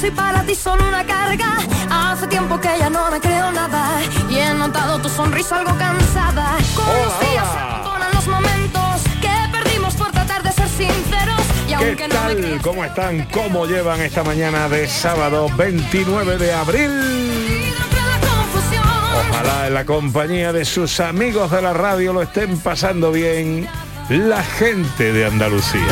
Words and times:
Soy 0.00 0.10
para 0.10 0.42
ti 0.44 0.54
solo 0.54 0.86
una 0.86 1.04
carga. 1.04 1.56
Hace 1.90 2.26
tiempo 2.28 2.60
que 2.60 2.68
ya 2.78 2.88
no 2.90 3.10
me 3.10 3.20
creo 3.20 3.50
nada 3.50 4.00
y 4.28 4.38
he 4.38 4.54
notado 4.54 5.00
tu 5.00 5.08
sonrisa 5.08 5.58
algo 5.58 5.76
cansada. 5.76 6.56
Con 6.74 6.86
los 6.86 7.20
días 7.20 7.46
se 7.52 7.58
amontonan 7.58 8.10
los 8.14 8.26
momentos 8.28 9.02
que 9.20 9.30
perdimos 9.50 9.94
por 9.94 10.10
tratar 10.12 10.42
de 10.42 10.52
ser 10.52 10.68
sinceros 10.68 11.40
y 11.64 11.68
¿Qué 11.68 11.74
aunque 11.74 12.08
no 12.08 12.14
me 12.14 12.20
tal? 12.20 12.36
creas, 12.36 12.62
¿Cómo 12.62 12.84
están? 12.84 13.24
¿Cómo 13.32 13.66
llevan 13.66 14.00
esta 14.00 14.22
mañana 14.22 14.68
de 14.68 14.86
sábado 14.86 15.48
29 15.56 16.38
de 16.38 16.52
abril? 16.52 16.90
Ojalá 19.30 19.66
en 19.66 19.74
la 19.74 19.84
compañía 19.84 20.52
de 20.52 20.64
sus 20.64 21.00
amigos 21.00 21.50
de 21.50 21.60
la 21.62 21.72
radio 21.72 22.12
lo 22.12 22.22
estén 22.22 22.58
pasando 22.58 23.10
bien 23.10 23.68
la 24.08 24.42
gente 24.42 25.12
de 25.12 25.26
Andalucía. 25.26 25.86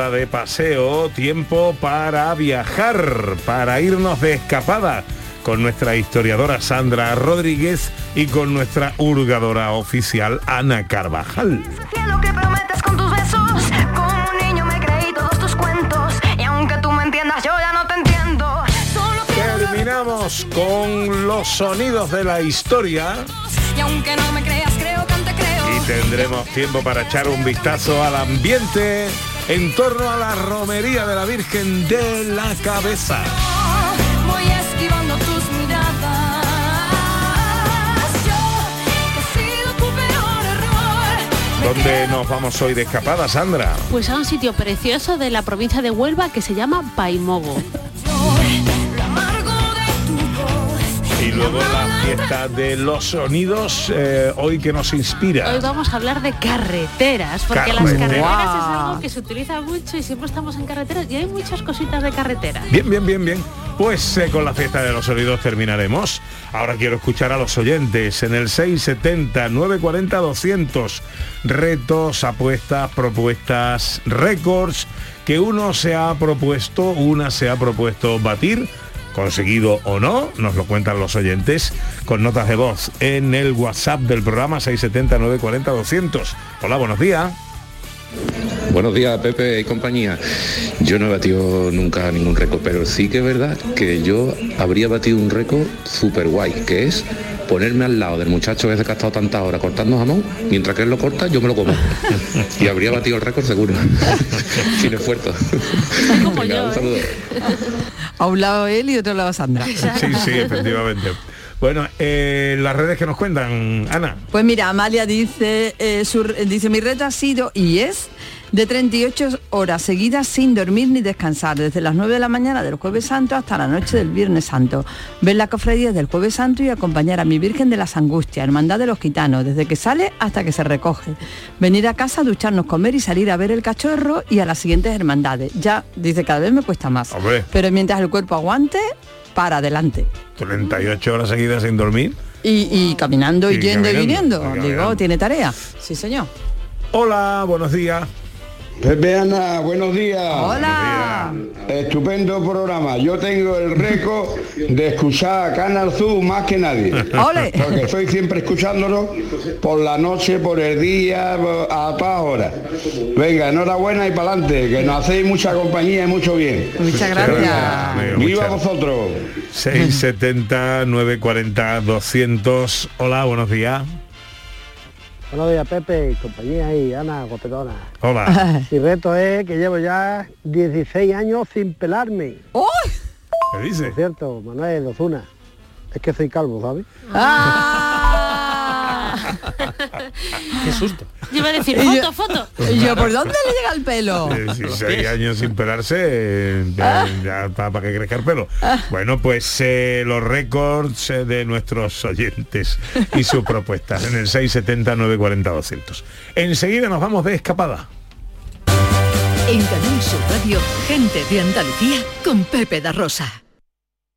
Hora 0.00 0.10
de 0.16 0.26
paseo, 0.26 1.10
tiempo 1.10 1.76
para 1.78 2.32
viajar, 2.34 3.36
para 3.44 3.82
irnos 3.82 4.18
de 4.22 4.34
escapada 4.34 5.04
con 5.42 5.62
nuestra 5.62 5.94
historiadora 5.94 6.62
Sandra 6.62 7.14
Rodríguez 7.14 7.92
y 8.14 8.26
con 8.26 8.54
nuestra 8.54 8.94
hurgadora 8.96 9.72
oficial 9.72 10.40
Ana 10.46 10.86
Carvajal. 10.86 11.62
Terminamos 19.58 20.46
con 20.54 21.26
los 21.26 21.46
sonidos 21.46 22.10
de 22.10 22.24
la 22.24 22.40
historia 22.40 23.16
y 23.76 23.80
aunque 23.80 24.16
no 24.16 24.32
me 24.32 24.42
creas 24.42 24.72
creo 24.78 25.06
que 25.06 25.14
te 25.14 25.34
creo. 25.34 25.76
y 25.76 25.80
tendremos 25.86 26.46
tiempo 26.48 26.82
para 26.82 27.02
echar 27.02 27.28
un 27.28 27.44
vistazo 27.44 28.02
al 28.02 28.16
ambiente 28.16 29.08
en 29.48 29.74
torno 29.74 30.08
a 30.08 30.16
la 30.16 30.34
romería 30.34 31.06
de 31.06 31.14
la 31.14 31.24
Virgen 31.24 31.88
de 31.88 32.24
la 32.24 32.54
Cabeza. 32.62 33.22
Voy 34.26 34.42
esquivando 34.44 35.16
tus 35.16 35.50
miradas. 35.58 36.46
Yo 38.26 38.36
que 39.14 39.20
he 39.20 39.44
sido 39.44 39.72
tu 39.74 39.86
peor 39.94 40.44
error. 40.44 41.60
me 41.60 41.66
¿Dónde 41.66 42.08
nos 42.08 42.28
vamos 42.28 42.60
hoy 42.62 42.74
de 42.74 42.82
escapada, 42.82 43.28
Sandra? 43.28 43.76
Pues 43.90 44.08
a 44.08 44.16
un 44.16 44.24
sitio 44.24 44.52
precioso 44.52 45.18
de 45.18 45.30
la 45.30 45.42
provincia 45.42 45.82
de 45.82 45.90
Huelva 45.90 46.30
que 46.30 46.42
se 46.42 46.54
llama 46.54 46.92
Paimogo. 46.94 47.56
Y 51.22 51.32
luego 51.32 51.58
la 51.58 51.86
fiesta 52.02 52.48
de 52.48 52.76
los 52.76 53.04
sonidos, 53.04 53.92
eh, 53.94 54.32
hoy 54.36 54.58
que 54.58 54.72
nos 54.72 54.94
inspira. 54.94 55.52
Hoy 55.52 55.60
vamos 55.60 55.92
a 55.92 55.96
hablar 55.96 56.22
de 56.22 56.32
carreteras, 56.32 57.42
porque 57.44 57.74
las 57.74 57.84
Carretera. 57.84 57.98
carreteras 58.06 58.56
es 58.56 58.62
algo 58.62 59.00
que 59.00 59.08
se 59.10 59.18
utiliza 59.18 59.60
mucho 59.60 59.96
y 59.98 60.02
siempre 60.02 60.26
estamos 60.26 60.56
en 60.56 60.64
carreteras 60.64 61.06
y 61.10 61.16
hay 61.16 61.26
muchas 61.26 61.60
cositas 61.60 62.02
de 62.02 62.10
carretera. 62.12 62.62
Bien, 62.70 62.88
bien, 62.88 63.04
bien, 63.04 63.22
bien. 63.22 63.44
Pues 63.76 64.16
eh, 64.16 64.30
con 64.30 64.46
la 64.46 64.54
fiesta 64.54 64.82
de 64.82 64.92
los 64.92 65.04
sonidos 65.04 65.40
terminaremos. 65.40 66.22
Ahora 66.54 66.76
quiero 66.76 66.96
escuchar 66.96 67.32
a 67.32 67.36
los 67.36 67.56
oyentes 67.58 68.22
en 68.22 68.34
el 68.34 68.48
670 68.48 69.50
940 69.50 70.16
200. 70.16 71.02
Retos, 71.44 72.24
apuestas, 72.24 72.90
propuestas, 72.92 74.00
récords 74.06 74.86
que 75.26 75.38
uno 75.38 75.74
se 75.74 75.94
ha 75.94 76.14
propuesto, 76.14 76.90
una 76.90 77.30
se 77.30 77.50
ha 77.50 77.56
propuesto 77.56 78.18
batir. 78.18 78.68
Conseguido 79.14 79.80
o 79.84 80.00
no, 80.00 80.30
nos 80.38 80.54
lo 80.54 80.64
cuentan 80.64 81.00
los 81.00 81.16
oyentes 81.16 81.72
con 82.04 82.22
notas 82.22 82.48
de 82.48 82.56
voz 82.56 82.90
en 83.00 83.34
el 83.34 83.52
WhatsApp 83.52 84.00
del 84.00 84.22
programa 84.22 84.60
670 84.60 85.18
940 85.18 85.70
200. 85.70 86.36
Hola, 86.62 86.76
buenos 86.76 86.98
días. 86.98 87.32
Buenos 88.72 88.94
días, 88.94 89.18
Pepe 89.18 89.60
y 89.60 89.64
compañía. 89.64 90.18
Yo 90.80 90.98
no 90.98 91.06
he 91.06 91.10
batido 91.10 91.70
nunca 91.72 92.10
ningún 92.12 92.36
récord, 92.36 92.60
pero 92.62 92.86
sí 92.86 93.08
que 93.08 93.18
es 93.18 93.24
verdad 93.24 93.58
que 93.74 94.02
yo 94.02 94.34
habría 94.58 94.88
batido 94.88 95.18
un 95.18 95.30
récord 95.30 95.66
súper 95.84 96.28
guay, 96.28 96.52
que 96.66 96.86
es 96.86 97.04
ponerme 97.50 97.84
al 97.84 97.98
lado 97.98 98.16
del 98.16 98.28
muchacho 98.28 98.72
ese 98.72 98.84
que 98.84 98.92
ha 98.92 98.94
estado 98.94 99.12
tantas 99.12 99.42
horas 99.42 99.60
cortando 99.60 99.98
jamón, 99.98 100.22
mientras 100.48 100.74
que 100.76 100.82
él 100.84 100.90
lo 100.90 100.96
corta, 100.96 101.26
yo 101.26 101.40
me 101.42 101.48
lo 101.48 101.54
como. 101.56 101.74
y 102.60 102.68
habría 102.68 102.92
batido 102.92 103.16
el 103.16 103.22
récord 103.22 103.44
seguro, 103.44 103.74
sin 104.80 104.94
esfuerzo. 104.94 105.34
Como 106.24 106.40
Venga, 106.40 106.54
yo, 106.54 106.64
un 106.64 106.70
¿eh? 106.70 106.74
saludo. 106.74 106.96
A 108.18 108.26
un 108.26 108.40
lado 108.40 108.66
él 108.68 108.88
y 108.90 108.96
otro 108.98 109.14
lado 109.14 109.32
Sandra. 109.32 109.66
Sí, 110.00 110.06
sí, 110.24 110.30
efectivamente. 110.38 111.08
Bueno, 111.60 111.86
eh, 111.98 112.56
las 112.60 112.74
redes 112.74 112.96
que 112.96 113.04
nos 113.04 113.16
cuentan, 113.18 113.86
Ana. 113.90 114.16
Pues 114.30 114.44
mira, 114.44 114.70
Amalia 114.70 115.04
dice, 115.04 115.74
eh, 115.78 116.04
su- 116.06 116.22
dice, 116.46 116.70
mi 116.70 116.80
reto 116.80 117.04
ha 117.04 117.10
sido 117.10 117.50
y 117.52 117.80
es 117.80 118.08
de 118.52 118.66
38 118.66 119.38
horas 119.50 119.82
seguidas 119.82 120.26
sin 120.26 120.54
dormir 120.54 120.88
ni 120.88 121.02
descansar, 121.02 121.58
desde 121.58 121.80
las 121.80 121.94
9 121.94 122.14
de 122.14 122.18
la 122.20 122.28
mañana 122.28 122.62
del 122.62 122.74
jueves 122.74 123.04
santo 123.06 123.36
hasta 123.36 123.56
la 123.58 123.68
noche 123.68 123.96
del 123.96 124.10
viernes 124.10 124.46
santo. 124.46 124.84
Ver 125.20 125.36
la 125.36 125.46
cofradía 125.46 125.92
del 125.92 126.06
jueves 126.06 126.34
santo 126.34 126.62
y 126.62 126.68
acompañar 126.68 127.20
a 127.20 127.24
mi 127.24 127.38
Virgen 127.38 127.70
de 127.70 127.76
las 127.76 127.96
Angustias, 127.96 128.44
Hermandad 128.44 128.78
de 128.78 128.86
los 128.86 128.98
Gitanos, 128.98 129.44
desde 129.44 129.66
que 129.66 129.76
sale 129.76 130.12
hasta 130.18 130.42
que 130.44 130.52
se 130.52 130.64
recoge. 130.64 131.14
Venir 131.60 131.86
a 131.86 131.94
casa, 131.94 132.22
ducharnos, 132.24 132.66
comer 132.66 132.94
y 132.94 133.00
salir 133.00 133.30
a 133.30 133.36
ver 133.36 133.52
el 133.52 133.62
cachorro 133.62 134.24
y 134.28 134.40
a 134.40 134.46
las 134.46 134.58
siguientes 134.58 134.94
hermandades. 134.94 135.52
Ya, 135.54 135.84
dice, 135.96 136.24
cada 136.24 136.40
vez 136.40 136.52
me 136.52 136.62
cuesta 136.62 136.90
más. 136.90 137.12
Hombre. 137.12 137.44
Pero 137.52 137.70
mientras 137.70 138.00
el 138.00 138.10
cuerpo 138.10 138.34
aguante, 138.34 138.78
para 139.34 139.58
adelante. 139.58 140.06
38 140.38 141.14
horas 141.14 141.28
seguidas 141.28 141.62
sin 141.62 141.76
dormir. 141.76 142.14
Y, 142.42 142.68
y 142.70 142.94
caminando 142.96 143.50
y, 143.50 143.56
Y 143.56 143.60
yendo 143.60 143.90
y 143.90 143.96
viniendo. 143.96 144.56
y 144.56 144.60
Digo, 144.60 144.96
tiene 144.96 145.18
tarea. 145.18 145.52
Sí, 145.78 145.94
señor. 145.94 146.26
Hola, 146.92 147.44
buenos 147.46 147.70
días. 147.70 148.08
Pepe 148.82 149.14
Ana, 149.14 149.60
buenos 149.60 149.94
días. 149.94 150.22
Hola. 150.36 151.32
Estupendo 151.68 152.42
programa. 152.42 152.96
Yo 152.96 153.18
tengo 153.18 153.56
el 153.58 153.72
récord 153.72 154.28
de 154.56 154.88
escuchar 154.88 155.52
a 155.52 155.54
Canal 155.54 155.92
Sur 155.92 156.22
más 156.22 156.44
que 156.46 156.56
nadie. 156.56 156.92
Ole. 156.94 157.52
Porque 157.62 157.82
estoy 157.82 158.06
siempre 158.08 158.38
escuchándolo 158.38 159.14
por 159.60 159.80
la 159.80 159.98
noche, 159.98 160.38
por 160.38 160.58
el 160.58 160.80
día, 160.80 161.34
a 161.34 161.94
todas 161.98 162.20
horas. 162.22 162.54
Venga, 163.16 163.50
enhorabuena 163.50 164.08
y 164.08 164.12
para 164.12 164.32
adelante, 164.32 164.70
que 164.70 164.82
nos 164.82 165.04
hacéis 165.04 165.26
mucha 165.26 165.52
compañía 165.52 166.04
y 166.04 166.06
mucho 166.06 166.36
bien. 166.36 166.70
Muchas 166.78 167.10
gracias. 167.10 167.52
Amigo, 167.52 168.18
¡Viva 168.18 168.48
muchas- 168.48 168.64
vosotros! 168.64 168.98
670 169.52 170.86
940 170.86 171.80
200. 171.82 172.88
Hola, 172.96 173.24
buenos 173.26 173.50
días. 173.50 173.82
Buenos 175.30 175.52
días, 175.52 175.68
Pepe, 175.68 176.16
compañía 176.20 176.74
y 176.74 176.92
Ana 176.92 177.24
Gopetona. 177.24 177.72
Hola. 178.00 178.62
Mi 178.70 178.80
reto 178.80 179.14
es 179.14 179.46
que 179.46 179.58
llevo 179.58 179.78
ya 179.78 180.28
16 180.42 181.14
años 181.14 181.46
sin 181.54 181.72
pelarme. 181.72 182.38
¡Uy! 182.52 182.90
¿Qué 183.52 183.58
dice? 183.60 183.84
Por 183.84 183.94
cierto, 183.94 184.42
Manuel 184.44 184.88
Ozuna. 184.88 185.24
Es 185.94 186.02
que 186.02 186.12
soy 186.12 186.28
calvo, 186.28 186.60
¿sabes? 186.60 186.84
¡Ah! 187.14 187.89
Qué 190.64 190.72
susto. 190.72 191.06
Yo 191.32 191.38
iba 191.38 191.48
a 191.48 191.52
decir 191.52 191.76
yo- 191.76 192.12
foto, 192.12 192.46
foto. 192.56 192.72
Y 192.72 192.80
yo, 192.80 192.94
¿por 192.96 193.12
dónde 193.12 193.34
le 193.46 193.52
llega 193.52 193.72
el 193.74 193.82
pelo? 193.82 194.28
16 194.28 195.06
años 195.06 195.38
sin 195.38 195.54
pelarse, 195.54 195.96
eh, 195.98 196.64
ya, 196.76 197.48
para 197.54 197.80
que 197.80 197.96
crezca 197.96 198.16
el 198.16 198.24
pelo. 198.24 198.48
Bueno, 198.90 199.20
pues 199.20 199.60
eh, 199.60 200.02
los 200.06 200.22
récords 200.22 201.10
eh, 201.10 201.24
de 201.24 201.44
nuestros 201.44 202.04
oyentes 202.04 202.78
y 203.16 203.24
sus 203.24 203.44
propuestas 203.44 204.04
en 204.04 204.16
el 204.16 204.26
670 204.28 204.96
940 204.96 205.50
200. 205.50 206.04
Enseguida 206.34 206.88
nos 206.88 207.00
vamos 207.00 207.24
de 207.24 207.34
escapada. 207.34 207.88
En 209.48 209.60
Canal 209.62 210.02
Sur 210.02 210.20
Radio, 210.30 210.60
gente 210.86 211.24
de 211.28 211.40
Andalucía 211.40 211.98
con 212.24 212.44
Pepe 212.44 212.80
da 212.80 212.92
Rosa. 212.92 213.42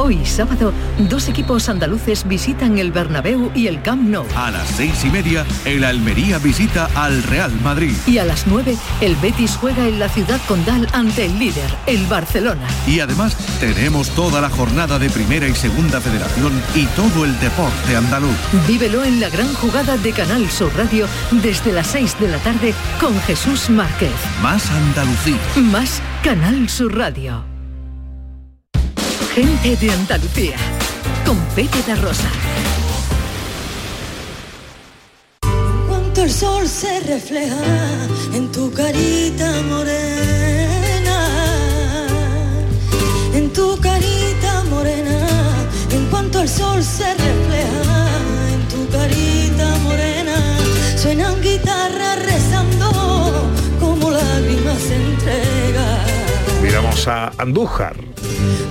Hoy 0.00 0.24
sábado, 0.24 0.72
dos 1.10 1.28
equipos 1.28 1.68
andaluces 1.68 2.22
visitan 2.26 2.78
el 2.78 2.92
Bernabéu 2.92 3.50
y 3.52 3.66
el 3.66 3.82
Camp 3.82 4.08
Nou. 4.08 4.24
A 4.36 4.52
las 4.52 4.68
seis 4.68 5.04
y 5.04 5.10
media, 5.10 5.44
el 5.64 5.82
Almería 5.82 6.38
visita 6.38 6.88
al 6.94 7.20
Real 7.24 7.50
Madrid. 7.64 7.96
Y 8.06 8.18
a 8.18 8.24
las 8.24 8.46
9, 8.46 8.76
el 9.00 9.16
Betis 9.16 9.56
juega 9.56 9.88
en 9.88 9.98
la 9.98 10.08
ciudad 10.08 10.40
condal 10.46 10.86
ante 10.92 11.24
el 11.24 11.36
líder, 11.36 11.68
el 11.86 12.06
Barcelona. 12.06 12.64
Y 12.86 13.00
además 13.00 13.36
tenemos 13.58 14.10
toda 14.10 14.40
la 14.40 14.50
jornada 14.50 15.00
de 15.00 15.10
Primera 15.10 15.48
y 15.48 15.54
Segunda 15.56 16.00
Federación 16.00 16.52
y 16.76 16.86
todo 16.86 17.24
el 17.24 17.36
deporte 17.40 17.96
andaluz. 17.96 18.36
Vívelo 18.68 19.02
en 19.02 19.20
la 19.20 19.30
gran 19.30 19.52
jugada 19.54 19.96
de 19.96 20.12
Canal 20.12 20.48
Sur 20.48 20.72
Radio 20.76 21.08
desde 21.42 21.72
las 21.72 21.88
6 21.88 22.20
de 22.20 22.28
la 22.28 22.38
tarde 22.38 22.72
con 23.00 23.18
Jesús 23.22 23.68
Márquez. 23.68 24.14
Más 24.42 24.70
Andalucía. 24.70 25.38
Más 25.56 26.00
Canal 26.22 26.68
Sur 26.68 26.96
Radio. 26.96 27.57
Gente 29.38 29.76
de 29.76 29.92
Andalucía. 29.92 30.56
Con 31.24 31.38
Pepe 31.54 31.80
de 31.86 31.94
Rosa. 31.94 32.28
Cuánto 35.86 36.24
el 36.24 36.32
sol 36.32 36.66
se 36.66 36.98
refleja 36.98 37.54
en 38.34 38.50
tu 38.50 38.72
carita 38.72 39.62
morena, 39.68 41.18
en 43.32 43.52
tu 43.52 43.78
carita 43.80 44.64
morena, 44.70 45.28
en 45.92 46.06
cuanto 46.06 46.40
el 46.40 46.48
sol 46.48 46.82
se 46.82 47.14
refleja 47.14 48.08
en 48.54 48.68
tu 48.72 48.88
carita 48.88 49.68
morena, 49.84 50.34
suenan 51.00 51.40
guitarras 51.40 51.77
Miramos 56.98 57.08
a 57.08 57.32
Andújar. 57.38 57.96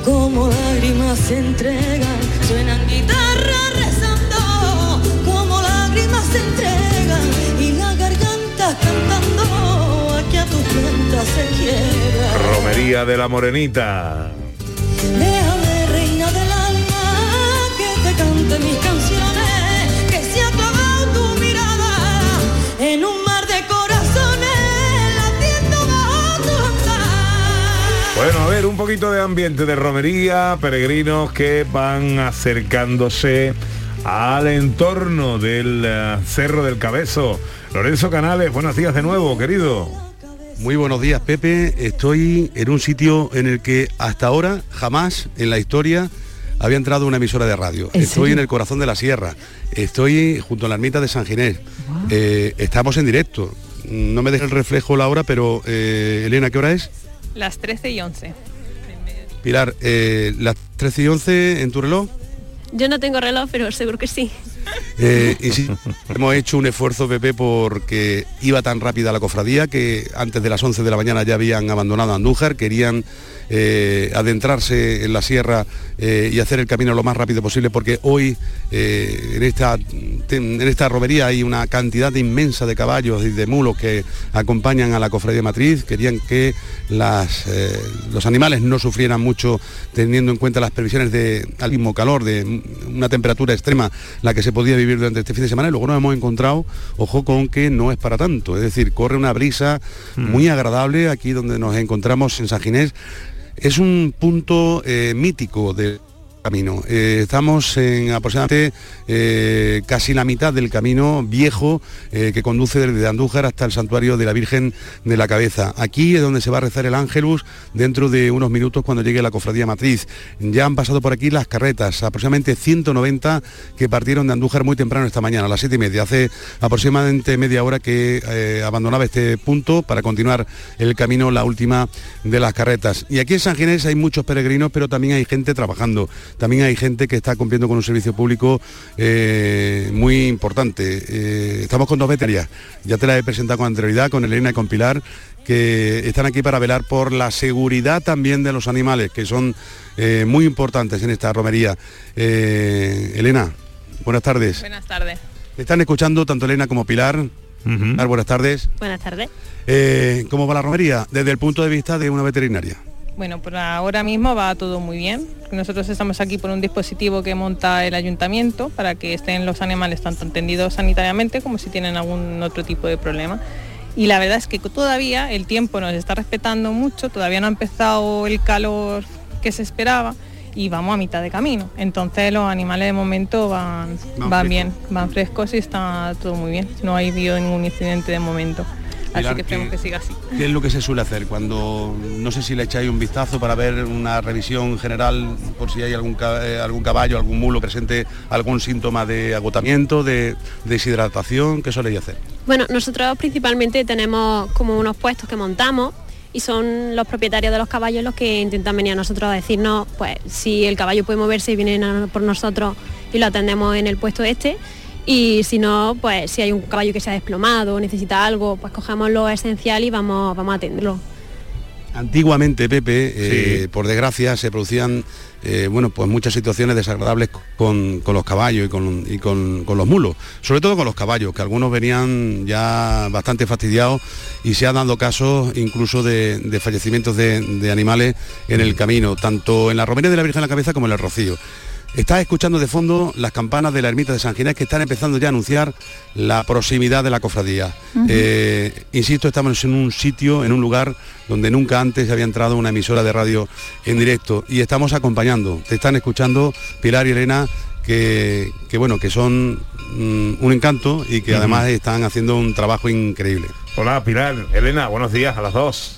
Como 0.03 0.49
lágrimas 0.49 1.17
se 1.17 1.39
entregan, 1.39 2.19
suenan 2.45 2.85
guitarras 2.87 3.73
rezando, 3.75 5.01
como 5.23 5.61
lágrimas 5.61 6.25
se 6.25 6.39
entregan 6.39 7.21
y 7.59 7.71
la 7.73 7.95
garganta 7.95 8.75
cantando, 8.81 10.17
aquí 10.17 10.37
a 10.37 10.45
tu 10.45 10.57
cuenta 10.57 11.23
se 11.23 11.45
quiera. 11.57 12.37
Romería 12.53 13.05
de 13.05 13.17
la 13.17 13.27
Morenita. 13.29 14.31
Bueno, 28.17 28.39
a 28.39 28.47
ver, 28.47 28.65
un 28.65 28.75
poquito 28.75 29.11
de 29.11 29.21
ambiente 29.21 29.67
de 29.67 29.75
romería, 29.75 30.57
peregrinos 30.59 31.31
que 31.31 31.65
van 31.71 32.17
acercándose 32.17 33.53
al 34.03 34.47
entorno 34.47 35.37
del 35.37 35.83
eh, 35.85 36.17
Cerro 36.25 36.63
del 36.63 36.79
Cabezo. 36.79 37.39
Lorenzo 37.75 38.09
Canales, 38.09 38.51
buenos 38.51 38.75
días 38.75 38.95
de 38.95 39.03
nuevo, 39.03 39.37
querido. 39.37 39.87
Muy 40.57 40.75
buenos 40.75 40.99
días, 40.99 41.21
Pepe. 41.21 41.75
Estoy 41.85 42.51
en 42.55 42.71
un 42.71 42.79
sitio 42.79 43.29
en 43.33 43.45
el 43.45 43.59
que 43.59 43.87
hasta 43.99 44.25
ahora 44.25 44.63
jamás 44.71 45.29
en 45.37 45.51
la 45.51 45.59
historia 45.59 46.09
había 46.57 46.77
entrado 46.77 47.05
una 47.05 47.17
emisora 47.17 47.45
de 47.45 47.55
radio. 47.55 47.91
¿En 47.93 48.01
Estoy 48.01 48.29
serio? 48.29 48.33
en 48.33 48.39
el 48.39 48.47
corazón 48.47 48.79
de 48.79 48.87
la 48.87 48.95
sierra. 48.95 49.35
Estoy 49.73 50.39
junto 50.39 50.65
a 50.65 50.69
la 50.69 50.75
ermita 50.75 50.99
de 51.01 51.07
San 51.07 51.23
Ginés. 51.27 51.59
Eh, 52.09 52.55
estamos 52.57 52.97
en 52.97 53.05
directo. 53.05 53.53
No 53.87 54.23
me 54.23 54.31
deja 54.31 54.43
el 54.45 54.51
reflejo 54.51 54.97
la 54.97 55.07
hora, 55.07 55.21
pero 55.23 55.61
eh, 55.67 56.23
Elena, 56.25 56.49
¿qué 56.49 56.57
hora 56.57 56.71
es? 56.71 56.89
Las 57.37 57.59
13 57.59 57.91
y 57.91 58.01
11. 58.01 58.33
Pilar, 59.43 59.75
eh, 59.81 60.33
las 60.39 60.55
13 60.77 61.03
y 61.03 61.07
11 61.07 61.61
en 61.61 61.71
tu 61.71 61.81
reloj. 61.81 62.09
Yo 62.73 62.89
no 62.89 62.99
tengo 62.99 63.21
reloj, 63.21 63.47
pero 63.51 63.71
seguro 63.71 63.97
que 63.97 64.07
sí. 64.07 64.31
Eh, 64.97 65.37
y 65.39 65.51
sí, 65.51 65.69
hemos 66.09 66.35
hecho 66.35 66.57
un 66.57 66.65
esfuerzo, 66.65 67.07
Pepe, 67.07 67.33
porque 67.33 68.25
iba 68.41 68.61
tan 68.61 68.81
rápida 68.81 69.11
la 69.11 69.19
cofradía 69.19 69.67
que 69.67 70.09
antes 70.15 70.41
de 70.41 70.49
las 70.49 70.63
11 70.63 70.83
de 70.83 70.91
la 70.91 70.97
mañana 70.97 71.23
ya 71.23 71.35
habían 71.35 71.69
abandonado 71.69 72.13
Andújar, 72.13 72.55
querían 72.55 73.05
eh, 73.49 74.11
adentrarse 74.13 75.05
en 75.05 75.13
la 75.13 75.21
sierra 75.21 75.65
eh, 75.97 76.29
y 76.33 76.39
hacer 76.39 76.59
el 76.59 76.67
camino 76.67 76.93
lo 76.93 77.03
más 77.03 77.15
rápido 77.15 77.41
posible 77.41 77.69
porque 77.69 77.97
hoy 78.01 78.35
eh, 78.71 79.33
en, 79.35 79.43
esta, 79.43 79.77
en 80.29 80.61
esta 80.61 80.89
romería 80.89 81.27
hay 81.27 81.43
una 81.43 81.65
cantidad 81.67 82.13
inmensa 82.13 82.65
de 82.65 82.75
caballos 82.75 83.23
y 83.23 83.29
de 83.29 83.47
mulos 83.47 83.77
que 83.77 84.03
acompañan 84.33 84.93
a 84.93 84.99
la 84.99 85.09
cofradía 85.09 85.41
matriz, 85.41 85.83
querían 85.85 86.19
que 86.19 86.53
las, 86.89 87.45
los 88.11 88.25
animales 88.25 88.61
no 88.61 88.79
sufrieran 88.79 89.21
mucho 89.21 89.59
teniendo 89.93 90.31
en 90.31 90.37
cuenta 90.37 90.59
las 90.59 90.71
previsiones 90.71 91.11
de 91.11 91.47
al 91.59 91.71
mismo 91.71 91.93
calor, 91.93 92.23
de 92.23 92.61
una 92.87 93.09
temperatura 93.09 93.53
extrema, 93.53 93.91
la 94.21 94.33
que 94.33 94.43
se 94.43 94.51
podía 94.51 94.75
vivir 94.75 94.97
durante 94.97 95.21
este 95.21 95.33
fin 95.33 95.43
de 95.43 95.49
semana. 95.49 95.69
Y 95.69 95.71
luego 95.71 95.87
nos 95.87 95.97
hemos 95.97 96.15
encontrado, 96.15 96.65
ojo 96.97 97.23
con 97.23 97.47
que 97.47 97.69
no 97.69 97.91
es 97.91 97.97
para 97.97 98.17
tanto, 98.17 98.55
es 98.55 98.61
decir, 98.61 98.91
corre 98.93 99.17
una 99.17 99.33
brisa 99.33 99.79
muy 100.15 100.47
agradable 100.47 101.09
aquí 101.09 101.31
donde 101.31 101.59
nos 101.59 101.75
encontramos 101.75 102.39
en 102.39 102.47
San 102.47 102.61
Ginés. 102.61 102.93
Es 103.57 103.79
un 103.79 104.13
punto 104.17 104.83
eh, 104.85 105.13
mítico 105.15 105.73
del 105.73 105.99
Eh, 106.49 107.19
estamos 107.23 107.75
en 107.75 108.11
aproximadamente 108.11 108.71
eh, 109.09 109.81
casi 109.85 110.13
la 110.13 110.23
mitad 110.23 110.53
del 110.53 110.69
camino 110.69 111.21
viejo 111.21 111.81
eh, 112.13 112.31
que 112.33 112.41
conduce 112.41 112.79
desde 112.79 113.05
Andújar 113.05 113.45
hasta 113.45 113.65
el 113.65 113.73
santuario 113.73 114.15
de 114.15 114.23
la 114.23 114.31
Virgen 114.31 114.73
de 115.03 115.17
la 115.17 115.27
Cabeza. 115.27 115.73
Aquí 115.75 116.15
es 116.15 116.21
donde 116.21 116.39
se 116.39 116.49
va 116.49 116.59
a 116.59 116.61
rezar 116.61 116.85
el 116.85 116.95
Ángelus 116.95 117.43
dentro 117.73 118.07
de 118.07 118.31
unos 118.31 118.49
minutos 118.49 118.85
cuando 118.85 119.03
llegue 119.03 119.21
la 119.21 119.29
cofradía 119.29 119.65
matriz. 119.65 120.07
Ya 120.39 120.65
han 120.65 120.75
pasado 120.75 121.01
por 121.01 121.11
aquí 121.11 121.29
las 121.29 121.47
carretas, 121.47 122.01
aproximadamente 122.03 122.55
190 122.55 123.43
que 123.77 123.89
partieron 123.89 124.27
de 124.27 124.33
Andújar 124.33 124.63
muy 124.63 124.77
temprano 124.77 125.05
esta 125.05 125.19
mañana, 125.19 125.47
a 125.47 125.49
las 125.49 125.59
siete 125.59 125.75
y 125.75 125.79
media. 125.79 126.03
Hace 126.03 126.29
aproximadamente 126.61 127.37
media 127.37 127.61
hora 127.63 127.79
que 127.79 128.61
abandonaba 128.65 129.03
este 129.03 129.37
punto 129.37 129.81
para 129.81 130.01
continuar 130.01 130.47
el 130.79 130.95
camino, 130.95 131.29
la 131.29 131.43
última 131.43 131.89
de 132.23 132.39
las 132.39 132.53
carretas. 132.53 133.05
Y 133.09 133.19
aquí 133.19 133.33
en 133.33 133.41
San 133.41 133.57
Ginés 133.57 133.85
hay 133.85 133.95
muchos 133.95 134.23
peregrinos, 134.23 134.71
pero 134.71 134.87
también 134.87 135.15
hay 135.15 135.25
gente 135.25 135.53
trabajando. 135.53 136.09
También 136.37 136.63
hay 136.63 136.75
gente 136.75 137.07
que 137.07 137.15
está 137.15 137.35
cumpliendo 137.35 137.67
con 137.67 137.77
un 137.77 137.83
servicio 137.83 138.13
público 138.13 138.61
eh, 138.97 139.89
muy 139.93 140.27
importante. 140.27 141.03
Eh, 141.07 141.59
estamos 141.63 141.87
con 141.87 141.99
dos 141.99 142.07
veterinarias. 142.07 142.49
Ya 142.83 142.97
te 142.97 143.07
las 143.07 143.19
he 143.19 143.23
presentado 143.23 143.57
con 143.57 143.67
anterioridad, 143.67 144.09
con 144.09 144.23
Elena 144.23 144.51
y 144.51 144.53
con 144.53 144.67
Pilar, 144.67 145.01
que 145.45 146.07
están 146.07 146.25
aquí 146.25 146.41
para 146.41 146.59
velar 146.59 146.83
por 146.83 147.11
la 147.13 147.31
seguridad 147.31 148.01
también 148.01 148.43
de 148.43 148.51
los 148.51 148.67
animales, 148.67 149.11
que 149.11 149.25
son 149.25 149.55
eh, 149.95 150.25
muy 150.27 150.45
importantes 150.45 151.01
en 151.03 151.09
esta 151.09 151.31
romería. 151.33 151.77
Eh, 152.15 153.13
Elena, 153.15 153.51
buenas 154.03 154.23
tardes. 154.23 154.59
Buenas 154.59 154.85
tardes. 154.85 155.19
Están 155.57 155.81
escuchando 155.81 156.25
tanto 156.25 156.45
Elena 156.45 156.67
como 156.67 156.85
Pilar. 156.85 157.25
Pilar, 157.63 158.07
buenas 158.07 158.25
tardes. 158.25 158.69
Buenas 158.79 158.99
tardes. 158.99 159.29
Eh, 159.65 160.25
¿Cómo 160.29 160.47
va 160.47 160.53
la 160.53 160.61
romería 160.61 161.07
desde 161.11 161.31
el 161.31 161.37
punto 161.37 161.63
de 161.63 161.69
vista 161.69 161.97
de 161.97 162.09
una 162.09 162.23
veterinaria? 162.23 162.77
Bueno, 163.17 163.41
por 163.41 163.55
ahora 163.55 164.03
mismo 164.03 164.35
va 164.35 164.53
todo 164.53 164.79
muy 164.79 164.95
bien. 164.97 165.27
Nosotros 165.51 165.89
estamos 165.89 166.21
aquí 166.21 166.37
por 166.37 166.51
un 166.51 166.61
dispositivo 166.61 167.23
que 167.23 167.33
monta 167.33 167.83
el 167.83 167.95
ayuntamiento 167.95 168.69
para 168.69 168.93
que 168.93 169.15
estén 169.15 169.47
los 169.47 169.63
animales 169.63 170.01
tanto 170.01 170.23
entendidos 170.23 170.75
sanitariamente 170.75 171.41
como 171.41 171.57
si 171.57 171.71
tienen 171.71 171.97
algún 171.97 172.43
otro 172.43 172.63
tipo 172.63 172.85
de 172.85 172.95
problema. 172.95 173.39
Y 173.95 174.05
la 174.05 174.19
verdad 174.19 174.37
es 174.37 174.45
que 174.45 174.59
todavía 174.59 175.31
el 175.31 175.47
tiempo 175.47 175.81
nos 175.81 175.93
está 175.93 176.13
respetando 176.13 176.71
mucho, 176.73 177.09
todavía 177.09 177.41
no 177.41 177.47
ha 177.47 177.49
empezado 177.49 178.27
el 178.27 178.39
calor 178.39 179.03
que 179.41 179.51
se 179.51 179.63
esperaba 179.63 180.13
y 180.53 180.69
vamos 180.69 180.93
a 180.93 180.97
mitad 180.97 181.23
de 181.23 181.31
camino. 181.31 181.71
Entonces 181.75 182.31
los 182.31 182.47
animales 182.47 182.87
de 182.87 182.93
momento 182.93 183.49
van, 183.49 183.97
Van 184.17 184.47
bien, 184.47 184.71
van 184.91 185.09
frescos 185.09 185.55
y 185.55 185.57
está 185.57 186.13
todo 186.21 186.35
muy 186.35 186.51
bien. 186.51 186.69
No 186.83 186.95
ha 186.95 186.99
habido 186.99 187.39
ningún 187.39 187.65
incidente 187.65 188.11
de 188.11 188.19
momento. 188.19 188.63
Así 189.19 189.35
que 189.35 189.41
esperemos 189.41 189.65
¿qué- 189.69 189.71
que 189.77 189.77
siga 189.83 189.97
así. 189.97 190.13
¿Qué 190.37 190.45
es 190.45 190.51
lo 190.51 190.61
que 190.61 190.69
se 190.69 190.81
suele 190.81 191.01
hacer 191.01 191.27
cuando, 191.27 191.95
no 192.01 192.31
sé 192.31 192.41
si 192.41 192.55
le 192.55 192.63
echáis 192.63 192.89
un 192.89 192.99
vistazo 192.99 193.39
para 193.39 193.55
ver 193.55 193.83
una 193.85 194.21
revisión 194.21 194.77
general 194.79 195.35
por 195.57 195.71
si 195.71 195.81
hay 195.81 195.93
algún, 195.93 196.15
eh, 196.21 196.59
algún 196.63 196.83
caballo, 196.83 197.17
algún 197.17 197.39
mulo 197.39 197.59
presente 197.61 198.05
algún 198.29 198.59
síntoma 198.59 199.05
de 199.05 199.35
agotamiento, 199.35 200.03
de 200.03 200.35
deshidratación? 200.65 201.61
¿Qué 201.61 201.71
soléis 201.71 201.99
hacer? 201.99 202.17
Bueno, 202.45 202.65
nosotros 202.69 203.17
principalmente 203.17 203.83
tenemos 203.83 204.51
como 204.53 204.77
unos 204.77 204.95
puestos 204.95 205.27
que 205.27 205.35
montamos 205.35 205.93
y 206.33 206.39
son 206.39 206.95
los 206.95 207.07
propietarios 207.07 207.51
de 207.51 207.57
los 207.57 207.67
caballos 207.67 208.03
los 208.03 208.13
que 208.13 208.41
intentan 208.41 208.75
venir 208.77 208.93
a 208.93 208.95
nosotros 208.95 209.29
a 209.29 209.33
decirnos, 209.33 209.87
pues 209.97 210.17
si 210.27 210.65
el 210.65 210.75
caballo 210.77 211.03
puede 211.03 211.17
moverse, 211.17 211.55
vienen 211.55 211.83
a 211.83 212.07
por 212.07 212.21
nosotros 212.21 212.75
y 213.11 213.17
lo 213.17 213.25
atendemos 213.25 213.75
en 213.75 213.87
el 213.87 213.97
puesto 213.97 214.23
este. 214.23 214.57
Y 215.09 215.41
si 215.43 215.57
no, 215.57 215.95
pues 216.01 216.29
si 216.29 216.41
hay 216.41 216.51
un 216.51 216.61
caballo 216.61 216.91
que 216.93 216.99
se 216.99 217.09
ha 217.09 217.13
desplomado 217.13 217.75
o 217.75 217.79
necesita 217.79 218.25
algo, 218.25 218.57
pues 218.57 218.71
cogemos 218.73 219.09
lo 219.09 219.27
esencial 219.29 219.83
y 219.83 219.89
vamos, 219.89 220.35
vamos 220.35 220.51
a 220.51 220.55
atenderlo. 220.57 220.99
Antiguamente, 221.93 222.69
Pepe, 222.69 223.13
eh, 223.15 223.67
por 223.69 223.87
desgracia, 223.87 224.37
se 224.37 224.51
producían 224.51 225.03
eh, 225.43 225.67
bueno, 225.71 225.89
pues 225.89 226.09
muchas 226.09 226.33
situaciones 226.33 226.75
desagradables 226.75 227.29
con, 227.55 228.01
con 228.01 228.13
los 228.13 228.23
caballos 228.23 228.65
y, 228.65 228.69
con, 228.69 229.05
y 229.09 229.17
con- 229.17 229.63
con 229.65 229.77
los 229.77 229.87
mulos, 229.87 230.15
sobre 230.41 230.59
todo 230.61 230.75
con 230.75 230.85
los 230.85 230.93
caballos, 230.93 231.33
que 231.33 231.41
algunos 231.41 231.71
venían 231.71 232.45
ya 232.45 233.07
bastante 233.09 233.47
fastidiados 233.47 234.01
y 234.43 234.53
se 234.55 234.67
han 234.67 234.75
dado 234.75 234.97
casos 234.97 235.55
incluso 235.55 236.03
de, 236.03 236.37
de 236.39 236.59
fallecimientos 236.59 237.15
de, 237.15 237.39
de 237.41 237.71
animales 237.71 238.15
en 238.47 238.61
el 238.61 238.75
camino, 238.75 239.15
tanto 239.15 239.71
en 239.71 239.77
la 239.77 239.85
romería 239.85 240.11
de 240.11 240.17
la 240.17 240.23
Virgen 240.23 240.41
de 240.41 240.45
la 240.47 240.49
Cabeza 240.49 240.73
como 240.73 240.85
en 240.87 240.91
el 240.91 240.99
Rocío. 240.99 241.35
Estás 241.97 242.21
escuchando 242.21 242.59
de 242.59 242.67
fondo 242.67 243.11
las 243.17 243.31
campanas 243.31 243.73
de 243.73 243.81
la 243.81 243.89
ermita 243.89 244.13
de 244.13 244.19
San 244.19 244.35
Ginés 244.35 244.53
que 244.53 244.65
están 244.65 244.83
empezando 244.83 245.17
ya 245.17 245.29
a 245.29 245.29
anunciar 245.29 245.73
la 246.13 246.43
proximidad 246.43 247.03
de 247.03 247.09
la 247.09 247.19
cofradía. 247.19 247.73
Eh, 248.07 248.83
insisto, 248.91 249.27
estamos 249.27 249.63
en 249.63 249.73
un 249.73 249.91
sitio, 249.91 250.45
en 250.45 250.51
un 250.51 250.61
lugar 250.61 250.95
donde 251.27 251.49
nunca 251.49 251.81
antes 251.81 252.11
había 252.11 252.23
entrado 252.23 252.55
una 252.55 252.69
emisora 252.69 253.01
de 253.01 253.11
radio 253.11 253.49
en 253.83 253.97
directo 253.97 254.45
y 254.47 254.61
estamos 254.61 254.93
acompañando. 254.93 255.59
Te 255.67 255.73
están 255.73 255.95
escuchando 255.95 256.53
Pilar 256.83 257.07
y 257.07 257.11
Elena 257.11 257.47
que, 257.83 258.51
que, 258.69 258.77
bueno, 258.77 258.99
que 258.99 259.09
son 259.09 259.55
mm, 259.55 260.33
un 260.39 260.53
encanto 260.53 261.03
y 261.09 261.21
que 261.21 261.33
además 261.33 261.67
están 261.67 262.03
haciendo 262.03 262.37
un 262.37 262.53
trabajo 262.53 262.89
increíble. 262.89 263.47
Hola 263.75 264.03
Pilar, 264.03 264.35
Elena, 264.53 264.87
buenos 264.87 265.11
días 265.11 265.35
a 265.35 265.41
las 265.41 265.53
dos. 265.53 265.96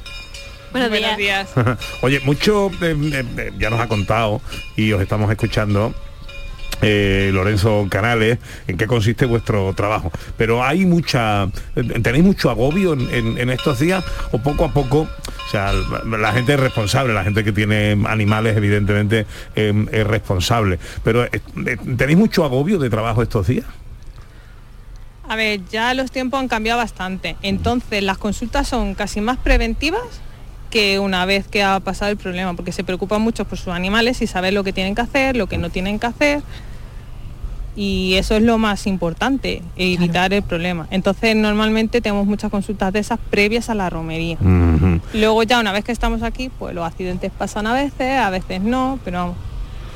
Buenos, 0.71 0.91
días. 1.17 1.49
Oye, 2.01 2.19
mucho 2.21 2.69
eh, 2.81 2.95
eh, 3.13 3.25
eh, 3.37 3.51
ya 3.57 3.69
nos 3.69 3.79
ha 3.79 3.87
contado 3.87 4.41
y 4.75 4.91
os 4.93 5.01
estamos 5.01 5.29
escuchando. 5.31 5.93
eh, 6.81 7.31
Lorenzo 7.33 7.87
Canales, 7.89 8.37
en 8.67 8.77
qué 8.77 8.87
consiste 8.87 9.25
vuestro 9.25 9.73
trabajo. 9.73 10.11
Pero 10.37 10.63
hay 10.63 10.85
mucha, 10.85 11.49
tenéis 12.01 12.23
mucho 12.23 12.49
agobio 12.49 12.93
en, 12.93 13.01
en- 13.13 13.37
en 13.37 13.49
estos 13.49 13.79
días 13.79 14.01
o 14.31 14.37
poco 14.39 14.63
a 14.63 14.71
poco, 14.73 14.99
o 15.01 15.49
sea, 15.51 15.73
la, 15.73 16.31
gente 16.31 16.53
es 16.53 16.59
responsable, 16.59 17.13
la 17.13 17.23
gente 17.25 17.43
que 17.43 17.51
tiene 17.51 17.97
animales 18.07 18.55
evidentemente 18.55 19.25
eh, 19.55 19.73
es 19.91 20.07
responsable. 20.07 20.79
Pero 21.03 21.25
eh, 21.25 21.41
tenéis 21.97 22.17
mucho 22.17 22.45
agobio 22.45 22.79
de 22.79 22.89
trabajo 22.89 23.21
estos 23.23 23.47
días. 23.47 23.65
A 25.27 25.35
ver, 25.35 25.59
ya 25.69 25.93
los 25.93 26.11
tiempos 26.11 26.39
han 26.39 26.47
cambiado 26.47 26.79
bastante. 26.79 27.35
Entonces 27.41 28.01
las 28.03 28.17
consultas 28.17 28.67
son 28.69 28.95
casi 28.95 29.19
más 29.19 29.37
preventivas 29.37 30.01
que 30.69 30.99
una 30.99 31.25
vez 31.25 31.47
que 31.47 31.63
ha 31.63 31.79
pasado 31.79 32.11
el 32.11 32.17
problema, 32.17 32.53
porque 32.53 32.71
se 32.71 32.83
preocupan 32.83 33.21
mucho 33.21 33.45
por 33.45 33.57
sus 33.57 33.73
animales 33.73 34.21
y 34.21 34.27
saber 34.27 34.53
lo 34.53 34.63
que 34.63 34.73
tienen 34.73 34.95
que 34.95 35.01
hacer, 35.01 35.35
lo 35.35 35.47
que 35.47 35.57
no 35.57 35.69
tienen 35.69 35.99
que 35.99 36.07
hacer. 36.07 36.41
Y 37.75 38.15
eso 38.15 38.35
es 38.35 38.43
lo 38.43 38.57
más 38.57 38.87
importante, 38.87 39.61
evitar 39.77 40.33
el 40.33 40.43
problema. 40.43 40.87
Entonces 40.91 41.35
normalmente 41.35 42.01
tenemos 42.01 42.25
muchas 42.25 42.51
consultas 42.51 42.91
de 42.91 42.99
esas 42.99 43.19
previas 43.29 43.69
a 43.69 43.75
la 43.75 43.89
romería. 43.89 44.37
Luego 45.13 45.43
ya 45.43 45.59
una 45.59 45.71
vez 45.71 45.85
que 45.85 45.91
estamos 45.91 46.23
aquí, 46.23 46.49
pues 46.49 46.75
los 46.75 46.85
accidentes 46.85 47.31
pasan 47.31 47.67
a 47.67 47.73
veces, 47.73 48.19
a 48.19 48.29
veces 48.29 48.61
no, 48.61 48.99
pero 49.05 49.19
vamos, 49.19 49.37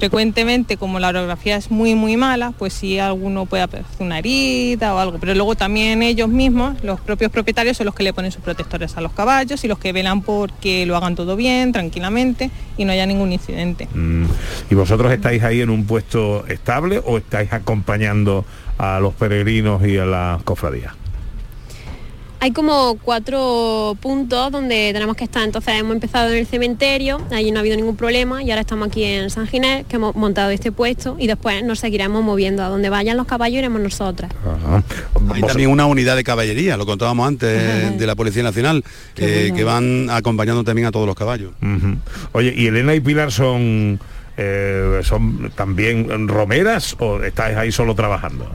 frecuentemente 0.04 0.76
como 0.76 1.00
la 1.00 1.08
orografía 1.08 1.56
es 1.56 1.72
muy 1.72 1.96
muy 1.96 2.18
mala, 2.18 2.52
pues 2.60 2.74
sí 2.74 3.00
alguno 3.00 3.46
puede 3.46 3.64
aparecer 3.64 3.90
una 4.02 4.20
herida 4.20 4.94
o 4.94 5.00
algo, 5.00 5.18
pero 5.18 5.34
luego 5.34 5.56
también 5.56 6.04
ellos 6.04 6.28
mismos, 6.28 6.84
los 6.84 7.00
propios 7.00 7.32
propietarios 7.32 7.78
son 7.78 7.86
los 7.86 7.96
que 7.96 8.04
le 8.04 8.12
ponen 8.12 8.30
sus 8.30 8.42
protectores 8.42 8.98
a 8.98 9.02
los 9.02 9.14
caballos 9.14 9.64
y 9.64 9.70
los 9.70 9.80
que 9.80 9.94
velan 9.94 10.22
por 10.22 10.52
que 10.52 10.86
lo 10.86 10.98
hagan 10.98 11.16
todo 11.16 11.38
bien, 11.38 11.72
tranquilamente 11.72 12.52
y 12.78 12.84
no 12.84 12.92
haya 12.92 13.06
ningún 13.06 13.32
incidente. 13.32 13.88
Mm. 13.94 14.26
¿Y 14.70 14.76
vosotros 14.76 15.10
estáis 15.14 15.42
ahí 15.42 15.62
en 15.62 15.70
un 15.70 15.86
puesto 15.86 16.46
estable 16.48 17.02
o 17.06 17.18
estáis 17.18 17.54
acompañando 17.54 18.44
a 18.78 19.00
los 19.00 19.14
peregrinos 19.14 19.88
y 19.88 20.00
a 20.00 20.06
la 20.06 20.42
cofradía? 20.44 20.96
Hay 22.44 22.52
como 22.52 22.98
cuatro 23.02 23.96
puntos 24.02 24.52
donde 24.52 24.92
tenemos 24.92 25.16
que 25.16 25.24
estar. 25.24 25.46
Entonces 25.46 25.76
hemos 25.80 25.94
empezado 25.94 26.30
en 26.30 26.40
el 26.40 26.46
cementerio, 26.46 27.22
allí 27.32 27.52
no 27.52 27.60
ha 27.60 27.62
habido 27.62 27.78
ningún 27.78 27.96
problema 27.96 28.44
y 28.44 28.50
ahora 28.52 28.60
estamos 28.60 28.90
aquí 28.90 29.06
en 29.06 29.30
San 29.30 29.48
Ginés, 29.48 29.86
que 29.86 29.96
hemos 29.96 30.14
montado 30.18 30.50
este 30.50 30.74
puesto 30.74 31.16
y 31.18 31.28
después 31.28 31.64
nos 31.64 31.80
seguiremos 31.80 32.22
moviendo. 32.22 32.62
A 32.62 32.68
donde 32.68 32.90
vayan 32.90 33.16
los 33.16 33.28
caballos 33.28 33.60
iremos 33.60 33.80
nosotras. 33.80 34.30
Hay 35.34 35.42
también 35.44 35.70
una 35.70 35.86
unidad 35.86 36.18
de 36.18 36.26
caballería, 36.26 36.76
lo 36.76 36.86
contábamos 36.86 37.30
antes, 37.30 37.98
de 37.98 38.06
la 38.06 38.16
Policía 38.16 38.44
Nacional, 38.44 38.84
eh, 39.16 39.54
que 39.56 39.64
van 39.64 40.10
acompañando 40.10 40.66
también 40.66 40.88
a 40.88 40.92
todos 40.92 41.08
los 41.08 41.16
caballos. 41.16 41.54
Oye, 42.34 42.54
¿y 42.58 42.68
Elena 42.68 42.94
y 42.94 43.00
Pilar 43.00 43.32
son, 43.32 44.02
eh, 44.36 45.00
son 45.04 45.50
también 45.56 46.28
romeras 46.28 46.98
o 47.00 47.24
estáis 47.24 47.56
ahí 47.56 47.72
solo 47.72 47.96
trabajando? 47.96 48.50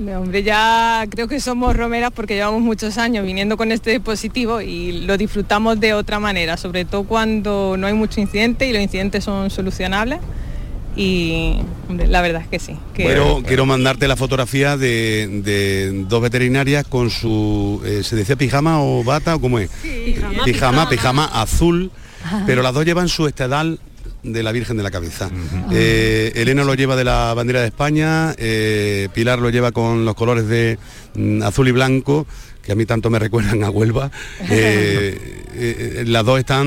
No, 0.00 0.20
hombre, 0.20 0.42
ya 0.42 1.04
creo 1.10 1.28
que 1.28 1.40
somos 1.40 1.76
romeras 1.76 2.10
porque 2.14 2.34
llevamos 2.34 2.62
muchos 2.62 2.96
años 2.96 3.24
viniendo 3.26 3.56
con 3.58 3.70
este 3.70 3.90
dispositivo 3.90 4.60
y 4.62 4.92
lo 4.92 5.18
disfrutamos 5.18 5.78
de 5.78 5.92
otra 5.92 6.18
manera, 6.18 6.56
sobre 6.56 6.86
todo 6.86 7.04
cuando 7.04 7.76
no 7.78 7.86
hay 7.86 7.92
mucho 7.92 8.18
incidente 8.20 8.66
y 8.66 8.72
los 8.72 8.80
incidentes 8.82 9.24
son 9.24 9.50
solucionables. 9.50 10.18
Y 10.96 11.56
hombre, 11.88 12.06
la 12.08 12.20
verdad 12.22 12.42
es 12.42 12.48
que 12.48 12.58
sí. 12.58 12.76
que- 12.94 13.04
Quiero, 13.04 13.42
quiero 13.46 13.66
mandarte 13.66 14.08
la 14.08 14.16
fotografía 14.16 14.76
de, 14.76 15.42
de 15.44 16.04
dos 16.08 16.20
veterinarias 16.22 16.84
con 16.86 17.10
su, 17.10 17.80
eh, 17.84 18.02
¿se 18.02 18.16
decía 18.16 18.36
pijama 18.36 18.82
o 18.82 19.04
bata 19.04 19.36
o 19.36 19.40
cómo 19.40 19.58
es? 19.58 19.70
Pijama, 19.82 20.44
pijama, 20.44 20.88
pijama 20.88 21.24
azul, 21.26 21.90
pero 22.46 22.62
las 22.62 22.74
dos 22.74 22.84
llevan 22.84 23.08
su 23.08 23.26
estadal 23.28 23.78
de 24.22 24.42
la 24.42 24.52
Virgen 24.52 24.76
de 24.76 24.82
la 24.82 24.90
Cabeza. 24.90 25.30
Eh, 25.72 26.32
Elena 26.34 26.64
lo 26.64 26.74
lleva 26.74 26.96
de 26.96 27.04
la 27.04 27.32
bandera 27.34 27.60
de 27.60 27.68
España, 27.68 28.34
eh, 28.38 29.08
Pilar 29.14 29.38
lo 29.38 29.50
lleva 29.50 29.72
con 29.72 30.04
los 30.04 30.14
colores 30.14 30.46
de 30.46 30.78
mm, 31.14 31.42
azul 31.42 31.68
y 31.68 31.72
blanco, 31.72 32.26
que 32.62 32.72
a 32.72 32.74
mí 32.74 32.86
tanto 32.86 33.10
me 33.10 33.18
recuerdan 33.18 33.64
a 33.64 33.70
Huelva. 33.70 34.10
Eh, 35.62 36.04
las 36.06 36.24
dos 36.24 36.38
están 36.38 36.64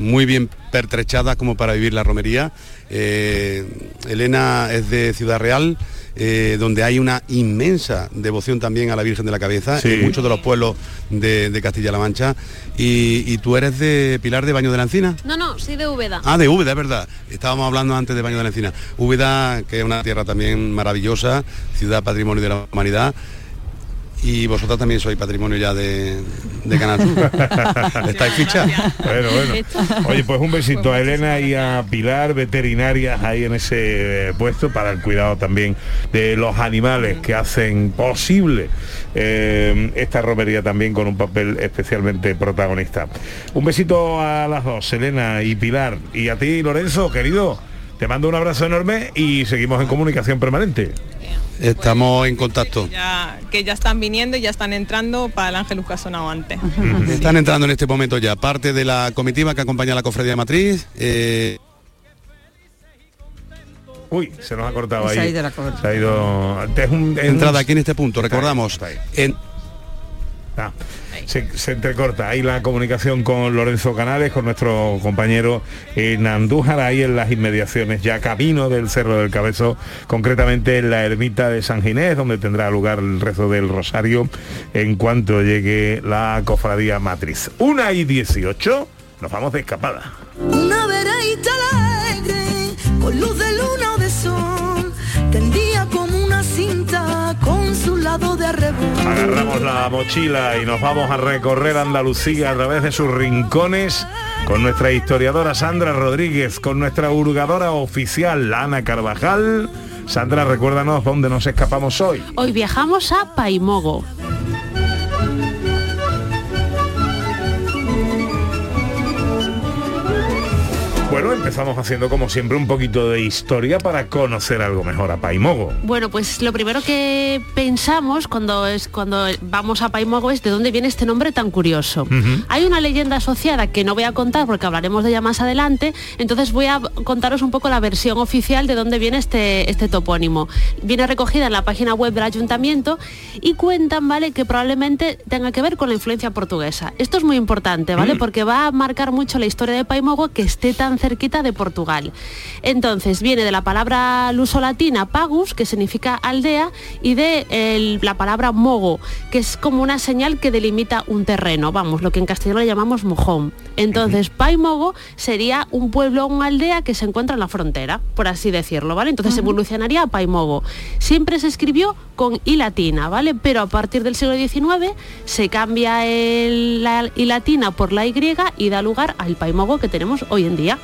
muy 0.00 0.24
bien 0.24 0.48
pertrechadas 0.70 1.36
como 1.36 1.56
para 1.56 1.74
vivir 1.74 1.92
la 1.92 2.04
romería. 2.04 2.52
Elena 2.88 4.68
es 4.70 4.88
de 4.88 5.12
Ciudad 5.12 5.40
Real, 5.40 5.76
eh, 6.16 6.56
donde 6.58 6.82
hay 6.82 6.98
una 6.98 7.22
inmensa 7.28 8.08
devoción 8.12 8.60
también 8.60 8.90
a 8.90 8.96
la 8.96 9.02
Virgen 9.02 9.24
de 9.26 9.30
la 9.32 9.38
Cabeza 9.38 9.80
Sí. 9.80 9.92
en 9.94 10.02
muchos 10.04 10.22
de 10.22 10.28
los 10.30 10.40
pueblos 10.40 10.76
de, 11.10 11.50
de 11.50 11.62
Castilla-La 11.62 11.98
Mancha. 11.98 12.34
Y, 12.76 13.24
y 13.26 13.38
tú 13.38 13.56
eres 13.56 13.78
de 13.78 14.18
Pilar 14.22 14.46
de 14.46 14.52
Baño 14.52 14.70
de 14.70 14.76
la 14.76 14.82
Encina. 14.84 15.16
No, 15.24 15.36
no, 15.36 15.58
soy 15.58 15.76
de 15.76 15.86
Úbeda. 15.86 16.20
Ah, 16.24 16.38
de 16.38 16.48
Úbeda, 16.48 16.70
es 16.70 16.76
verdad. 16.76 17.08
Estábamos 17.30 17.66
hablando 17.66 17.94
antes 17.94 18.16
de 18.16 18.22
Baño 18.22 18.36
de 18.38 18.42
la 18.44 18.48
Encina. 18.48 18.72
Úbeda, 18.98 19.62
que 19.62 19.78
es 19.78 19.84
una 19.84 20.02
tierra 20.02 20.24
también 20.24 20.72
maravillosa, 20.72 21.44
ciudad 21.76 22.02
patrimonio 22.02 22.42
de 22.42 22.48
la 22.48 22.66
humanidad. 22.72 23.14
Y 24.22 24.46
vosotros 24.46 24.78
también 24.78 25.00
sois 25.00 25.16
patrimonio 25.16 25.56
ya 25.56 25.72
de, 25.72 26.20
de 26.64 26.78
Canal 26.78 27.00
Sur. 27.00 27.18
¿Estáis 28.08 28.34
fichas? 28.34 28.70
Bueno, 29.02 29.28
bueno. 29.30 30.08
Oye, 30.08 30.24
pues 30.24 30.40
un 30.40 30.50
besito 30.50 30.92
a 30.92 31.00
Elena 31.00 31.40
y 31.40 31.54
a 31.54 31.84
Pilar, 31.88 32.34
veterinarias 32.34 33.22
ahí 33.22 33.44
en 33.44 33.54
ese 33.54 34.28
eh, 34.28 34.32
puesto 34.36 34.70
para 34.70 34.90
el 34.90 35.00
cuidado 35.00 35.36
también 35.36 35.76
de 36.12 36.36
los 36.36 36.58
animales 36.58 37.18
que 37.18 37.34
hacen 37.34 37.92
posible 37.92 38.68
eh, 39.14 39.90
esta 39.94 40.22
romería 40.22 40.62
también 40.62 40.92
con 40.92 41.06
un 41.06 41.16
papel 41.16 41.56
especialmente 41.60 42.34
protagonista. 42.34 43.08
Un 43.54 43.64
besito 43.64 44.20
a 44.20 44.46
las 44.48 44.64
dos, 44.64 44.92
Elena 44.92 45.42
y 45.42 45.54
Pilar. 45.54 45.98
Y 46.12 46.28
a 46.28 46.36
ti, 46.36 46.62
Lorenzo, 46.62 47.10
querido, 47.10 47.58
te 48.00 48.08
mando 48.08 48.28
un 48.28 48.34
abrazo 48.34 48.66
enorme 48.66 49.12
y 49.14 49.44
seguimos 49.46 49.80
en 49.80 49.86
comunicación 49.86 50.40
permanente. 50.40 50.92
Estamos 51.60 52.26
en 52.26 52.34
contacto. 52.36 52.88
ya, 52.90 53.38
que 53.50 53.62
ya 53.62 53.74
están 53.74 54.00
viniendo 54.00 54.38
y 54.38 54.40
ya 54.40 54.48
están 54.50 54.72
entrando 54.72 55.28
para 55.28 55.50
el 55.50 55.56
Ángelus 55.56 55.86
que 55.86 55.92
ha 55.92 55.96
sonado 55.98 56.30
antes. 56.30 56.58
Están 57.10 57.36
entrando 57.36 57.66
en 57.66 57.72
este 57.72 57.86
momento 57.86 58.16
ya 58.16 58.34
parte 58.36 58.72
de 58.72 58.86
la 58.86 59.12
comitiva 59.14 59.54
que 59.54 59.60
acompaña 59.60 59.92
a 59.92 59.96
la 59.96 60.02
cofradía 60.02 60.34
matriz. 60.34 60.86
eh, 60.96 61.58
Uy, 64.12 64.32
se 64.40 64.56
nos 64.56 64.66
ha 64.68 64.72
cortado 64.72 65.08
Se 65.10 65.20
ahí. 65.20 65.26
ha 65.26 65.30
ido 65.30 65.42
la 65.42 65.50
cobertura. 65.52 65.82
Se 65.82 65.88
ha 65.88 65.94
ido. 65.94 66.62
Es 66.64 66.68
un- 66.68 66.76
es 66.80 66.90
un- 66.90 67.18
entrada 67.18 67.60
aquí 67.60 67.72
en 67.72 67.78
este 67.78 67.94
punto, 67.94 68.20
recordamos. 68.22 68.72
Está 68.72 68.86
ahí. 68.86 68.96
En, 69.14 69.36
Se, 71.26 71.46
se 71.56 71.72
entrecorta 71.72 72.28
ahí 72.28 72.42
la 72.42 72.62
comunicación 72.62 73.22
con 73.22 73.54
Lorenzo 73.54 73.94
Canales, 73.94 74.32
con 74.32 74.44
nuestro 74.44 74.98
compañero 75.02 75.62
en 75.96 76.26
Andújar, 76.26 76.80
ahí 76.80 77.02
en 77.02 77.16
las 77.16 77.30
inmediaciones, 77.30 78.02
ya 78.02 78.20
camino 78.20 78.68
del 78.68 78.88
Cerro 78.88 79.18
del 79.18 79.30
Cabezo, 79.30 79.76
concretamente 80.06 80.78
en 80.78 80.90
la 80.90 81.04
ermita 81.04 81.48
de 81.48 81.62
San 81.62 81.82
Ginés, 81.82 82.16
donde 82.16 82.38
tendrá 82.38 82.70
lugar 82.70 82.98
el 82.98 83.20
rezo 83.20 83.48
del 83.48 83.68
Rosario 83.68 84.28
en 84.74 84.96
cuanto 84.96 85.42
llegue 85.42 86.00
la 86.04 86.42
cofradía 86.44 86.98
matriz. 86.98 87.50
Una 87.58 87.92
y 87.92 88.04
18, 88.04 88.88
nos 89.20 89.30
vamos 89.30 89.52
de 89.52 89.60
escapada. 89.60 90.12
De. 98.18 98.40
Agarramos 99.06 99.60
la 99.60 99.88
mochila 99.88 100.56
y 100.60 100.66
nos 100.66 100.80
vamos 100.80 101.10
a 101.10 101.16
recorrer 101.16 101.76
Andalucía 101.76 102.50
a 102.50 102.54
través 102.54 102.82
de 102.82 102.92
sus 102.92 103.10
rincones 103.10 104.06
con 104.46 104.62
nuestra 104.62 104.90
historiadora 104.90 105.54
Sandra 105.54 105.92
Rodríguez, 105.92 106.58
con 106.60 106.78
nuestra 106.78 107.10
hurgadora 107.10 107.72
oficial 107.72 108.52
Ana 108.52 108.82
Carvajal. 108.82 109.70
Sandra, 110.06 110.44
recuérdanos 110.44 111.04
dónde 111.04 111.28
nos 111.28 111.46
escapamos 111.46 112.00
hoy. 112.00 112.22
Hoy 112.34 112.52
viajamos 112.52 113.12
a 113.12 113.34
Paimogo. 113.36 114.04
Bueno, 121.20 121.34
empezamos 121.34 121.76
haciendo 121.76 122.08
como 122.08 122.30
siempre 122.30 122.56
un 122.56 122.66
poquito 122.66 123.10
de 123.10 123.20
historia 123.20 123.78
para 123.78 124.06
conocer 124.06 124.62
algo 124.62 124.84
mejor 124.84 125.10
a 125.10 125.18
Paimogo. 125.18 125.70
Bueno, 125.82 126.08
pues 126.08 126.40
lo 126.40 126.50
primero 126.50 126.80
que 126.80 127.42
pensamos 127.54 128.26
cuando 128.26 128.66
es 128.66 128.88
cuando 128.88 129.26
vamos 129.42 129.82
a 129.82 129.90
Paimogo 129.90 130.30
es 130.30 130.42
de 130.42 130.48
dónde 130.48 130.70
viene 130.70 130.88
este 130.88 131.04
nombre 131.04 131.30
tan 131.30 131.50
curioso. 131.50 132.08
Hay 132.48 132.64
una 132.64 132.80
leyenda 132.80 133.16
asociada 133.16 133.66
que 133.66 133.84
no 133.84 133.94
voy 133.94 134.04
a 134.04 134.12
contar 134.12 134.46
porque 134.46 134.64
hablaremos 134.64 135.04
de 135.04 135.10
ella 135.10 135.20
más 135.20 135.42
adelante, 135.42 135.92
entonces 136.16 136.52
voy 136.52 136.64
a 136.66 136.80
contaros 137.04 137.42
un 137.42 137.50
poco 137.50 137.68
la 137.68 137.80
versión 137.80 138.16
oficial 138.16 138.66
de 138.66 138.74
dónde 138.74 138.98
viene 138.98 139.18
este, 139.18 139.70
este 139.70 139.88
topónimo. 139.88 140.48
Viene 140.82 141.06
recogida 141.06 141.48
en 141.48 141.52
la 141.52 141.64
página 141.64 141.92
web 141.92 142.14
del 142.14 142.24
ayuntamiento 142.24 142.98
y 143.42 143.54
cuentan, 143.54 144.08
¿vale?, 144.08 144.32
que 144.32 144.46
probablemente 144.46 145.18
tenga 145.28 145.52
que 145.52 145.60
ver 145.60 145.76
con 145.76 145.90
la 145.90 145.94
influencia 145.96 146.30
portuguesa. 146.30 146.94
Esto 146.96 147.18
es 147.18 147.24
muy 147.24 147.36
importante, 147.36 147.94
¿vale? 147.94 148.16
Porque 148.16 148.42
va 148.42 148.68
a 148.68 148.72
marcar 148.72 149.12
mucho 149.12 149.38
la 149.38 149.44
historia 149.44 149.74
de 149.74 149.84
Paimogo 149.84 150.28
que 150.28 150.40
esté 150.40 150.72
tan 150.72 150.98
cerquita 151.10 151.42
de 151.42 151.52
Portugal. 151.52 152.12
Entonces, 152.62 153.20
viene 153.20 153.42
de 153.44 153.50
la 153.50 153.62
palabra 153.62 154.32
luso-latina 154.32 155.06
pagus, 155.06 155.54
que 155.54 155.66
significa 155.66 156.14
aldea, 156.14 156.70
y 157.02 157.14
de 157.14 157.46
el- 157.50 157.98
la 158.02 158.14
palabra 158.14 158.52
mogo, 158.52 159.00
que 159.32 159.38
es 159.38 159.56
como 159.56 159.82
una 159.82 159.98
señal 159.98 160.38
que 160.38 160.50
delimita 160.52 161.02
un 161.08 161.24
terreno, 161.24 161.72
vamos, 161.72 162.00
lo 162.02 162.12
que 162.12 162.20
en 162.20 162.26
castellano 162.26 162.60
le 162.60 162.66
llamamos 162.66 163.02
mojón. 163.02 163.52
Entonces, 163.76 164.30
Paimogo 164.30 164.94
sería 165.16 165.66
un 165.72 165.90
pueblo 165.90 166.24
o 166.24 166.28
una 166.28 166.46
aldea 166.46 166.82
que 166.82 166.94
se 166.94 167.04
encuentra 167.06 167.34
en 167.34 167.40
la 167.40 167.48
frontera, 167.48 168.00
por 168.14 168.28
así 168.28 168.50
decirlo, 168.52 168.94
¿vale? 168.94 169.10
Entonces 169.10 169.36
evolucionaría 169.36 170.02
a 170.02 170.06
Paimogo. 170.06 170.62
Siempre 170.98 171.40
se 171.40 171.48
escribió 171.48 171.96
con 172.14 172.38
I 172.44 172.56
latina, 172.56 173.08
¿vale? 173.08 173.34
Pero 173.34 173.62
a 173.62 173.66
partir 173.66 174.04
del 174.04 174.14
siglo 174.14 174.34
XIX 174.36 174.94
se 175.24 175.48
cambia 175.48 176.06
el- 176.06 176.84
la 176.84 177.10
I 177.16 177.24
latina 177.24 177.72
por 177.72 177.92
la 177.92 178.06
Y 178.06 178.14
y 178.58 178.68
da 178.68 178.82
lugar 178.82 179.14
al 179.18 179.34
Paimogo 179.36 179.78
que 179.78 179.88
tenemos 179.88 180.26
hoy 180.28 180.44
en 180.44 180.56
día. 180.56 180.78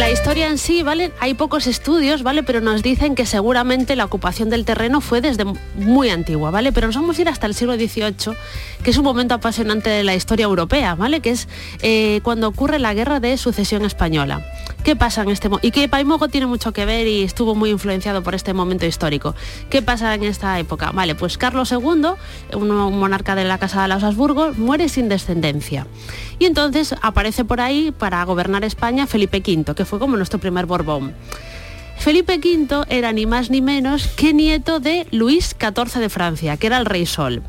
La 0.00 0.10
historia 0.10 0.46
en 0.46 0.56
sí, 0.56 0.82
¿vale? 0.82 1.12
Hay 1.20 1.34
pocos 1.34 1.66
estudios, 1.66 2.22
¿vale? 2.22 2.42
Pero 2.42 2.62
nos 2.62 2.82
dicen 2.82 3.14
que 3.14 3.26
seguramente 3.26 3.96
la 3.96 4.06
ocupación 4.06 4.48
del 4.48 4.64
terreno 4.64 5.02
fue 5.02 5.20
desde 5.20 5.44
muy 5.74 6.08
antigua, 6.08 6.50
¿vale? 6.50 6.72
Pero 6.72 6.86
nos 6.86 6.96
vamos 6.96 7.18
a 7.18 7.20
ir 7.20 7.28
hasta 7.28 7.46
el 7.46 7.54
siglo 7.54 7.74
XVIII, 7.74 8.34
que 8.82 8.90
es 8.92 8.96
un 8.96 9.04
momento 9.04 9.34
apasionante 9.34 9.90
de 9.90 10.02
la 10.02 10.14
historia 10.14 10.44
europea, 10.44 10.94
¿vale? 10.94 11.20
Que 11.20 11.32
es 11.32 11.48
eh, 11.82 12.20
cuando 12.22 12.48
ocurre 12.48 12.78
la 12.78 12.94
guerra 12.94 13.20
de 13.20 13.36
sucesión 13.36 13.84
española. 13.84 14.42
¿Qué 14.84 14.96
pasa 14.96 15.20
en 15.20 15.28
este 15.28 15.50
momento? 15.50 15.66
Y 15.66 15.70
que 15.72 15.86
Paimogo 15.88 16.28
tiene 16.28 16.46
mucho 16.46 16.72
que 16.72 16.86
ver 16.86 17.06
y 17.06 17.22
estuvo 17.22 17.54
muy 17.54 17.68
influenciado 17.68 18.22
por 18.22 18.34
este 18.34 18.54
momento 18.54 18.86
histórico. 18.86 19.34
¿Qué 19.68 19.82
pasa 19.82 20.14
en 20.14 20.24
esta 20.24 20.58
época? 20.58 20.92
Vale, 20.92 21.14
pues 21.14 21.36
Carlos 21.36 21.70
II, 21.70 22.12
un, 22.54 22.68
monarca 22.98 23.34
de 23.34 23.44
la 23.44 23.58
Casa 23.58 23.82
de 23.82 23.88
los 23.88 24.02
Habsburgo, 24.02 24.54
muere 24.56 24.88
sin 24.88 25.10
descendencia. 25.10 25.86
Y 26.38 26.46
entonces 26.46 26.94
aparece 27.02 27.44
por 27.44 27.60
ahí 27.60 27.92
para 27.92 28.24
gobernar 28.24 28.64
España 28.64 29.06
Felipe 29.06 29.42
V, 29.46 29.74
que 29.74 29.84
fue 29.90 29.98
como 29.98 30.16
nuestro 30.16 30.38
primer 30.38 30.66
Borbón. 30.66 31.14
Felipe 31.98 32.38
V 32.38 32.84
era 32.88 33.12
ni 33.12 33.26
más 33.26 33.50
ni 33.50 33.60
menos 33.60 34.06
que 34.06 34.32
nieto 34.32 34.78
de 34.78 35.04
Luis 35.10 35.56
XIV 35.58 36.00
de 36.00 36.08
Francia, 36.08 36.56
que 36.56 36.68
era 36.68 36.78
el 36.78 36.86
rey 36.86 37.06
Sol. 37.06 37.42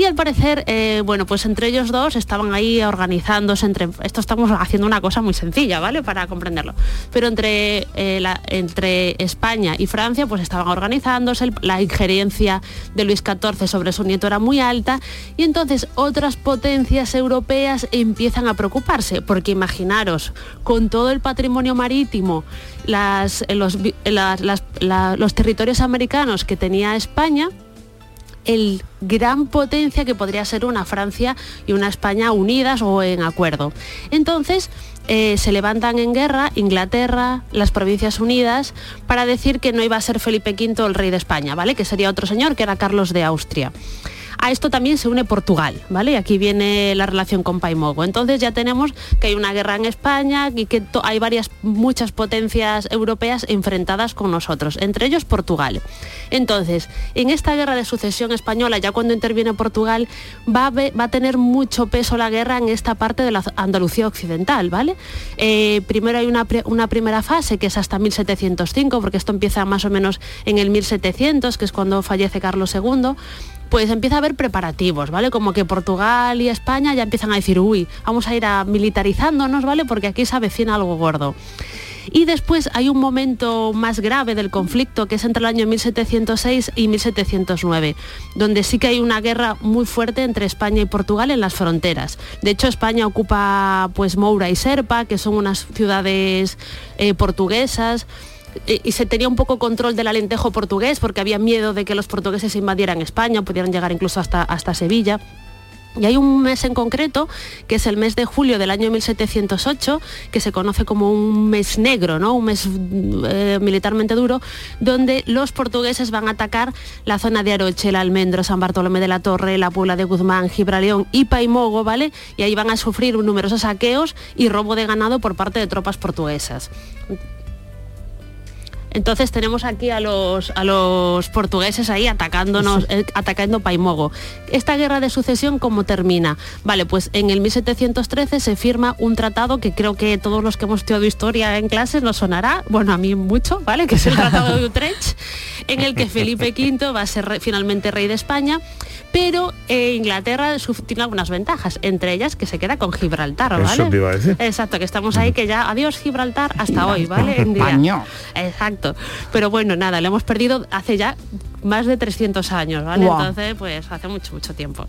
Y 0.00 0.06
al 0.06 0.14
parecer, 0.14 0.64
eh, 0.66 1.02
bueno, 1.04 1.26
pues 1.26 1.44
entre 1.44 1.66
ellos 1.66 1.92
dos 1.92 2.16
estaban 2.16 2.54
ahí 2.54 2.80
organizándose 2.80 3.66
entre. 3.66 3.90
Esto 4.02 4.20
estamos 4.20 4.50
haciendo 4.50 4.86
una 4.86 5.02
cosa 5.02 5.20
muy 5.20 5.34
sencilla, 5.34 5.78
¿vale? 5.78 6.02
Para 6.02 6.26
comprenderlo. 6.26 6.72
Pero 7.12 7.26
entre, 7.26 7.86
eh, 7.94 9.16
España 9.18 9.74
y 9.76 9.86
Francia, 9.86 10.26
pues 10.26 10.40
estaban 10.40 10.68
organizándose, 10.68 11.50
la 11.60 11.82
injerencia 11.82 12.62
de 12.94 13.04
Luis 13.04 13.22
XIV 13.22 13.68
sobre 13.68 13.92
su 13.92 14.02
nieto 14.02 14.26
era 14.26 14.38
muy 14.38 14.58
alta, 14.58 15.00
y 15.36 15.42
entonces 15.42 15.86
otras 15.96 16.36
potencias 16.36 17.14
europeas 17.14 17.86
empiezan 17.92 18.48
a 18.48 18.54
preocuparse, 18.54 19.20
porque 19.20 19.50
imaginaros, 19.50 20.32
con 20.62 20.88
todo 20.88 21.10
el 21.10 21.20
patrimonio 21.20 21.74
marítimo, 21.74 22.42
los 22.86 23.44
territorios 25.34 25.80
americanos 25.82 26.46
que 26.46 26.56
tenía 26.56 26.96
España, 26.96 27.50
el 28.44 28.82
gran 29.00 29.46
potencia 29.46 30.04
que 30.04 30.14
podría 30.14 30.44
ser 30.44 30.64
una 30.64 30.84
Francia 30.84 31.36
y 31.66 31.72
una 31.72 31.88
España 31.88 32.32
unidas 32.32 32.82
o 32.82 33.02
en 33.02 33.22
acuerdo. 33.22 33.72
Entonces, 34.10 34.70
eh, 35.08 35.36
se 35.38 35.52
levantan 35.52 35.98
en 35.98 36.12
guerra 36.12 36.52
Inglaterra, 36.54 37.42
las 37.52 37.70
Provincias 37.70 38.20
Unidas, 38.20 38.74
para 39.06 39.26
decir 39.26 39.60
que 39.60 39.72
no 39.72 39.82
iba 39.82 39.96
a 39.96 40.00
ser 40.00 40.20
Felipe 40.20 40.52
V 40.52 40.86
el 40.86 40.94
rey 40.94 41.10
de 41.10 41.16
España, 41.16 41.54
¿vale? 41.54 41.74
Que 41.74 41.84
sería 41.84 42.10
otro 42.10 42.26
señor, 42.26 42.54
que 42.54 42.62
era 42.62 42.76
Carlos 42.76 43.12
de 43.12 43.24
Austria. 43.24 43.72
A 44.42 44.50
esto 44.50 44.70
también 44.70 44.96
se 44.96 45.08
une 45.08 45.26
Portugal, 45.26 45.82
¿vale? 45.90 46.12
Y 46.12 46.14
aquí 46.14 46.38
viene 46.38 46.94
la 46.94 47.04
relación 47.04 47.42
con 47.42 47.60
Paimogo. 47.60 48.04
Entonces 48.04 48.40
ya 48.40 48.52
tenemos 48.52 48.94
que 49.20 49.26
hay 49.26 49.34
una 49.34 49.52
guerra 49.52 49.76
en 49.76 49.84
España 49.84 50.50
y 50.54 50.64
que 50.64 50.82
hay 51.02 51.18
varias, 51.18 51.50
muchas 51.62 52.10
potencias 52.10 52.88
europeas 52.90 53.44
enfrentadas 53.50 54.14
con 54.14 54.30
nosotros, 54.30 54.78
entre 54.80 55.04
ellos 55.04 55.26
Portugal. 55.26 55.82
Entonces, 56.30 56.88
en 57.14 57.28
esta 57.28 57.54
guerra 57.54 57.74
de 57.74 57.84
sucesión 57.84 58.32
española, 58.32 58.78
ya 58.78 58.92
cuando 58.92 59.12
interviene 59.12 59.52
Portugal, 59.52 60.08
va 60.48 60.72
a, 61.04 61.08
tener 61.08 61.36
mucho 61.36 61.88
peso 61.88 62.16
la 62.16 62.30
guerra 62.30 62.56
en 62.56 62.70
esta 62.70 62.94
parte 62.94 63.22
de 63.22 63.32
la 63.32 63.44
Andalucía 63.56 64.06
occidental, 64.06 64.70
¿vale? 64.70 64.96
Eh, 65.36 65.82
primero 65.86 66.16
hay 66.16 66.26
una, 66.26 66.46
una 66.64 66.86
primera 66.86 67.22
fase 67.22 67.58
que 67.58 67.66
es 67.66 67.76
hasta 67.76 67.98
1705, 67.98 69.02
porque 69.02 69.18
esto 69.18 69.32
empieza 69.32 69.66
más 69.66 69.84
o 69.84 69.90
menos 69.90 70.18
en 70.46 70.56
el 70.56 70.70
1700, 70.70 71.58
que 71.58 71.64
es 71.66 71.72
cuando 71.72 72.02
fallece 72.02 72.40
Carlos 72.40 72.74
II 72.74 73.16
pues 73.70 73.88
empieza 73.88 74.16
a 74.16 74.18
haber 74.18 74.34
preparativos, 74.34 75.10
¿vale? 75.10 75.30
Como 75.30 75.52
que 75.52 75.64
Portugal 75.64 76.42
y 76.42 76.48
España 76.48 76.94
ya 76.94 77.04
empiezan 77.04 77.32
a 77.32 77.36
decir, 77.36 77.60
uy, 77.60 77.86
vamos 78.04 78.26
a 78.26 78.34
ir 78.34 78.44
a 78.44 78.64
militarizándonos, 78.64 79.64
¿vale? 79.64 79.84
Porque 79.84 80.08
aquí 80.08 80.26
se 80.26 80.36
avecina 80.36 80.74
algo 80.74 80.96
gordo. 80.96 81.34
Y 82.12 82.24
después 82.24 82.68
hay 82.72 82.88
un 82.88 82.98
momento 82.98 83.72
más 83.72 84.00
grave 84.00 84.34
del 84.34 84.50
conflicto, 84.50 85.06
que 85.06 85.16
es 85.16 85.24
entre 85.24 85.40
el 85.40 85.46
año 85.46 85.66
1706 85.66 86.72
y 86.74 86.88
1709, 86.88 87.94
donde 88.34 88.62
sí 88.62 88.78
que 88.78 88.88
hay 88.88 89.00
una 89.00 89.20
guerra 89.20 89.56
muy 89.60 89.86
fuerte 89.86 90.24
entre 90.24 90.46
España 90.46 90.82
y 90.82 90.86
Portugal 90.86 91.30
en 91.30 91.40
las 91.40 91.54
fronteras. 91.54 92.18
De 92.42 92.50
hecho, 92.50 92.68
España 92.68 93.06
ocupa 93.06 93.90
pues 93.94 94.16
Moura 94.16 94.50
y 94.50 94.56
Serpa, 94.56 95.04
que 95.04 95.18
son 95.18 95.34
unas 95.34 95.66
ciudades 95.72 96.58
eh, 96.98 97.14
portuguesas 97.14 98.06
y 98.66 98.92
se 98.92 99.06
tenía 99.06 99.28
un 99.28 99.36
poco 99.36 99.58
control 99.58 99.96
del 99.96 100.08
alentejo 100.08 100.50
portugués 100.50 101.00
porque 101.00 101.20
había 101.20 101.38
miedo 101.38 101.74
de 101.74 101.84
que 101.84 101.94
los 101.94 102.06
portugueses 102.06 102.56
invadieran 102.56 103.00
España, 103.00 103.42
pudieran 103.42 103.72
llegar 103.72 103.92
incluso 103.92 104.20
hasta, 104.20 104.42
hasta 104.42 104.74
Sevilla. 104.74 105.20
Y 105.98 106.06
hay 106.06 106.16
un 106.16 106.40
mes 106.40 106.62
en 106.64 106.72
concreto, 106.72 107.28
que 107.66 107.74
es 107.74 107.86
el 107.86 107.96
mes 107.96 108.14
de 108.14 108.24
julio 108.24 108.60
del 108.60 108.70
año 108.70 108.90
1708, 108.92 110.00
que 110.30 110.40
se 110.40 110.52
conoce 110.52 110.84
como 110.84 111.10
un 111.10 111.50
mes 111.50 111.78
negro, 111.78 112.20
¿no? 112.20 112.32
un 112.34 112.44
mes 112.44 112.68
eh, 113.28 113.58
militarmente 113.60 114.14
duro, 114.14 114.40
donde 114.78 115.24
los 115.26 115.50
portugueses 115.50 116.12
van 116.12 116.28
a 116.28 116.32
atacar 116.32 116.72
la 117.04 117.18
zona 117.18 117.42
de 117.42 117.54
Aroche, 117.54 117.88
el 117.88 117.96
Almendro, 117.96 118.44
San 118.44 118.60
Bartolomé 118.60 119.00
de 119.00 119.08
la 119.08 119.18
Torre, 119.18 119.58
la 119.58 119.72
Puebla 119.72 119.96
de 119.96 120.04
Guzmán, 120.04 120.48
Gibraleón 120.48 121.08
y 121.10 121.24
Paimogo, 121.24 121.82
¿vale? 121.82 122.12
Y 122.36 122.44
ahí 122.44 122.54
van 122.54 122.70
a 122.70 122.76
sufrir 122.76 123.16
numerosos 123.18 123.62
saqueos 123.62 124.14
y 124.36 124.48
robo 124.48 124.76
de 124.76 124.86
ganado 124.86 125.18
por 125.18 125.34
parte 125.34 125.58
de 125.58 125.66
tropas 125.66 125.96
portuguesas. 125.96 126.70
Entonces 128.92 129.30
tenemos 129.30 129.64
aquí 129.64 129.90
a 129.90 130.00
los, 130.00 130.50
a 130.56 130.64
los 130.64 131.28
portugueses 131.28 131.90
ahí 131.90 132.06
atacándonos, 132.06 132.86
eh, 132.88 133.04
atacando 133.14 133.60
Paimogo. 133.60 134.10
Esta 134.50 134.76
guerra 134.76 135.00
de 135.00 135.10
sucesión, 135.10 135.58
¿cómo 135.58 135.84
termina? 135.84 136.36
Vale, 136.64 136.86
pues 136.86 137.10
en 137.12 137.30
el 137.30 137.40
1713 137.40 138.40
se 138.40 138.56
firma 138.56 138.96
un 138.98 139.16
tratado 139.16 139.58
que 139.58 139.72
creo 139.72 139.94
que 139.94 140.18
todos 140.18 140.42
los 140.42 140.56
que 140.56 140.64
hemos 140.64 140.80
estudiado 140.80 141.04
historia 141.04 141.56
en 141.58 141.68
clases 141.68 142.02
nos 142.02 142.16
sonará, 142.16 142.64
bueno, 142.68 142.92
a 142.92 142.98
mí 142.98 143.14
mucho, 143.14 143.60
¿vale? 143.64 143.86
Que 143.86 143.94
es 143.94 144.06
el 144.06 144.14
Tratado 144.16 144.56
de 144.56 144.64
Utrecht, 144.66 145.16
en 145.68 145.80
el 145.80 145.94
que 145.94 146.06
Felipe 146.08 146.52
V 146.56 146.92
va 146.92 147.02
a 147.02 147.06
ser 147.06 147.26
re- 147.26 147.40
finalmente 147.40 147.90
rey 147.90 148.08
de 148.08 148.14
España, 148.14 148.60
pero 149.12 149.52
eh, 149.68 149.94
Inglaterra 149.94 150.56
tiene 150.86 151.02
algunas 151.02 151.30
ventajas, 151.30 151.78
entre 151.82 152.12
ellas 152.12 152.36
que 152.36 152.46
se 152.46 152.58
queda 152.58 152.76
con 152.76 152.92
Gibraltar, 152.92 153.50
¿vale? 153.52 153.64
Eso 153.64 153.88
te 153.88 153.96
iba 153.96 154.10
a 154.10 154.14
decir. 154.14 154.36
Exacto, 154.38 154.78
que 154.78 154.84
estamos 154.84 155.16
ahí, 155.16 155.32
que 155.32 155.46
ya 155.46 155.68
adiós 155.70 155.98
Gibraltar 155.98 156.54
hasta 156.58 156.86
hoy, 156.86 157.06
¿vale? 157.06 157.40
En 157.40 157.54
día. 157.54 158.04
Exacto. 158.34 158.94
Pero 159.32 159.50
bueno, 159.50 159.76
nada, 159.76 160.00
le 160.00 160.08
hemos 160.08 160.22
perdido 160.22 160.66
hace 160.70 160.96
ya 160.96 161.16
más 161.62 161.86
de 161.86 161.96
300 161.96 162.52
años, 162.52 162.84
¿vale? 162.84 163.06
Entonces, 163.06 163.54
pues 163.58 163.90
hace 163.90 164.08
mucho, 164.08 164.32
mucho 164.32 164.54
tiempo. 164.54 164.86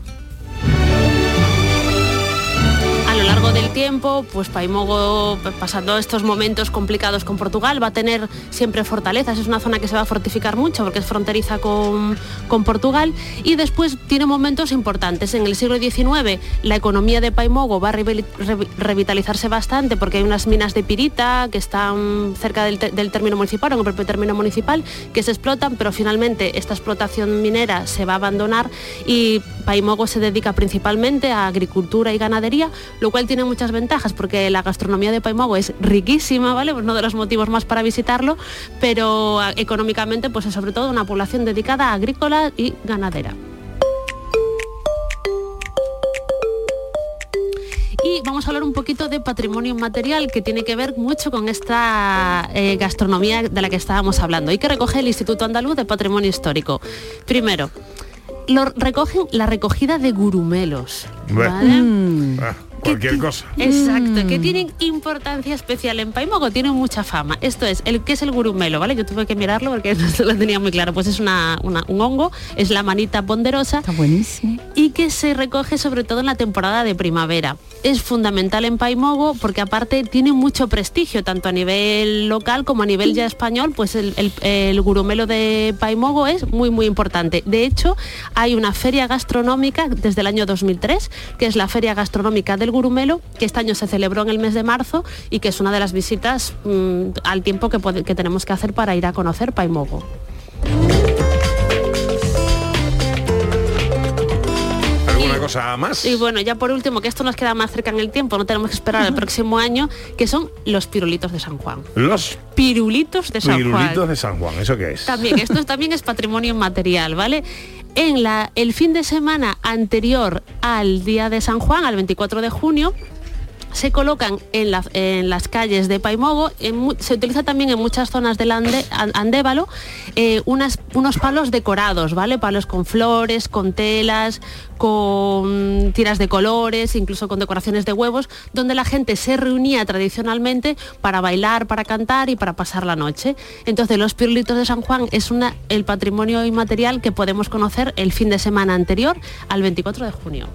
Lo 3.22 3.28
largo 3.28 3.52
del 3.52 3.70
tiempo, 3.70 4.26
pues 4.34 4.50
Paimogo, 4.50 5.38
pasando 5.60 5.96
estos 6.00 6.24
momentos 6.24 6.72
complicados 6.72 7.24
con 7.24 7.38
Portugal, 7.38 7.82
va 7.82 7.88
a 7.88 7.94
tener 7.94 8.28
siempre 8.50 8.84
fortalezas. 8.84 9.38
Es 9.38 9.46
una 9.46 9.60
zona 9.60 9.78
que 9.78 9.88
se 9.88 9.94
va 9.94 10.02
a 10.02 10.06
fortificar 10.06 10.56
mucho 10.56 10.84
porque 10.84 11.00
es 11.00 11.06
fronteriza 11.06 11.60
con, 11.60 12.18
con 12.48 12.64
Portugal. 12.64 13.14
Y 13.44 13.56
después 13.58 13.98
tiene 14.08 14.26
momentos 14.26 14.72
importantes. 14.72 15.36
En 15.36 15.46
el 15.46 15.56
siglo 15.56 15.78
XIX, 15.78 16.40
la 16.64 16.76
economía 16.76 17.22
de 17.22 17.32
Paimogo 17.32 17.80
va 17.80 17.90
a 17.90 17.94
revi- 17.94 18.26
revi- 18.40 18.68
revitalizarse 18.80 19.48
bastante 19.50 19.98
porque 19.98 20.18
hay 20.18 20.24
unas 20.24 20.48
minas 20.48 20.74
de 20.74 20.82
pirita 20.84 21.48
que 21.52 21.60
están 21.60 22.34
cerca 22.40 22.64
del, 22.66 22.80
término 23.12 23.36
municipal, 23.38 23.72
en 23.72 23.78
el 23.78 23.84
propio 23.84 24.06
término 24.06 24.34
municipal, 24.34 24.84
que 25.14 25.22
se 25.22 25.30
explotan, 25.30 25.76
pero 25.76 25.92
finalmente 25.92 26.58
esta 26.58 26.74
explotación 26.74 27.44
minera 27.44 27.86
se 27.86 28.04
va 28.06 28.14
a 28.14 28.16
abandonar 28.16 28.72
y 29.06 29.42
Paimogo 29.64 30.08
se 30.08 30.20
dedica 30.20 30.54
principalmente 30.54 31.32
a 31.32 31.46
agricultura 31.46 32.14
y 32.14 32.18
ganadería, 32.18 32.72
cual 33.12 33.28
tiene 33.28 33.44
muchas 33.44 33.72
ventajas 33.72 34.14
porque 34.14 34.50
la 34.50 34.62
gastronomía 34.62 35.12
de 35.12 35.22
Paimogo 35.22 35.56
es 35.58 35.74
riquísima, 35.80 36.54
¿vale? 36.54 36.74
Pues 36.74 36.84
uno 36.84 36.94
de 36.94 37.02
los 37.02 37.16
motivos 37.16 37.50
más 37.50 37.66
para 37.66 37.84
visitarlo, 37.84 38.38
pero 38.80 39.40
ah, 39.40 39.54
económicamente 39.56 40.30
pues 40.30 40.46
es 40.46 40.54
sobre 40.54 40.72
todo 40.72 40.90
una 40.90 41.06
población 41.06 41.46
dedicada 41.46 41.90
a 41.90 41.94
agrícola 41.94 42.52
y 42.58 42.74
ganadera. 42.84 43.36
Y 48.04 48.22
vamos 48.26 48.46
a 48.46 48.50
hablar 48.50 48.64
un 48.64 48.74
poquito 48.74 49.10
de 49.10 49.20
patrimonio 49.20 49.76
inmaterial 49.76 50.32
que 50.32 50.42
tiene 50.42 50.64
que 50.64 50.76
ver 50.76 50.98
mucho 50.98 51.30
con 51.30 51.48
esta 51.48 52.50
eh, 52.54 52.76
gastronomía 52.78 53.44
de 53.44 53.62
la 53.62 53.70
que 53.70 53.76
estábamos 53.76 54.20
hablando 54.20 54.52
y 54.52 54.58
que 54.58 54.68
recoge 54.68 55.00
el 55.00 55.08
Instituto 55.08 55.46
Andaluz 55.46 55.76
de 55.76 55.86
Patrimonio 55.86 56.28
Histórico. 56.28 56.82
Primero, 57.28 57.70
lo 58.48 58.66
recogen 58.66 59.28
la 59.32 59.46
recogida 59.46 60.00
de 60.00 60.12
gurumelos. 60.12 61.06
¿vale? 61.30 62.40
Ah, 62.42 62.56
cualquier 62.82 63.18
cosa. 63.18 63.46
Exacto, 63.58 64.28
que 64.28 64.40
tienen 64.40 64.72
importancia 64.80 65.56
especial 65.56 66.00
en 66.00 66.12
Paimogo, 66.12 66.52
tienen 66.52 66.74
mucha 66.74 67.04
fama. 67.04 67.38
Esto 67.42 67.66
es, 67.66 67.82
el 67.86 68.04
que 68.04 68.14
es 68.14 68.22
el 68.22 68.32
gurumelo, 68.32 68.80
¿vale? 68.80 68.96
Yo 68.96 69.06
tuve 69.06 69.26
que 69.26 69.36
mirarlo 69.36 69.72
porque 69.72 69.96
no 69.96 70.10
se 70.10 70.26
lo 70.26 70.36
tenía 70.36 70.60
muy 70.60 70.72
claro. 70.72 70.94
Pues 70.94 71.08
es 71.08 71.20
una, 71.20 71.58
una- 71.64 71.84
un 71.88 72.02
hongo, 72.02 72.32
es 72.56 72.70
la 72.70 72.84
manita 72.84 73.22
ponderosa. 73.22 73.80
Está 73.80 73.92
buenísimo. 73.92 74.62
Y 74.76 74.90
que 74.92 75.10
se 75.10 75.34
recoge 75.34 75.78
sobre 75.78 76.04
todo 76.04 76.20
en 76.20 76.26
la 76.26 76.36
temporada 76.36 76.84
de 76.84 76.96
primavera. 76.96 77.58
Es 77.84 78.02
fundamental 78.02 78.66
en 78.66 78.78
Paimogo 78.78 79.36
porque 79.40 79.62
aparte 79.62 80.04
tiene 80.04 80.34
mucho 80.34 80.68
prestigio, 80.68 81.24
tanto 81.24 81.50
a 81.50 81.52
nivel 81.52 82.28
local 82.28 82.64
como 82.66 82.84
a 82.84 82.86
nivel 82.86 83.14
ya 83.14 83.26
español, 83.26 83.74
pues 83.76 83.96
el, 83.96 84.14
el- 84.18 84.32
el 84.42 84.82
gurumelo 84.82 85.28
de 85.28 85.74
Paimogo 85.80 86.28
es 86.28 86.48
muy 86.52 86.70
muy 86.70 86.86
importante. 86.86 87.44
De 87.46 87.66
hecho, 87.66 87.96
hay 88.36 88.56
una 88.56 88.74
feria 88.74 89.08
gastronómica 89.08 89.88
desde 89.90 90.22
el 90.22 90.28
año 90.28 90.46
2003, 90.46 91.10
que 91.38 91.46
es 91.46 91.56
la 91.56 91.68
Feria 91.68 91.94
Gastronómica 91.94 92.58
del 92.58 92.71
Gurumelo, 92.72 93.22
que 93.38 93.46
este 93.46 93.60
año 93.60 93.76
se 93.76 93.88
celebró 93.88 94.22
en 94.24 94.30
el 94.30 94.40
mes 94.40 94.54
de 94.54 94.64
marzo 94.64 95.04
y 95.30 95.40
que 95.40 95.50
es 95.50 95.60
una 95.60 95.72
de 95.72 95.80
las 95.80 95.94
visitas 95.94 96.54
mm, 96.64 97.10
al 97.24 97.44
tiempo 97.44 97.70
que, 97.70 98.04
que 98.04 98.16
tenemos 98.16 98.46
que 98.46 98.54
hacer 98.54 98.74
para 98.74 98.96
ir 98.96 99.06
a 99.06 99.14
conocer 99.14 99.54
Paimogo. 99.54 100.04
Cosa 105.54 105.78
más? 105.78 106.06
Y 106.06 106.16
bueno, 106.16 106.40
ya 106.42 106.56
por 106.56 106.72
último, 106.72 107.02
que 107.02 107.08
esto 107.08 107.24
nos 107.24 107.36
queda 107.36 107.54
más 107.54 107.72
cerca 107.72 107.90
en 107.92 108.00
el 108.00 108.10
tiempo, 108.12 108.38
no 108.38 108.46
tenemos 108.46 108.70
que 108.70 108.76
esperar 108.76 109.04
al 109.04 109.14
próximo 109.16 109.58
año, 109.58 109.90
que 110.18 110.28
son 110.28 110.50
los 110.66 110.88
pirulitos 110.88 111.32
de 111.32 111.40
San 111.40 111.58
Juan. 111.58 111.82
Los 111.96 112.38
Pirulitos 112.56 113.32
de 113.32 113.42
San 113.42 113.58
pirulitos 113.58 113.96
Juan. 113.96 114.08
de 114.10 114.16
San 114.16 114.40
Juan, 114.40 114.56
¿eso 114.60 114.78
qué 114.78 114.92
es? 114.92 115.06
También, 115.06 115.40
esto 115.40 115.60
es- 115.60 115.66
también 115.72 115.92
es 115.94 116.02
patrimonio 116.04 116.52
inmaterial, 116.52 117.16
¿vale? 117.16 117.44
En 117.96 118.24
la, 118.24 118.52
el 118.56 118.74
fin 118.74 118.94
de 118.94 119.04
semana 119.04 119.58
anterior 119.64 120.44
al 120.62 121.04
día 121.04 121.30
de 121.30 121.42
San 121.42 121.60
Juan, 121.60 121.84
al 121.86 121.96
24 121.96 122.42
de 122.42 122.50
junio, 122.50 122.94
se 123.74 123.92
colocan 123.92 124.40
en, 124.54 124.72
la- 124.72 124.84
en 124.94 125.30
las 125.30 125.48
calles 125.48 125.88
de 125.88 126.00
Paimogo, 126.00 126.52
se 127.00 127.14
utiliza 127.14 127.44
también 127.44 127.70
en 127.70 127.80
muchas 127.80 128.10
zonas 128.10 128.38
del 128.38 128.52
Ande- 128.52 128.86
An- 128.92 129.12
Andévalo, 129.14 129.68
eh, 130.16 130.42
unos 130.46 130.78
palos 131.22 131.52
decorados, 131.52 132.14
¿vale? 132.14 132.38
Palos 132.38 132.66
con 132.66 132.86
flores, 132.86 133.48
con 133.48 133.74
telas, 133.74 134.42
con 134.78 135.92
tiras 135.94 136.18
de 136.18 136.28
colores, 136.28 136.96
incluso 136.96 137.28
con 137.28 137.40
decoraciones 137.40 137.86
de 137.86 137.94
huevos, 137.94 138.30
donde 138.54 138.74
la 138.76 138.84
gente 138.86 139.16
se 139.16 139.38
reunía 139.38 139.86
tradicionalmente 139.86 140.76
para 141.02 141.22
bailar, 141.22 141.68
para 141.68 141.84
cantar 141.86 142.30
y 142.30 142.36
para 142.36 142.54
pasar 142.54 142.86
la 142.86 142.96
noche. 142.96 143.36
Entonces 143.66 143.98
los 143.98 144.14
pirulitos 144.14 144.58
de 144.58 144.66
San 144.66 144.82
Juan 144.82 145.08
es 145.12 145.30
el 145.70 145.86
patrimonio 145.86 146.44
inmaterial 146.46 147.00
que 147.02 147.12
podemos 147.12 147.48
conocer 147.48 147.94
el 147.96 148.12
fin 148.12 148.30
de 148.30 148.38
semana 148.40 148.74
anterior 148.76 149.18
al 149.50 149.62
24 149.62 150.06
de 150.06 150.12
junio. 150.12 150.48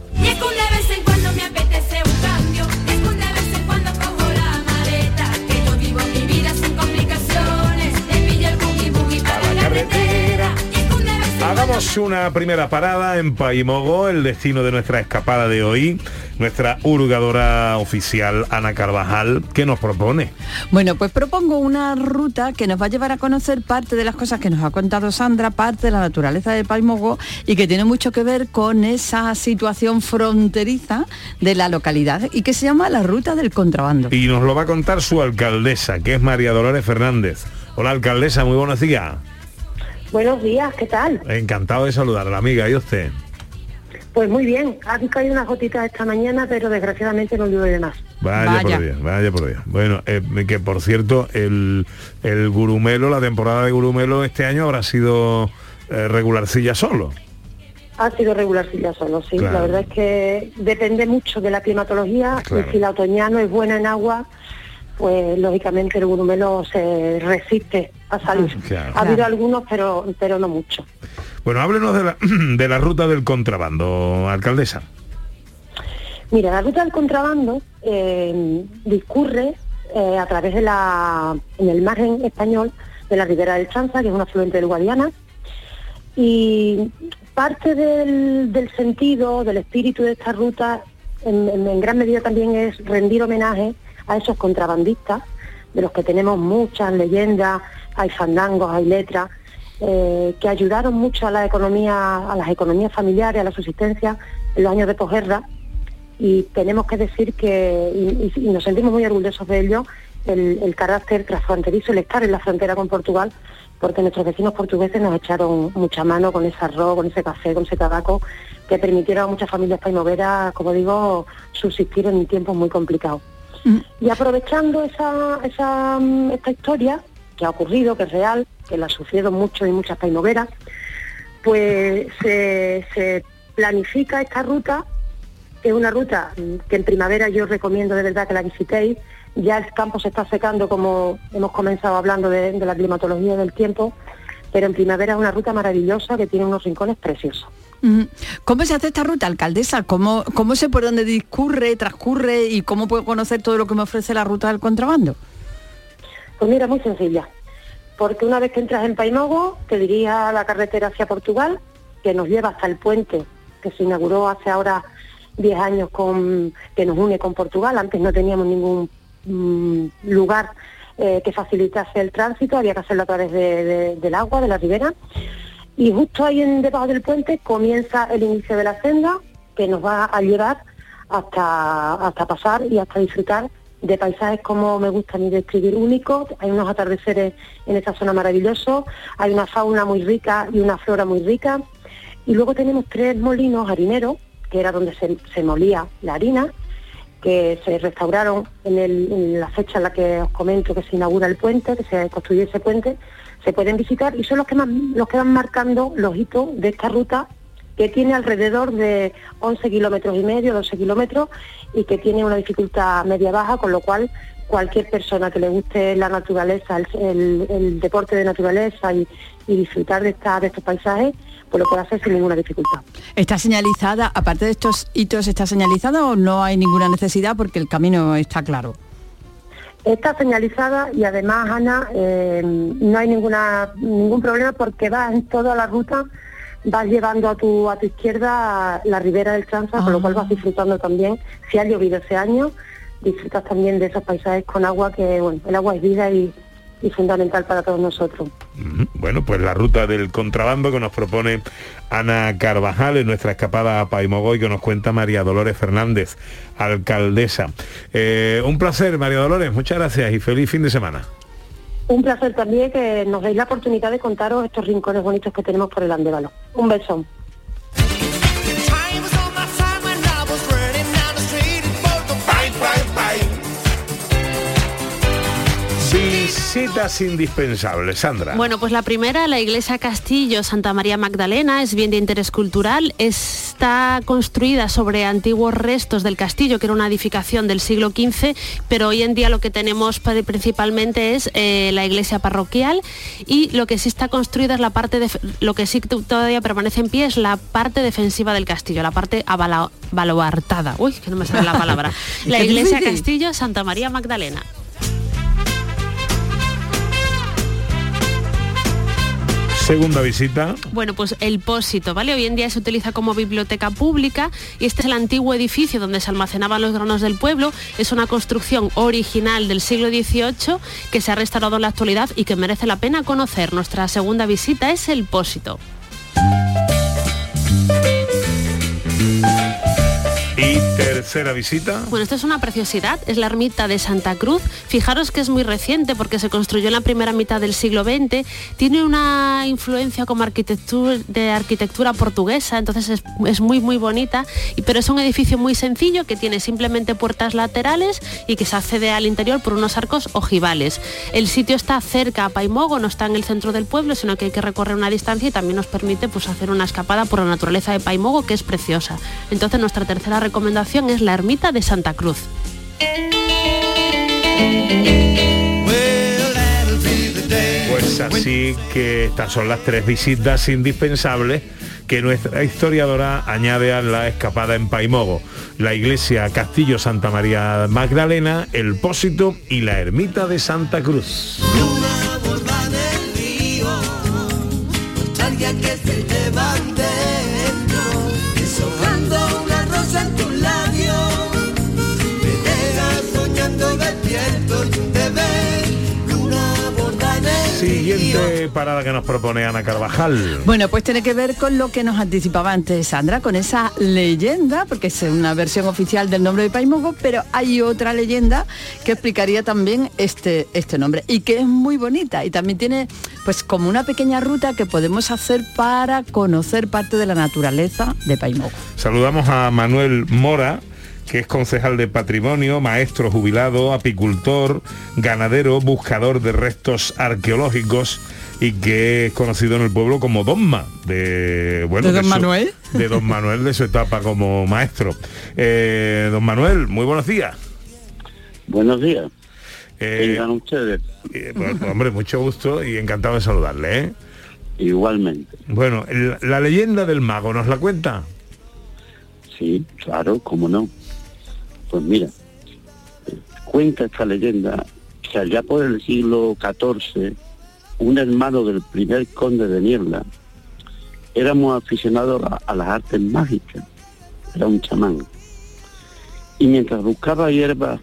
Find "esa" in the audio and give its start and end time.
28.83-29.33, 124.85-125.99, 187.77-187.93, 403.37-403.73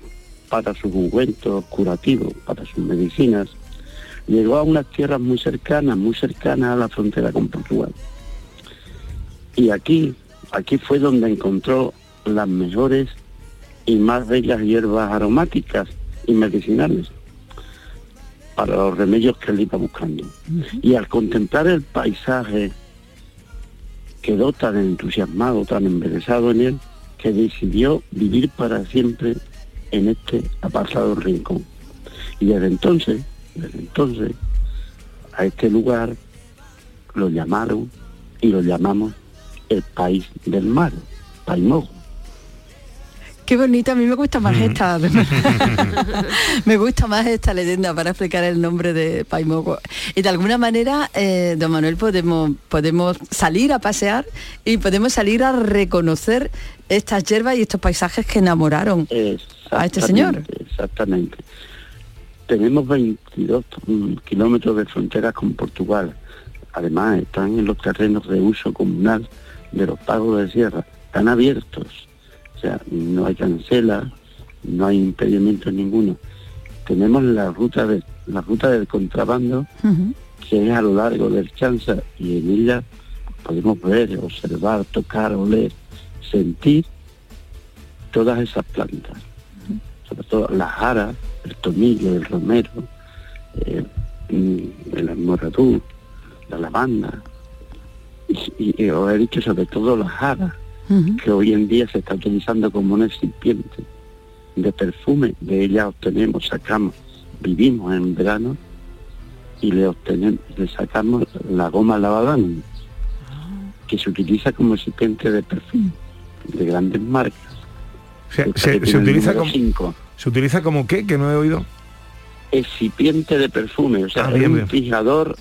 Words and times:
para 0.50 0.74
sus 0.74 0.94
ungüentos 0.94 1.66
curativos, 1.66 2.34
para 2.46 2.66
sus 2.66 2.78
medicinas, 2.80 3.50
llegó 4.28 4.58
a 4.58 4.64
unas 4.64 4.86
tierras 4.92 5.20
muy 5.20 5.38
cercanas, 5.38 5.98
muy 5.98 6.14
cercanas 6.14 6.72
a 6.72 6.76
la 6.76 6.90
frontera 6.90 7.32
con 7.32 7.48
Portugal. 7.48 7.94
Y 9.56 9.70
aquí, 9.70 10.16
aquí 10.52 10.78
fue 10.78 11.00
donde 11.00 11.32
encontró 11.32 11.94
las 12.26 12.48
mejores 12.48 13.10
y 13.86 13.96
más 13.96 14.28
bellas 14.28 14.62
hierbas 14.62 15.12
aromáticas 15.12 15.88
y 16.26 16.34
medicinales 16.34 17.12
para 18.56 18.76
los 18.76 18.98
remedios 18.98 19.38
que 19.38 19.52
él 19.52 19.62
iba 19.62 19.78
buscando. 19.78 20.26
Y 20.82 20.96
al 20.96 21.08
contemplar 21.08 21.68
el 21.68 21.82
paisaje, 21.82 22.72
quedó 24.22 24.54
tan 24.54 24.78
entusiasmado, 24.78 25.66
tan 25.66 25.86
embelesado 25.86 26.52
en 26.52 26.62
él, 26.62 26.80
que 27.18 27.32
decidió 27.32 28.04
vivir 28.12 28.50
para 28.50 28.86
siempre 28.86 29.36
en 29.92 30.10
este 30.10 30.44
apartado 30.62 31.16
rincón. 31.16 31.64
Y 32.40 32.48
desde 32.48 32.68
entonces, 32.68 33.24
desde 33.56 33.80
entonces, 33.80 34.32
a 35.34 35.46
este 35.46 35.70
lugar 35.70 36.16
lo 37.16 37.30
llamaron 37.30 37.90
y 38.42 38.48
lo 38.48 38.62
llamamos 38.62 39.14
el 39.70 39.82
país 39.82 40.26
del 40.46 40.66
mar, 40.66 40.92
Paimogo. 41.46 41.90
Qué 43.46 43.58
bonita, 43.58 43.92
a 43.92 43.96
mí 43.96 44.06
me 44.06 44.16
gusta 44.16 44.40
más 44.40 44.56
esta. 44.58 45.00
me 46.66 46.78
gusta 46.78 47.08
más 47.08 47.28
esta 47.28 47.54
leyenda 47.54 47.94
para 47.94 48.12
explicar 48.12 48.44
el 48.44 48.62
nombre 48.62 48.94
de 48.94 49.26
Paimogo. 49.26 49.80
Y 50.16 50.22
de 50.22 50.30
alguna 50.30 50.58
manera, 50.58 51.10
eh, 51.14 51.56
don 51.58 51.72
Manuel, 51.72 51.98
podemos, 51.98 52.52
podemos 52.70 53.18
salir 53.32 53.74
a 53.74 53.80
pasear 53.80 54.26
y 54.64 54.78
podemos 54.78 55.14
salir 55.14 55.44
a 55.44 55.52
reconocer 55.52 56.52
estas 56.88 57.24
hierbas 57.26 57.58
y 57.58 57.64
estos 57.64 57.82
paisajes 57.82 58.26
que 58.26 58.40
enamoraron 58.40 59.08
a 59.72 59.86
este 59.86 60.02
señor. 60.02 60.44
Exactamente. 60.60 61.38
Tenemos 62.48 62.88
22 62.88 63.66
mm, 63.88 64.14
kilómetros 64.26 64.78
de 64.78 64.86
frontera 64.86 65.34
con 65.34 65.54
Portugal. 65.54 66.16
Además, 66.74 67.20
están 67.20 67.60
en 67.60 67.66
los 67.66 67.78
terrenos 67.78 68.28
de 68.28 68.40
uso 68.40 68.74
comunal 68.74 69.28
de 69.72 69.86
los 69.86 70.00
pagos 70.00 70.42
de 70.42 70.52
sierra. 70.52 70.86
Están 71.08 71.28
abiertos. 71.28 72.08
Sea, 72.64 72.80
no 72.90 73.26
hay 73.26 73.36
cancela, 73.36 74.10
no 74.64 74.86
hay 74.86 74.98
impedimento 74.98 75.70
ninguno. 75.70 76.16
Tenemos 76.88 77.22
la 77.22 77.52
ruta 77.52 77.86
de 77.86 78.02
la 78.26 78.40
ruta 78.40 78.70
del 78.70 78.88
contrabando 78.88 79.68
que 80.50 80.66
es 80.66 80.74
a 80.74 80.82
lo 80.82 80.94
largo 80.94 81.30
del 81.30 81.52
Chanza 81.54 81.98
y 82.18 82.38
en 82.38 82.50
ella 82.52 82.84
podemos 83.44 83.82
ver, 83.82 84.18
observar, 84.18 84.86
tocar, 84.86 85.34
oler, 85.34 85.74
sentir 86.32 86.86
todas 88.12 88.40
esas 88.40 88.64
plantas, 88.68 89.18
sobre 90.08 90.24
todo 90.24 90.48
la 90.48 90.70
jara, 90.70 91.14
el 91.44 91.56
tomillo, 91.58 92.16
el 92.16 92.24
romero, 92.24 92.72
eh, 93.66 93.84
mm, 94.30 94.96
el 94.98 95.10
almoradú, 95.10 95.82
la 96.48 96.60
lavanda, 96.60 97.22
y, 98.30 98.86
y 98.86 98.90
os 98.90 99.12
he 99.12 99.18
dicho 99.18 99.42
sobre 99.42 99.66
todo 99.66 99.98
la 99.98 100.08
jara, 100.08 100.56
que 101.24 101.32
hoy 101.32 101.54
en 101.54 101.68
día 101.68 101.88
se 101.88 102.00
está 102.00 102.16
utilizando 102.16 102.70
como 102.72 102.94
un 102.96 103.02
recipiente 103.02 103.84
de 104.56 104.72
perfume, 104.72 105.34
de 105.42 105.64
ella 105.64 105.88
obtenemos, 105.88 106.48
sacamos, 106.48 106.94
vivimos 107.42 107.94
en 107.96 108.14
verano 108.14 108.56
y 109.62 109.72
le 109.72 109.88
obtenemos, 109.88 110.40
le 110.58 110.68
sacamos 110.68 111.24
la 111.50 111.70
goma 111.70 111.98
lavadán, 111.98 112.62
que 113.88 113.98
se 113.98 114.10
utiliza 114.10 114.52
como 114.52 114.76
recipiente 114.76 115.32
de 115.32 115.42
perfume 115.42 115.90
de 116.48 116.66
grandes 116.66 117.02
marcas. 117.02 117.40
Se, 118.30 118.42
Esta 118.50 118.86
se- 118.86 118.98
utiliza 118.98 119.34
como, 119.34 119.50
cinco. 119.52 119.96
¿Se 120.18 120.30
utiliza 120.30 120.62
como 120.62 120.86
qué? 120.86 121.06
Que 121.08 121.18
no 121.18 121.32
he 121.32 121.36
oído. 121.36 121.66
Excipiente 122.52 123.38
de 123.38 123.50
perfume, 123.50 124.06
o 124.06 124.10
sea, 124.10 124.26
Ah, 124.26 124.32
bien, 124.32 124.52
un 124.52 124.56
bien. 124.58 124.68
fijador 124.68 125.36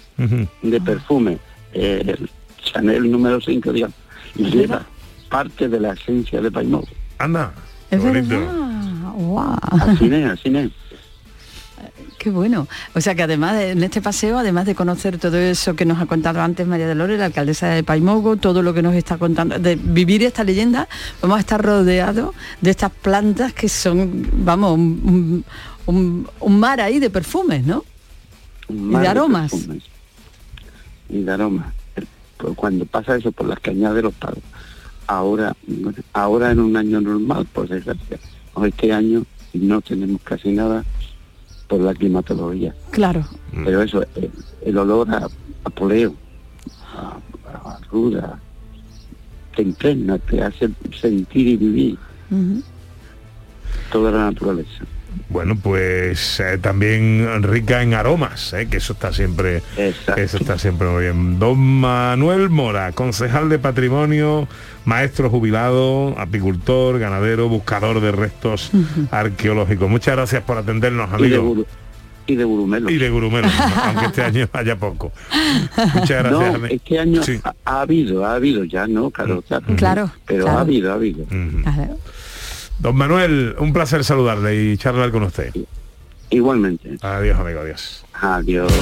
de 0.63 0.81
perfume, 0.81 1.39
eh, 1.75 2.03
el 2.19 2.31
Chanel 2.63 3.11
número 3.11 3.41
5, 3.41 3.73
digamos, 3.73 3.97
y 4.37 4.45
lleva 4.45 4.87
parte 5.33 5.69
de 5.69 5.81
la 5.81 5.95
esencia 5.95 6.41
de 6.41 6.51
Paimó. 6.51 6.85
Anda, 7.19 7.53
Es 7.91 8.01
bonito. 8.03 8.37
Guau. 9.17 9.57
Así 9.81 10.07
es, 10.07 10.31
así 10.31 10.57
es. 10.57 10.71
Qué 12.19 12.31
bueno. 12.31 12.69
O 12.95 13.01
sea 13.01 13.15
que 13.17 13.23
además 13.25 13.55
de- 13.57 13.71
en 13.71 13.83
este 13.83 14.01
paseo, 14.01 14.39
además 14.39 14.67
de 14.67 14.75
conocer 14.77 15.19
todo 15.19 15.37
eso 15.39 15.75
que 15.75 15.85
nos 15.85 16.01
ha 16.01 16.07
contado 16.07 16.41
antes 16.41 16.67
María 16.69 16.87
Dolores, 16.87 17.19
la 17.19 17.25
alcaldesa 17.27 17.69
de 17.69 17.83
Paimogo, 17.83 18.37
todo 18.37 18.63
lo 18.63 18.73
que 18.75 18.83
nos 18.83 18.95
está 18.95 19.17
contando, 19.19 19.59
de 19.59 19.75
vivir 19.77 20.23
esta 20.23 20.45
leyenda, 20.45 20.89
vamos 21.21 21.39
a 21.39 21.41
estar 21.41 21.61
rodeados 21.61 22.35
de 22.61 22.71
estas 22.71 22.91
plantas 22.93 23.53
que 23.55 23.69
son, 23.69 24.29
vamos, 24.45 24.75
un, 24.75 25.45
un- 25.87 26.29
un 26.41 26.61
mar 26.61 26.81
ahí 26.81 27.01
de 27.01 27.11
perfumes, 27.11 27.65
¿no? 27.67 27.85
Un 28.69 28.93
Y 28.93 28.97
de 28.99 29.09
aromas. 29.09 29.51
perfumes. 29.51 29.83
Y 31.09 31.23
de 31.23 31.33
aromas. 31.33 31.75
Cuando 32.57 32.85
pasa 32.87 33.17
eso 33.17 33.31
por 33.33 33.47
las 33.47 33.59
cañadas 33.61 33.97
de 33.97 34.03
los 34.03 34.15
pagos, 34.15 34.39
ahora, 35.19 35.55
ahora 36.13 36.51
en 36.51 36.61
un 36.61 36.77
año 36.77 37.01
normal, 37.01 37.47
por 37.53 37.69
desgracia, 37.69 38.19
este 38.65 38.93
año 38.93 39.25
no 39.55 39.81
tenemos 39.81 40.21
casi 40.23 40.53
nada 40.53 40.85
por 41.69 41.81
la 41.81 41.95
climatología. 41.95 42.75
Claro. 42.91 43.25
Pero 43.65 43.83
eso, 43.83 44.03
el, 44.15 44.31
el 44.65 44.79
olor 44.79 45.11
a, 45.11 45.29
a 45.65 45.71
poleo, 45.71 46.15
a, 46.95 47.19
a 47.69 47.79
ruda, 47.91 48.39
te 49.55 49.63
impregna, 49.63 50.19
te 50.19 50.43
hace 50.43 50.71
sentir 51.01 51.49
y 51.49 51.57
vivir 51.57 51.99
toda 53.91 54.11
la 54.11 54.31
naturaleza. 54.31 54.85
Bueno, 55.33 55.57
pues 55.57 56.39
eh, 56.41 56.59
también 56.61 57.43
rica 57.43 57.83
en 57.83 57.95
aromas, 57.95 58.53
eh, 58.53 58.69
que 58.71 58.77
eso 58.77 58.93
está 58.93 59.13
siempre, 59.13 59.63
eso 60.17 60.37
está 60.37 60.59
siempre 60.59 60.89
muy 60.89 61.03
bien. 61.05 61.39
Don 61.39 61.59
Manuel 61.59 62.51
Mora, 62.51 62.93
concejal 62.93 63.49
de 63.49 63.59
patrimonio, 63.59 64.47
maestro 64.85 65.31
jubilado, 65.31 66.15
apicultor, 66.19 66.99
ganadero, 66.99 67.49
buscador 67.49 68.01
de 68.01 68.13
restos 68.13 68.71
arqueológicos. 69.11 69.89
Muchas 69.89 70.17
gracias 70.17 70.43
por 70.43 70.59
atendernos, 70.59 71.09
Y 71.19 71.29
de, 71.29 71.37
amigo. 71.37 71.43
guru- 71.55 71.67
y 72.27 72.37
de 72.37 72.45
gurumelo. 72.45 72.91
Y 72.91 72.99
de 72.99 73.11
gurumelo, 73.11 73.49
aunque 73.85 74.07
este 74.07 74.23
año 74.23 74.49
haya 74.53 74.77
poco. 74.77 75.13
Muchas 75.95 76.25
gracias. 76.25 76.61
No, 76.61 76.67
este 76.67 76.99
año 76.99 77.23
Sí. 77.23 77.41
ha, 77.43 77.55
ha 77.65 77.81
habido, 77.81 78.25
ha 78.25 78.35
habido 78.35 78.65
ya, 78.65 78.87
¿no? 78.87 79.11
Claro, 79.11 79.43
claro. 79.43 79.65
Claro, 79.77 80.13
Pero 80.27 80.45
claro. 80.45 80.59
ha 80.59 80.61
habido, 80.61 80.93
ha 80.93 80.95
habido. 80.95 81.25
Claro. 81.27 81.97
Don 82.79 82.97
Manuel, 82.97 83.55
un 83.59 83.73
placer 83.73 84.05
saludarle 84.05 84.55
y 84.55 84.77
charlar 84.77 85.11
con 85.11 85.23
usted. 85.23 85.53
Igualmente. 86.31 86.97
Adiós, 87.03 87.39
amigo, 87.39 87.61
adiós. 87.61 88.05
Adiós. 88.15 88.73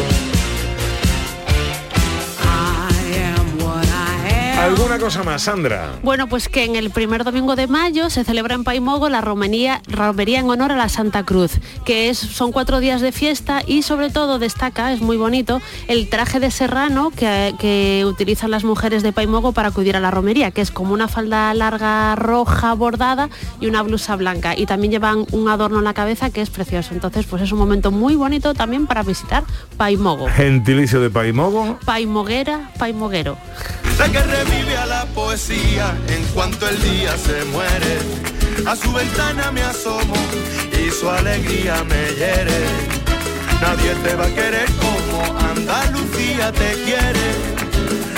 ¿Alguna 4.61 4.99
cosa 4.99 5.23
más, 5.23 5.43
Sandra? 5.43 5.99
Bueno, 6.03 6.29
pues 6.29 6.51
que 6.51 6.65
en 6.65 6.77
el 6.77 6.91
primer 6.91 7.25
domingo 7.25 7.57
de 7.57 7.67
mayo 7.67 8.11
se 8.11 8.25
celebra 8.25 8.55
en 8.55 8.63
Paimogo 8.63 9.09
la 9.09 9.23
romería, 9.23 9.81
romería 9.89 10.39
en 10.39 10.51
honor 10.51 10.73
a 10.73 10.77
la 10.77 10.91
Santa 10.91 11.25
Cruz, 11.25 11.53
que 11.87 12.11
es, 12.11 12.19
son 12.19 12.53
cuatro 12.53 12.79
días 12.79 13.01
de 13.01 13.11
fiesta 13.11 13.63
y 13.67 13.81
sobre 13.83 14.11
todo 14.11 14.39
destaca, 14.39 14.93
es 14.93 15.01
muy 15.01 15.17
bonito, 15.17 15.63
el 15.89 16.11
traje 16.11 16.41
de 16.41 16.51
serrano 16.51 17.11
que, 17.11 17.55
que 17.59 18.05
utilizan 18.07 18.51
las 18.51 18.63
mujeres 18.63 19.03
de 19.03 19.13
Paimogo 19.13 19.53
para 19.53 19.69
acudir 19.69 19.97
a 19.97 20.01
la 20.01 20.11
romería, 20.11 20.51
que 20.51 20.61
es 20.61 20.71
como 20.71 20.93
una 20.93 21.09
falda 21.09 21.55
larga 21.55 22.15
roja 22.17 22.75
bordada 22.75 23.31
y 23.61 23.67
una 23.67 23.81
blusa 23.83 24.15
blanca. 24.17 24.55
Y 24.57 24.67
también 24.67 24.93
llevan 24.93 25.25
un 25.33 25.49
adorno 25.49 25.79
en 25.79 25.85
la 25.85 25.95
cabeza 25.95 26.29
que 26.29 26.43
es 26.43 26.51
precioso. 26.51 26.93
Entonces, 26.93 27.25
pues 27.25 27.43
es 27.43 27.51
un 27.51 27.59
momento 27.59 27.91
muy 27.91 28.15
bonito 28.15 28.53
también 28.53 28.87
para 28.87 29.03
visitar 29.03 29.43
Paimogo. 29.79 30.29
Gentilicio 30.29 31.01
de 31.01 31.09
Paimogo. 31.09 31.79
Paimoguera, 31.87 32.71
Paimoguero. 32.79 33.39
Sé 34.51 34.57
que 34.57 34.63
revive 34.63 34.77
a 34.77 34.87
la 34.87 35.07
poesía 35.07 35.97
en 36.09 36.25
cuanto 36.35 36.69
el 36.69 36.81
día 36.83 37.17
se 37.17 37.45
muere. 37.47 37.99
A 38.67 38.77
su 38.77 38.93
ventana 38.93 39.51
me 39.53 39.63
asomo 39.63 40.15
y 40.73 40.91
su 40.91 41.09
alegría 41.09 41.85
me 41.85 42.15
hiere. 42.15 42.65
Nadie 43.61 43.95
te 44.03 44.15
va 44.15 44.25
a 44.25 44.35
querer 44.35 44.69
como 44.81 45.39
Andalucía 45.39 46.53
te 46.53 46.73
quiere. 46.85 47.27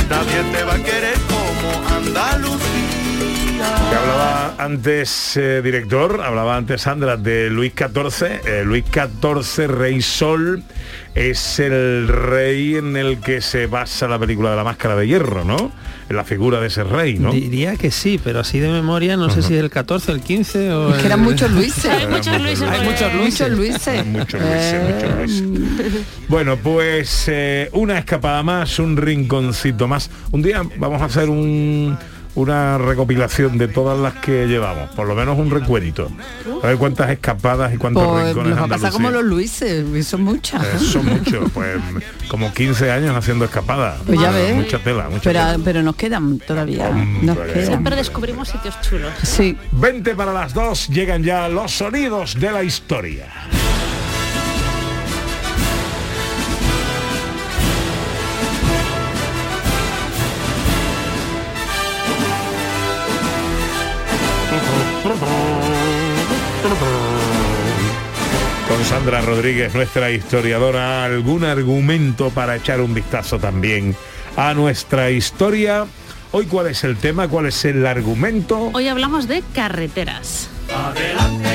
Nadie 0.08 0.42
te 0.52 0.64
va 0.64 0.74
a 0.74 0.82
querer 0.82 1.14
como 1.28 1.96
Andalucía. 1.96 2.62
Que 3.90 3.96
hablaba 3.96 4.54
antes, 4.58 5.36
eh, 5.36 5.62
director, 5.62 6.20
hablaba 6.20 6.56
antes 6.56 6.82
Sandra 6.82 7.16
de 7.16 7.48
Luis 7.50 7.72
XIV. 7.76 8.40
Eh, 8.44 8.62
Luis 8.64 8.84
XIV, 8.90 9.68
Rey 9.68 10.02
Sol, 10.02 10.64
es 11.14 11.58
el 11.60 12.08
rey 12.08 12.76
en 12.76 12.96
el 12.96 13.18
que 13.20 13.40
se 13.42 13.66
basa 13.66 14.08
la 14.08 14.18
película 14.18 14.50
de 14.50 14.56
la 14.56 14.64
máscara 14.64 14.96
de 14.96 15.06
hierro, 15.06 15.44
¿no? 15.44 15.70
En 16.08 16.16
la 16.16 16.24
figura 16.24 16.60
de 16.60 16.66
ese 16.68 16.84
rey, 16.84 17.18
¿no? 17.18 17.32
Diría 17.32 17.76
que 17.76 17.90
sí, 17.90 18.18
pero 18.22 18.40
así 18.40 18.58
de 18.58 18.68
memoria 18.68 19.16
no 19.16 19.30
sé 19.30 19.42
si 19.42 19.54
es 19.54 19.60
el 19.60 19.70
14, 19.70 20.12
el 20.12 20.20
15 20.20 20.70
o... 20.72 20.90
Es 20.94 21.00
que 21.00 21.06
eran 21.06 21.20
el- 21.20 21.24
muchos 21.26 21.50
Luises. 21.50 21.84
Hay 21.86 22.06
muchos 22.06 22.40
Luises. 22.40 22.68
Hay 22.68 22.84
muchos 22.86 23.12
Luises. 23.14 23.50
Muchos 23.50 23.50
Luises. 23.58 24.06
Muchos 24.06 24.40
Luises, 24.40 24.86
muchos 24.86 25.42
Luises. 25.42 26.04
Bueno, 26.28 26.56
pues 26.56 27.24
eh, 27.28 27.68
una 27.72 27.98
escapada 27.98 28.42
más, 28.42 28.78
un 28.78 28.96
rinconcito 28.96 29.86
más. 29.88 30.10
Un 30.32 30.42
día 30.42 30.62
vamos 30.78 31.00
a 31.02 31.06
hacer 31.06 31.28
un, 31.28 31.96
una 32.34 32.78
recopilación 32.78 33.58
de 33.58 33.68
todas 33.68 33.98
las 33.98 34.14
que 34.14 34.46
llevamos, 34.46 34.90
por 34.90 35.06
lo 35.06 35.14
menos 35.14 35.38
un 35.38 35.50
recuerito. 35.50 36.10
A 36.62 36.68
ver 36.68 36.76
cuántas 36.78 37.10
escapadas 37.10 37.74
y 37.74 37.76
cuántos 37.76 38.06
Pues 38.06 38.26
rincones 38.28 38.50
nos 38.50 38.58
va 38.60 38.64
a 38.64 38.68
pasar 38.68 38.74
andaluces. 38.86 38.92
como 38.92 39.10
los 39.10 39.24
Luises, 39.24 40.06
son 40.06 40.22
muchas. 40.22 40.62
Eh, 40.64 40.78
son 40.78 41.06
muchos, 41.06 41.50
pues 41.52 41.78
como 42.28 42.52
15 42.52 42.90
años 42.90 43.14
haciendo 43.16 43.44
escapadas. 43.44 44.00
Pues 44.06 44.18
ya 44.20 44.28
Ah, 44.28 44.32
ves. 44.32 44.54
Mucha 44.54 44.78
tela, 44.78 45.08
mucha 45.10 45.24
Pero, 45.24 45.40
tela. 45.40 45.58
pero 45.64 45.82
nos 45.82 45.96
quedan 45.96 46.38
todavía. 46.38 46.88
Nos 46.90 47.36
quedan. 47.38 47.66
Siempre 47.66 47.96
descubrimos 47.96 48.48
sitios 48.48 48.80
chulos. 48.80 49.12
Sí. 49.22 49.56
20 49.72 50.14
para 50.14 50.32
las 50.32 50.54
2 50.54 50.88
llegan 50.88 51.22
ya 51.22 51.48
los 51.48 51.72
sonidos 51.72 52.38
de 52.40 52.50
la 52.52 52.62
historia. 52.62 53.26
Sandra 68.92 69.22
Rodríguez, 69.22 69.74
nuestra 69.74 70.10
historiadora, 70.10 71.02
¿algún 71.02 71.44
argumento 71.44 72.28
para 72.28 72.56
echar 72.56 72.82
un 72.82 72.92
vistazo 72.92 73.38
también 73.38 73.96
a 74.36 74.52
nuestra 74.52 75.10
historia? 75.10 75.86
Hoy, 76.30 76.44
¿cuál 76.44 76.66
es 76.66 76.84
el 76.84 76.98
tema? 76.98 77.26
¿Cuál 77.26 77.46
es 77.46 77.64
el 77.64 77.86
argumento? 77.86 78.70
Hoy 78.74 78.88
hablamos 78.88 79.28
de 79.28 79.42
carreteras. 79.54 80.50
Adelante, 80.70 81.51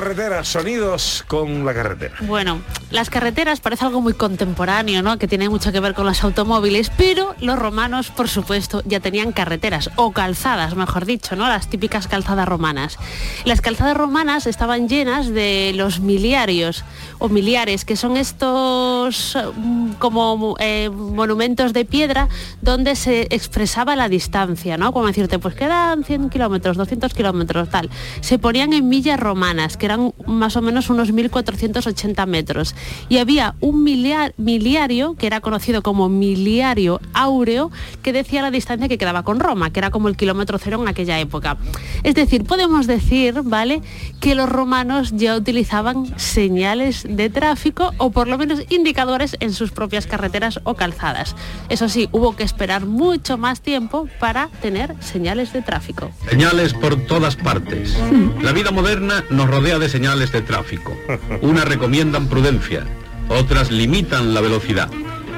carreteras, 0.00 0.48
sonidos 0.48 1.24
con 1.26 1.64
la 1.64 1.72
carretera. 1.72 2.16
Bueno, 2.20 2.60
las 2.90 3.08
carreteras 3.08 3.60
parece 3.60 3.86
algo 3.86 4.02
muy 4.02 4.12
contemporáneo, 4.12 5.02
¿no? 5.02 5.18
Que 5.18 5.26
tiene 5.26 5.48
mucho 5.48 5.72
que 5.72 5.80
ver 5.80 5.94
con 5.94 6.04
los 6.04 6.22
automóviles, 6.22 6.90
pero 6.98 7.34
los 7.40 7.58
romanos, 7.58 8.10
por 8.10 8.28
supuesto, 8.28 8.82
ya 8.84 9.00
tenían 9.00 9.32
carreteras 9.32 9.88
o 9.96 10.12
calzadas, 10.12 10.74
mejor 10.74 11.06
dicho, 11.06 11.34
¿no? 11.34 11.48
Las 11.48 11.68
típicas 11.68 12.08
calzadas 12.08 12.46
romanas. 12.46 12.98
Las 13.46 13.62
calzadas 13.62 13.96
romanas 13.96 14.46
estaban 14.46 14.86
llenas 14.86 15.28
de 15.28 15.72
los 15.74 16.00
miliarios 16.00 16.84
o 17.18 17.30
miliares, 17.30 17.86
que 17.86 17.96
son 17.96 18.18
estos 18.18 19.38
mm, 19.56 19.92
como 19.92 20.56
eh, 20.58 20.90
monumentos 20.90 21.72
de 21.72 21.86
piedra 21.86 22.28
donde 22.60 22.96
se 22.96 23.28
expresaba 23.30 23.96
la 23.96 24.10
distancia, 24.10 24.76
¿no? 24.76 24.92
Como 24.92 25.06
decirte, 25.06 25.38
pues 25.38 25.54
quedan 25.54 26.04
100 26.04 26.28
kilómetros, 26.28 26.76
200 26.76 27.14
kilómetros, 27.14 27.70
tal. 27.70 27.88
Se 28.20 28.38
ponían 28.38 28.74
en 28.74 28.90
millas 28.90 29.18
romanas, 29.18 29.78
que 29.78 29.85
eran 29.86 30.12
más 30.26 30.56
o 30.56 30.62
menos 30.62 30.90
unos 30.90 31.12
1.480 31.12 32.26
metros. 32.26 32.74
Y 33.08 33.18
había 33.18 33.54
un 33.60 33.84
miliar- 33.84 34.34
miliario, 34.36 35.14
que 35.16 35.26
era 35.26 35.40
conocido 35.40 35.82
como 35.82 36.08
miliario 36.08 37.00
áureo, 37.14 37.70
que 38.02 38.12
decía 38.12 38.42
la 38.42 38.50
distancia 38.50 38.88
que 38.88 38.98
quedaba 38.98 39.22
con 39.22 39.40
Roma, 39.40 39.70
que 39.70 39.80
era 39.80 39.90
como 39.90 40.08
el 40.08 40.16
kilómetro 40.16 40.58
cero 40.58 40.78
en 40.82 40.88
aquella 40.88 41.18
época. 41.18 41.56
Es 42.02 42.14
decir, 42.14 42.44
podemos 42.44 42.86
decir, 42.86 43.42
¿vale?, 43.44 43.80
que 44.20 44.34
los 44.34 44.48
romanos 44.48 45.12
ya 45.14 45.36
utilizaban 45.36 46.18
señales 46.18 47.04
de 47.08 47.30
tráfico 47.30 47.92
o 47.98 48.10
por 48.10 48.28
lo 48.28 48.38
menos 48.38 48.60
indicadores 48.70 49.36
en 49.40 49.52
sus 49.52 49.70
propias 49.72 50.06
carreteras 50.06 50.60
o 50.64 50.74
calzadas. 50.74 51.34
Eso 51.68 51.88
sí, 51.88 52.08
hubo 52.12 52.36
que 52.36 52.42
esperar 52.44 52.86
mucho 52.86 53.38
más 53.38 53.60
tiempo 53.60 54.08
para 54.20 54.48
tener 54.62 54.94
señales 55.00 55.52
de 55.52 55.62
tráfico. 55.62 56.10
Señales 56.30 56.74
por 56.74 56.96
todas 57.06 57.36
partes. 57.36 57.96
La 58.42 58.52
vida 58.52 58.70
moderna 58.70 59.24
nos 59.30 59.48
rodea 59.48 59.65
de 59.66 59.88
señales 59.88 60.30
de 60.30 60.42
tráfico. 60.42 60.96
Unas 61.42 61.64
recomiendan 61.64 62.28
prudencia, 62.28 62.84
otras 63.28 63.72
limitan 63.72 64.32
la 64.32 64.40
velocidad. 64.40 64.88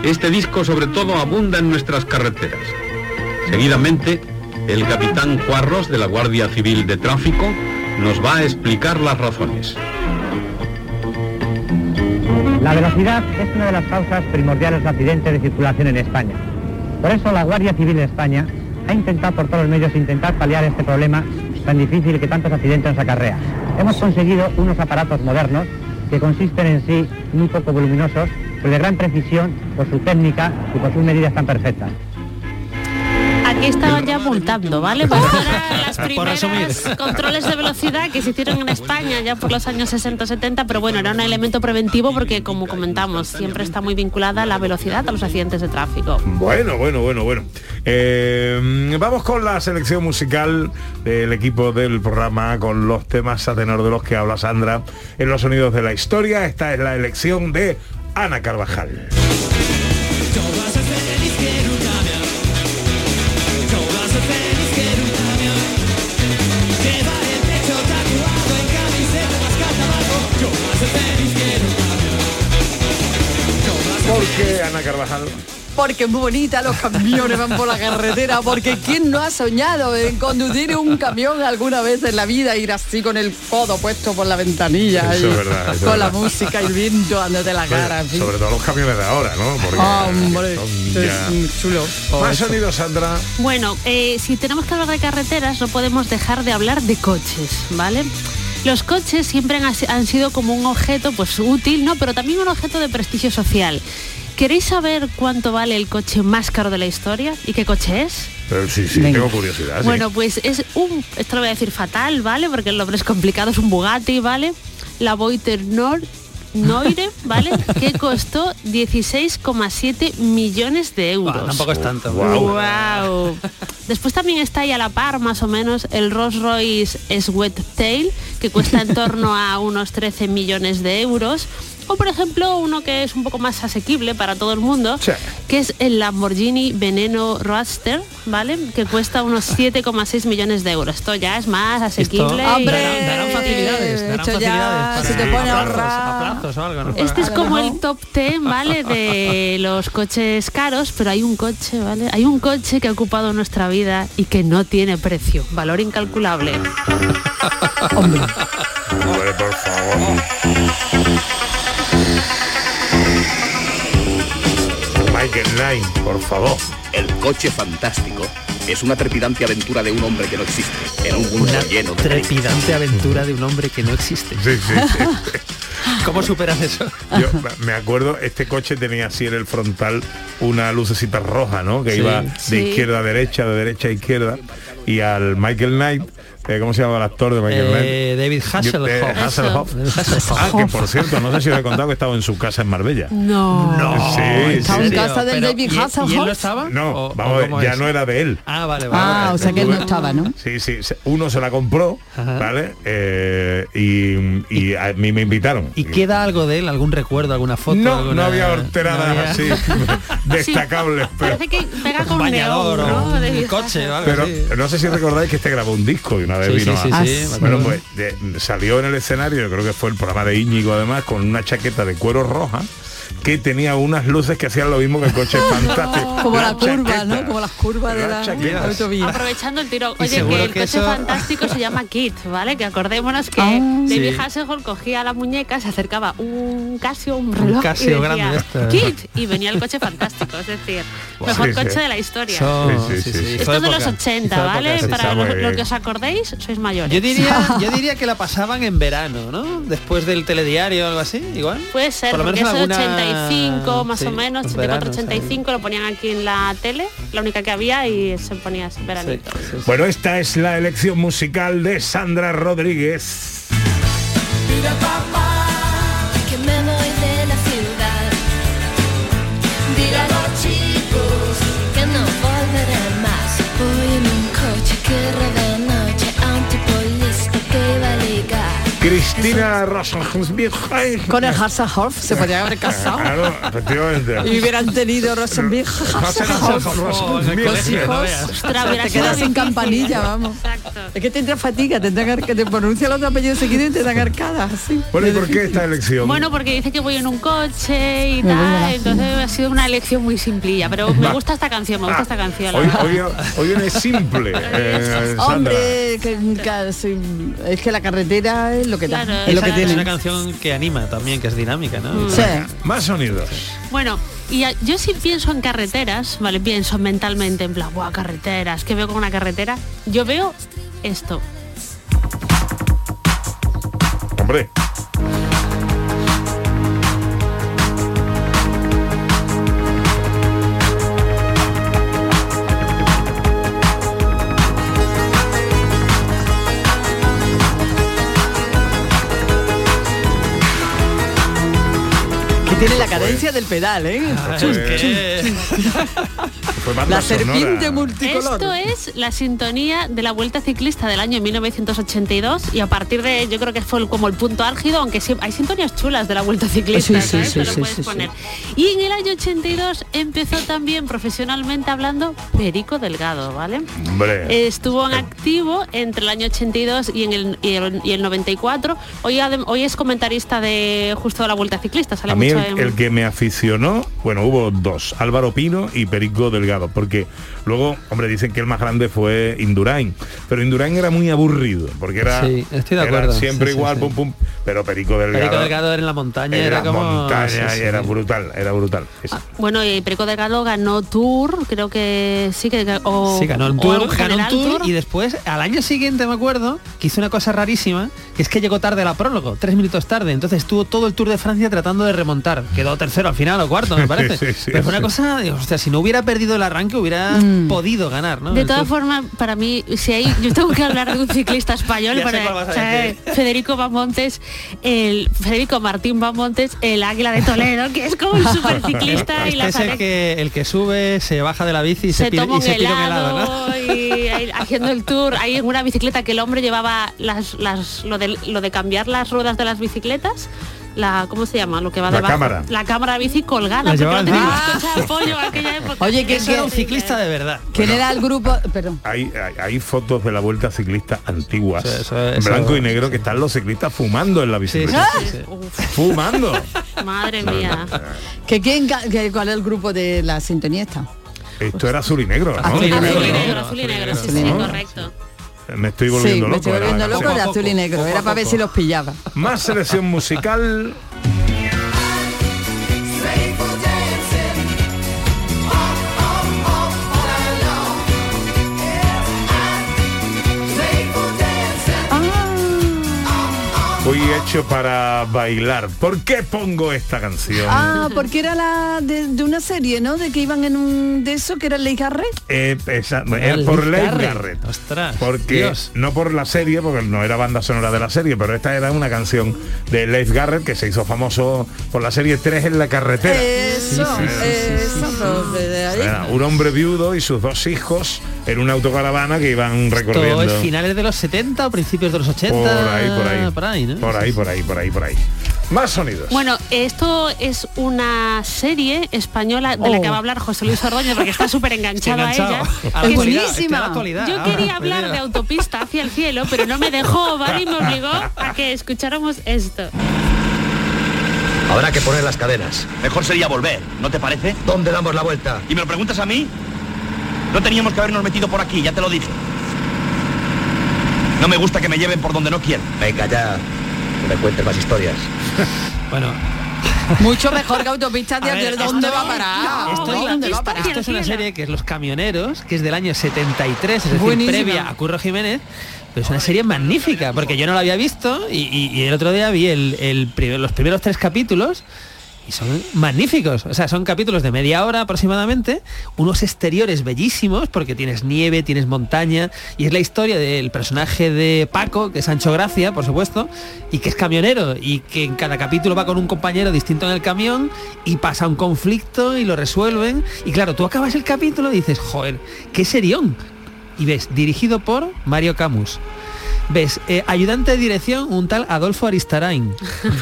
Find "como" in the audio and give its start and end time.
42.45-42.69, 100.31-100.55, 147.31-147.59, 226.23-226.37, 227.27-227.41, 353.89-354.09, 386.63-386.83, 417.97-418.13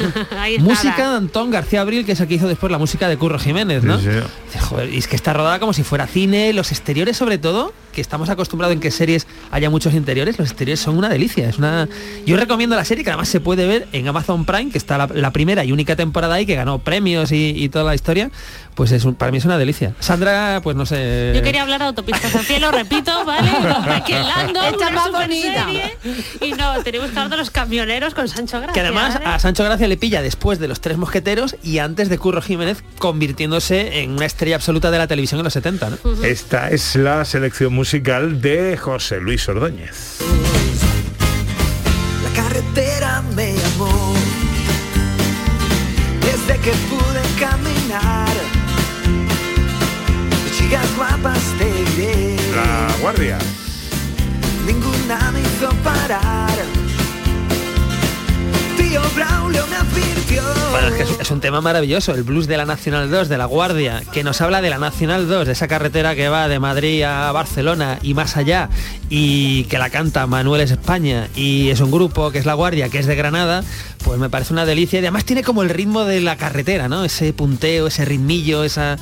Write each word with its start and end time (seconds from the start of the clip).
Música 0.59 1.09
de 1.09 1.17
Antón 1.17 1.51
García 1.51 1.81
Abril, 1.81 2.05
que 2.05 2.13
es 2.13 2.19
el 2.19 2.27
que 2.27 2.35
hizo 2.35 2.47
después 2.47 2.71
la 2.71 2.77
música 2.77 3.09
de 3.09 3.17
Curro 3.17 3.37
Jiménez, 3.37 3.83
¿no? 3.83 3.99
Sí, 3.99 4.05
sí. 4.05 4.19
Dice, 4.45 4.59
joder, 4.59 4.93
y 4.93 4.97
es 4.97 5.07
que 5.07 5.17
está 5.17 5.33
rodada 5.33 5.59
como 5.59 5.73
si 5.73 5.83
fuera 5.83 6.07
cine, 6.07 6.53
los 6.53 6.71
exteriores 6.71 7.17
sobre 7.17 7.37
todo, 7.37 7.73
que 7.97 8.01
estamos 8.01 8.29
acostumbrados 8.29 8.75
en 8.75 8.79
que 8.79 8.91
series 8.91 9.25
haya 9.49 9.71
muchos 9.71 9.95
interiores, 9.95 10.37
los 10.37 10.49
exteriores 10.49 10.79
son 10.79 10.99
una 10.99 11.09
delicia. 11.09 11.49
Es 11.49 11.57
una. 11.57 11.89
Yo 12.27 12.37
recomiendo 12.37 12.75
la 12.75 12.85
serie 12.85 13.03
que 13.03 13.09
además 13.09 13.27
se 13.27 13.39
puede 13.39 13.65
ver 13.65 13.87
en 13.91 14.07
Amazon 14.07 14.45
Prime, 14.45 14.69
que 14.69 14.77
está 14.77 14.99
la, 14.99 15.09
la 15.11 15.31
primera 15.31 15.65
y 15.65 15.71
única 15.71 15.95
temporada 15.95 16.35
ahí, 16.35 16.45
que 16.45 16.53
ganó 16.53 16.77
premios 16.77 17.31
y, 17.31 17.55
y 17.57 17.69
toda 17.69 17.85
la 17.85 17.95
historia. 17.95 18.29
Pues 18.75 18.91
es 18.91 19.03
un- 19.05 19.15
para 19.15 19.31
mí 19.31 19.39
es 19.39 19.45
una 19.45 19.57
delicia. 19.57 19.95
Sandra, 19.99 20.59
pues 20.61 20.75
no 20.77 20.85
sé. 20.85 21.31
Yo 21.35 21.41
quería 21.41 21.63
hablar 21.63 21.79
de 21.79 21.87
autopistas 21.87 22.35
el 22.35 22.45
cielo, 22.45 22.69
repito, 22.69 23.25
¿vale? 23.25 23.49
Esta 24.07 24.91
más 24.91 25.11
bonita. 25.11 25.65
serie. 25.65 25.97
Y 26.41 26.51
no, 26.51 26.83
tenemos 26.83 27.07
que 27.09 27.17
hablar 27.17 27.31
de 27.31 27.37
los 27.37 27.49
camioneros 27.49 28.13
con 28.13 28.27
Sancho 28.27 28.57
Gracia. 28.57 28.73
Que 28.73 28.81
además 28.81 29.15
¿vale? 29.15 29.25
a 29.25 29.39
Sancho 29.39 29.63
Gracia 29.63 29.87
le 29.87 29.97
pilla 29.97 30.21
después 30.21 30.59
de 30.59 30.67
los 30.67 30.81
tres 30.81 30.97
mosqueteros 30.99 31.55
y 31.63 31.79
antes 31.79 32.09
de 32.09 32.19
Curro 32.19 32.43
Jiménez 32.43 32.83
convirtiéndose 32.99 34.01
en 34.03 34.11
una 34.11 34.27
estrella 34.27 34.57
absoluta 34.57 34.91
de 34.91 34.99
la 34.99 35.07
televisión 35.07 35.39
en 35.39 35.45
los 35.45 35.53
70, 35.53 35.89
¿no? 35.89 35.97
Esta 36.23 36.69
es 36.69 36.95
la 36.95 37.25
selección 37.25 37.73
musical 37.73 37.86
de 37.89 38.75
José 38.75 39.21
Luis 39.21 39.47
Ordóñez. 39.47 40.17
La 42.21 42.41
carretera 42.41 43.21
me 43.33 43.55
llamó 43.55 44.13
desde 46.19 46.59
que 46.59 46.71
pude 46.89 47.21
caminar. 47.39 48.27
Chicas 50.57 50.85
guapas 50.97 51.39
te 51.57 51.71
diré, 51.95 52.35
La 52.53 52.93
Guardia. 52.99 53.37
ninguna 54.65 55.31
me 55.31 55.39
hizo 55.39 55.69
parar. 55.81 56.86
Bueno, 60.71 60.95
es 61.19 61.31
un 61.31 61.41
tema 61.41 61.61
maravilloso, 61.61 62.13
el 62.13 62.23
blues 62.23 62.47
de 62.47 62.57
la 62.57 62.65
Nacional 62.65 63.09
2, 63.09 63.29
de 63.29 63.37
La 63.37 63.45
Guardia, 63.45 64.03
que 64.11 64.23
nos 64.23 64.41
habla 64.41 64.61
de 64.61 64.69
la 64.69 64.77
Nacional 64.77 65.27
2, 65.27 65.47
de 65.47 65.53
esa 65.53 65.67
carretera 65.67 66.15
que 66.15 66.29
va 66.29 66.47
de 66.47 66.59
Madrid 66.59 67.03
a 67.03 67.31
Barcelona 67.31 67.99
y 68.01 68.13
más 68.13 68.37
allá, 68.37 68.69
y 69.09 69.63
que 69.65 69.77
la 69.77 69.89
canta 69.89 70.27
Manuel 70.27 70.61
es 70.61 70.71
España, 70.71 71.27
y 71.35 71.69
es 71.69 71.79
un 71.79 71.91
grupo 71.91 72.31
que 72.31 72.39
es 72.39 72.45
La 72.45 72.53
Guardia, 72.53 72.89
que 72.89 72.99
es 72.99 73.05
de 73.07 73.15
Granada, 73.15 73.63
pues 74.07 74.19
me 74.19 74.29
parece 74.29 74.53
una 74.53 74.65
delicia, 74.65 74.97
y 74.99 75.03
además 75.03 75.25
tiene 75.25 75.43
como 75.43 75.61
el 75.63 75.69
ritmo 75.69 76.05
de 76.05 76.21
la 76.21 76.37
carretera, 76.37 76.87
¿no? 76.87 77.03
Ese 77.03 77.33
punteo, 77.33 77.87
ese 77.87 78.05
ritmillo, 78.05 78.63
esa... 78.63 78.97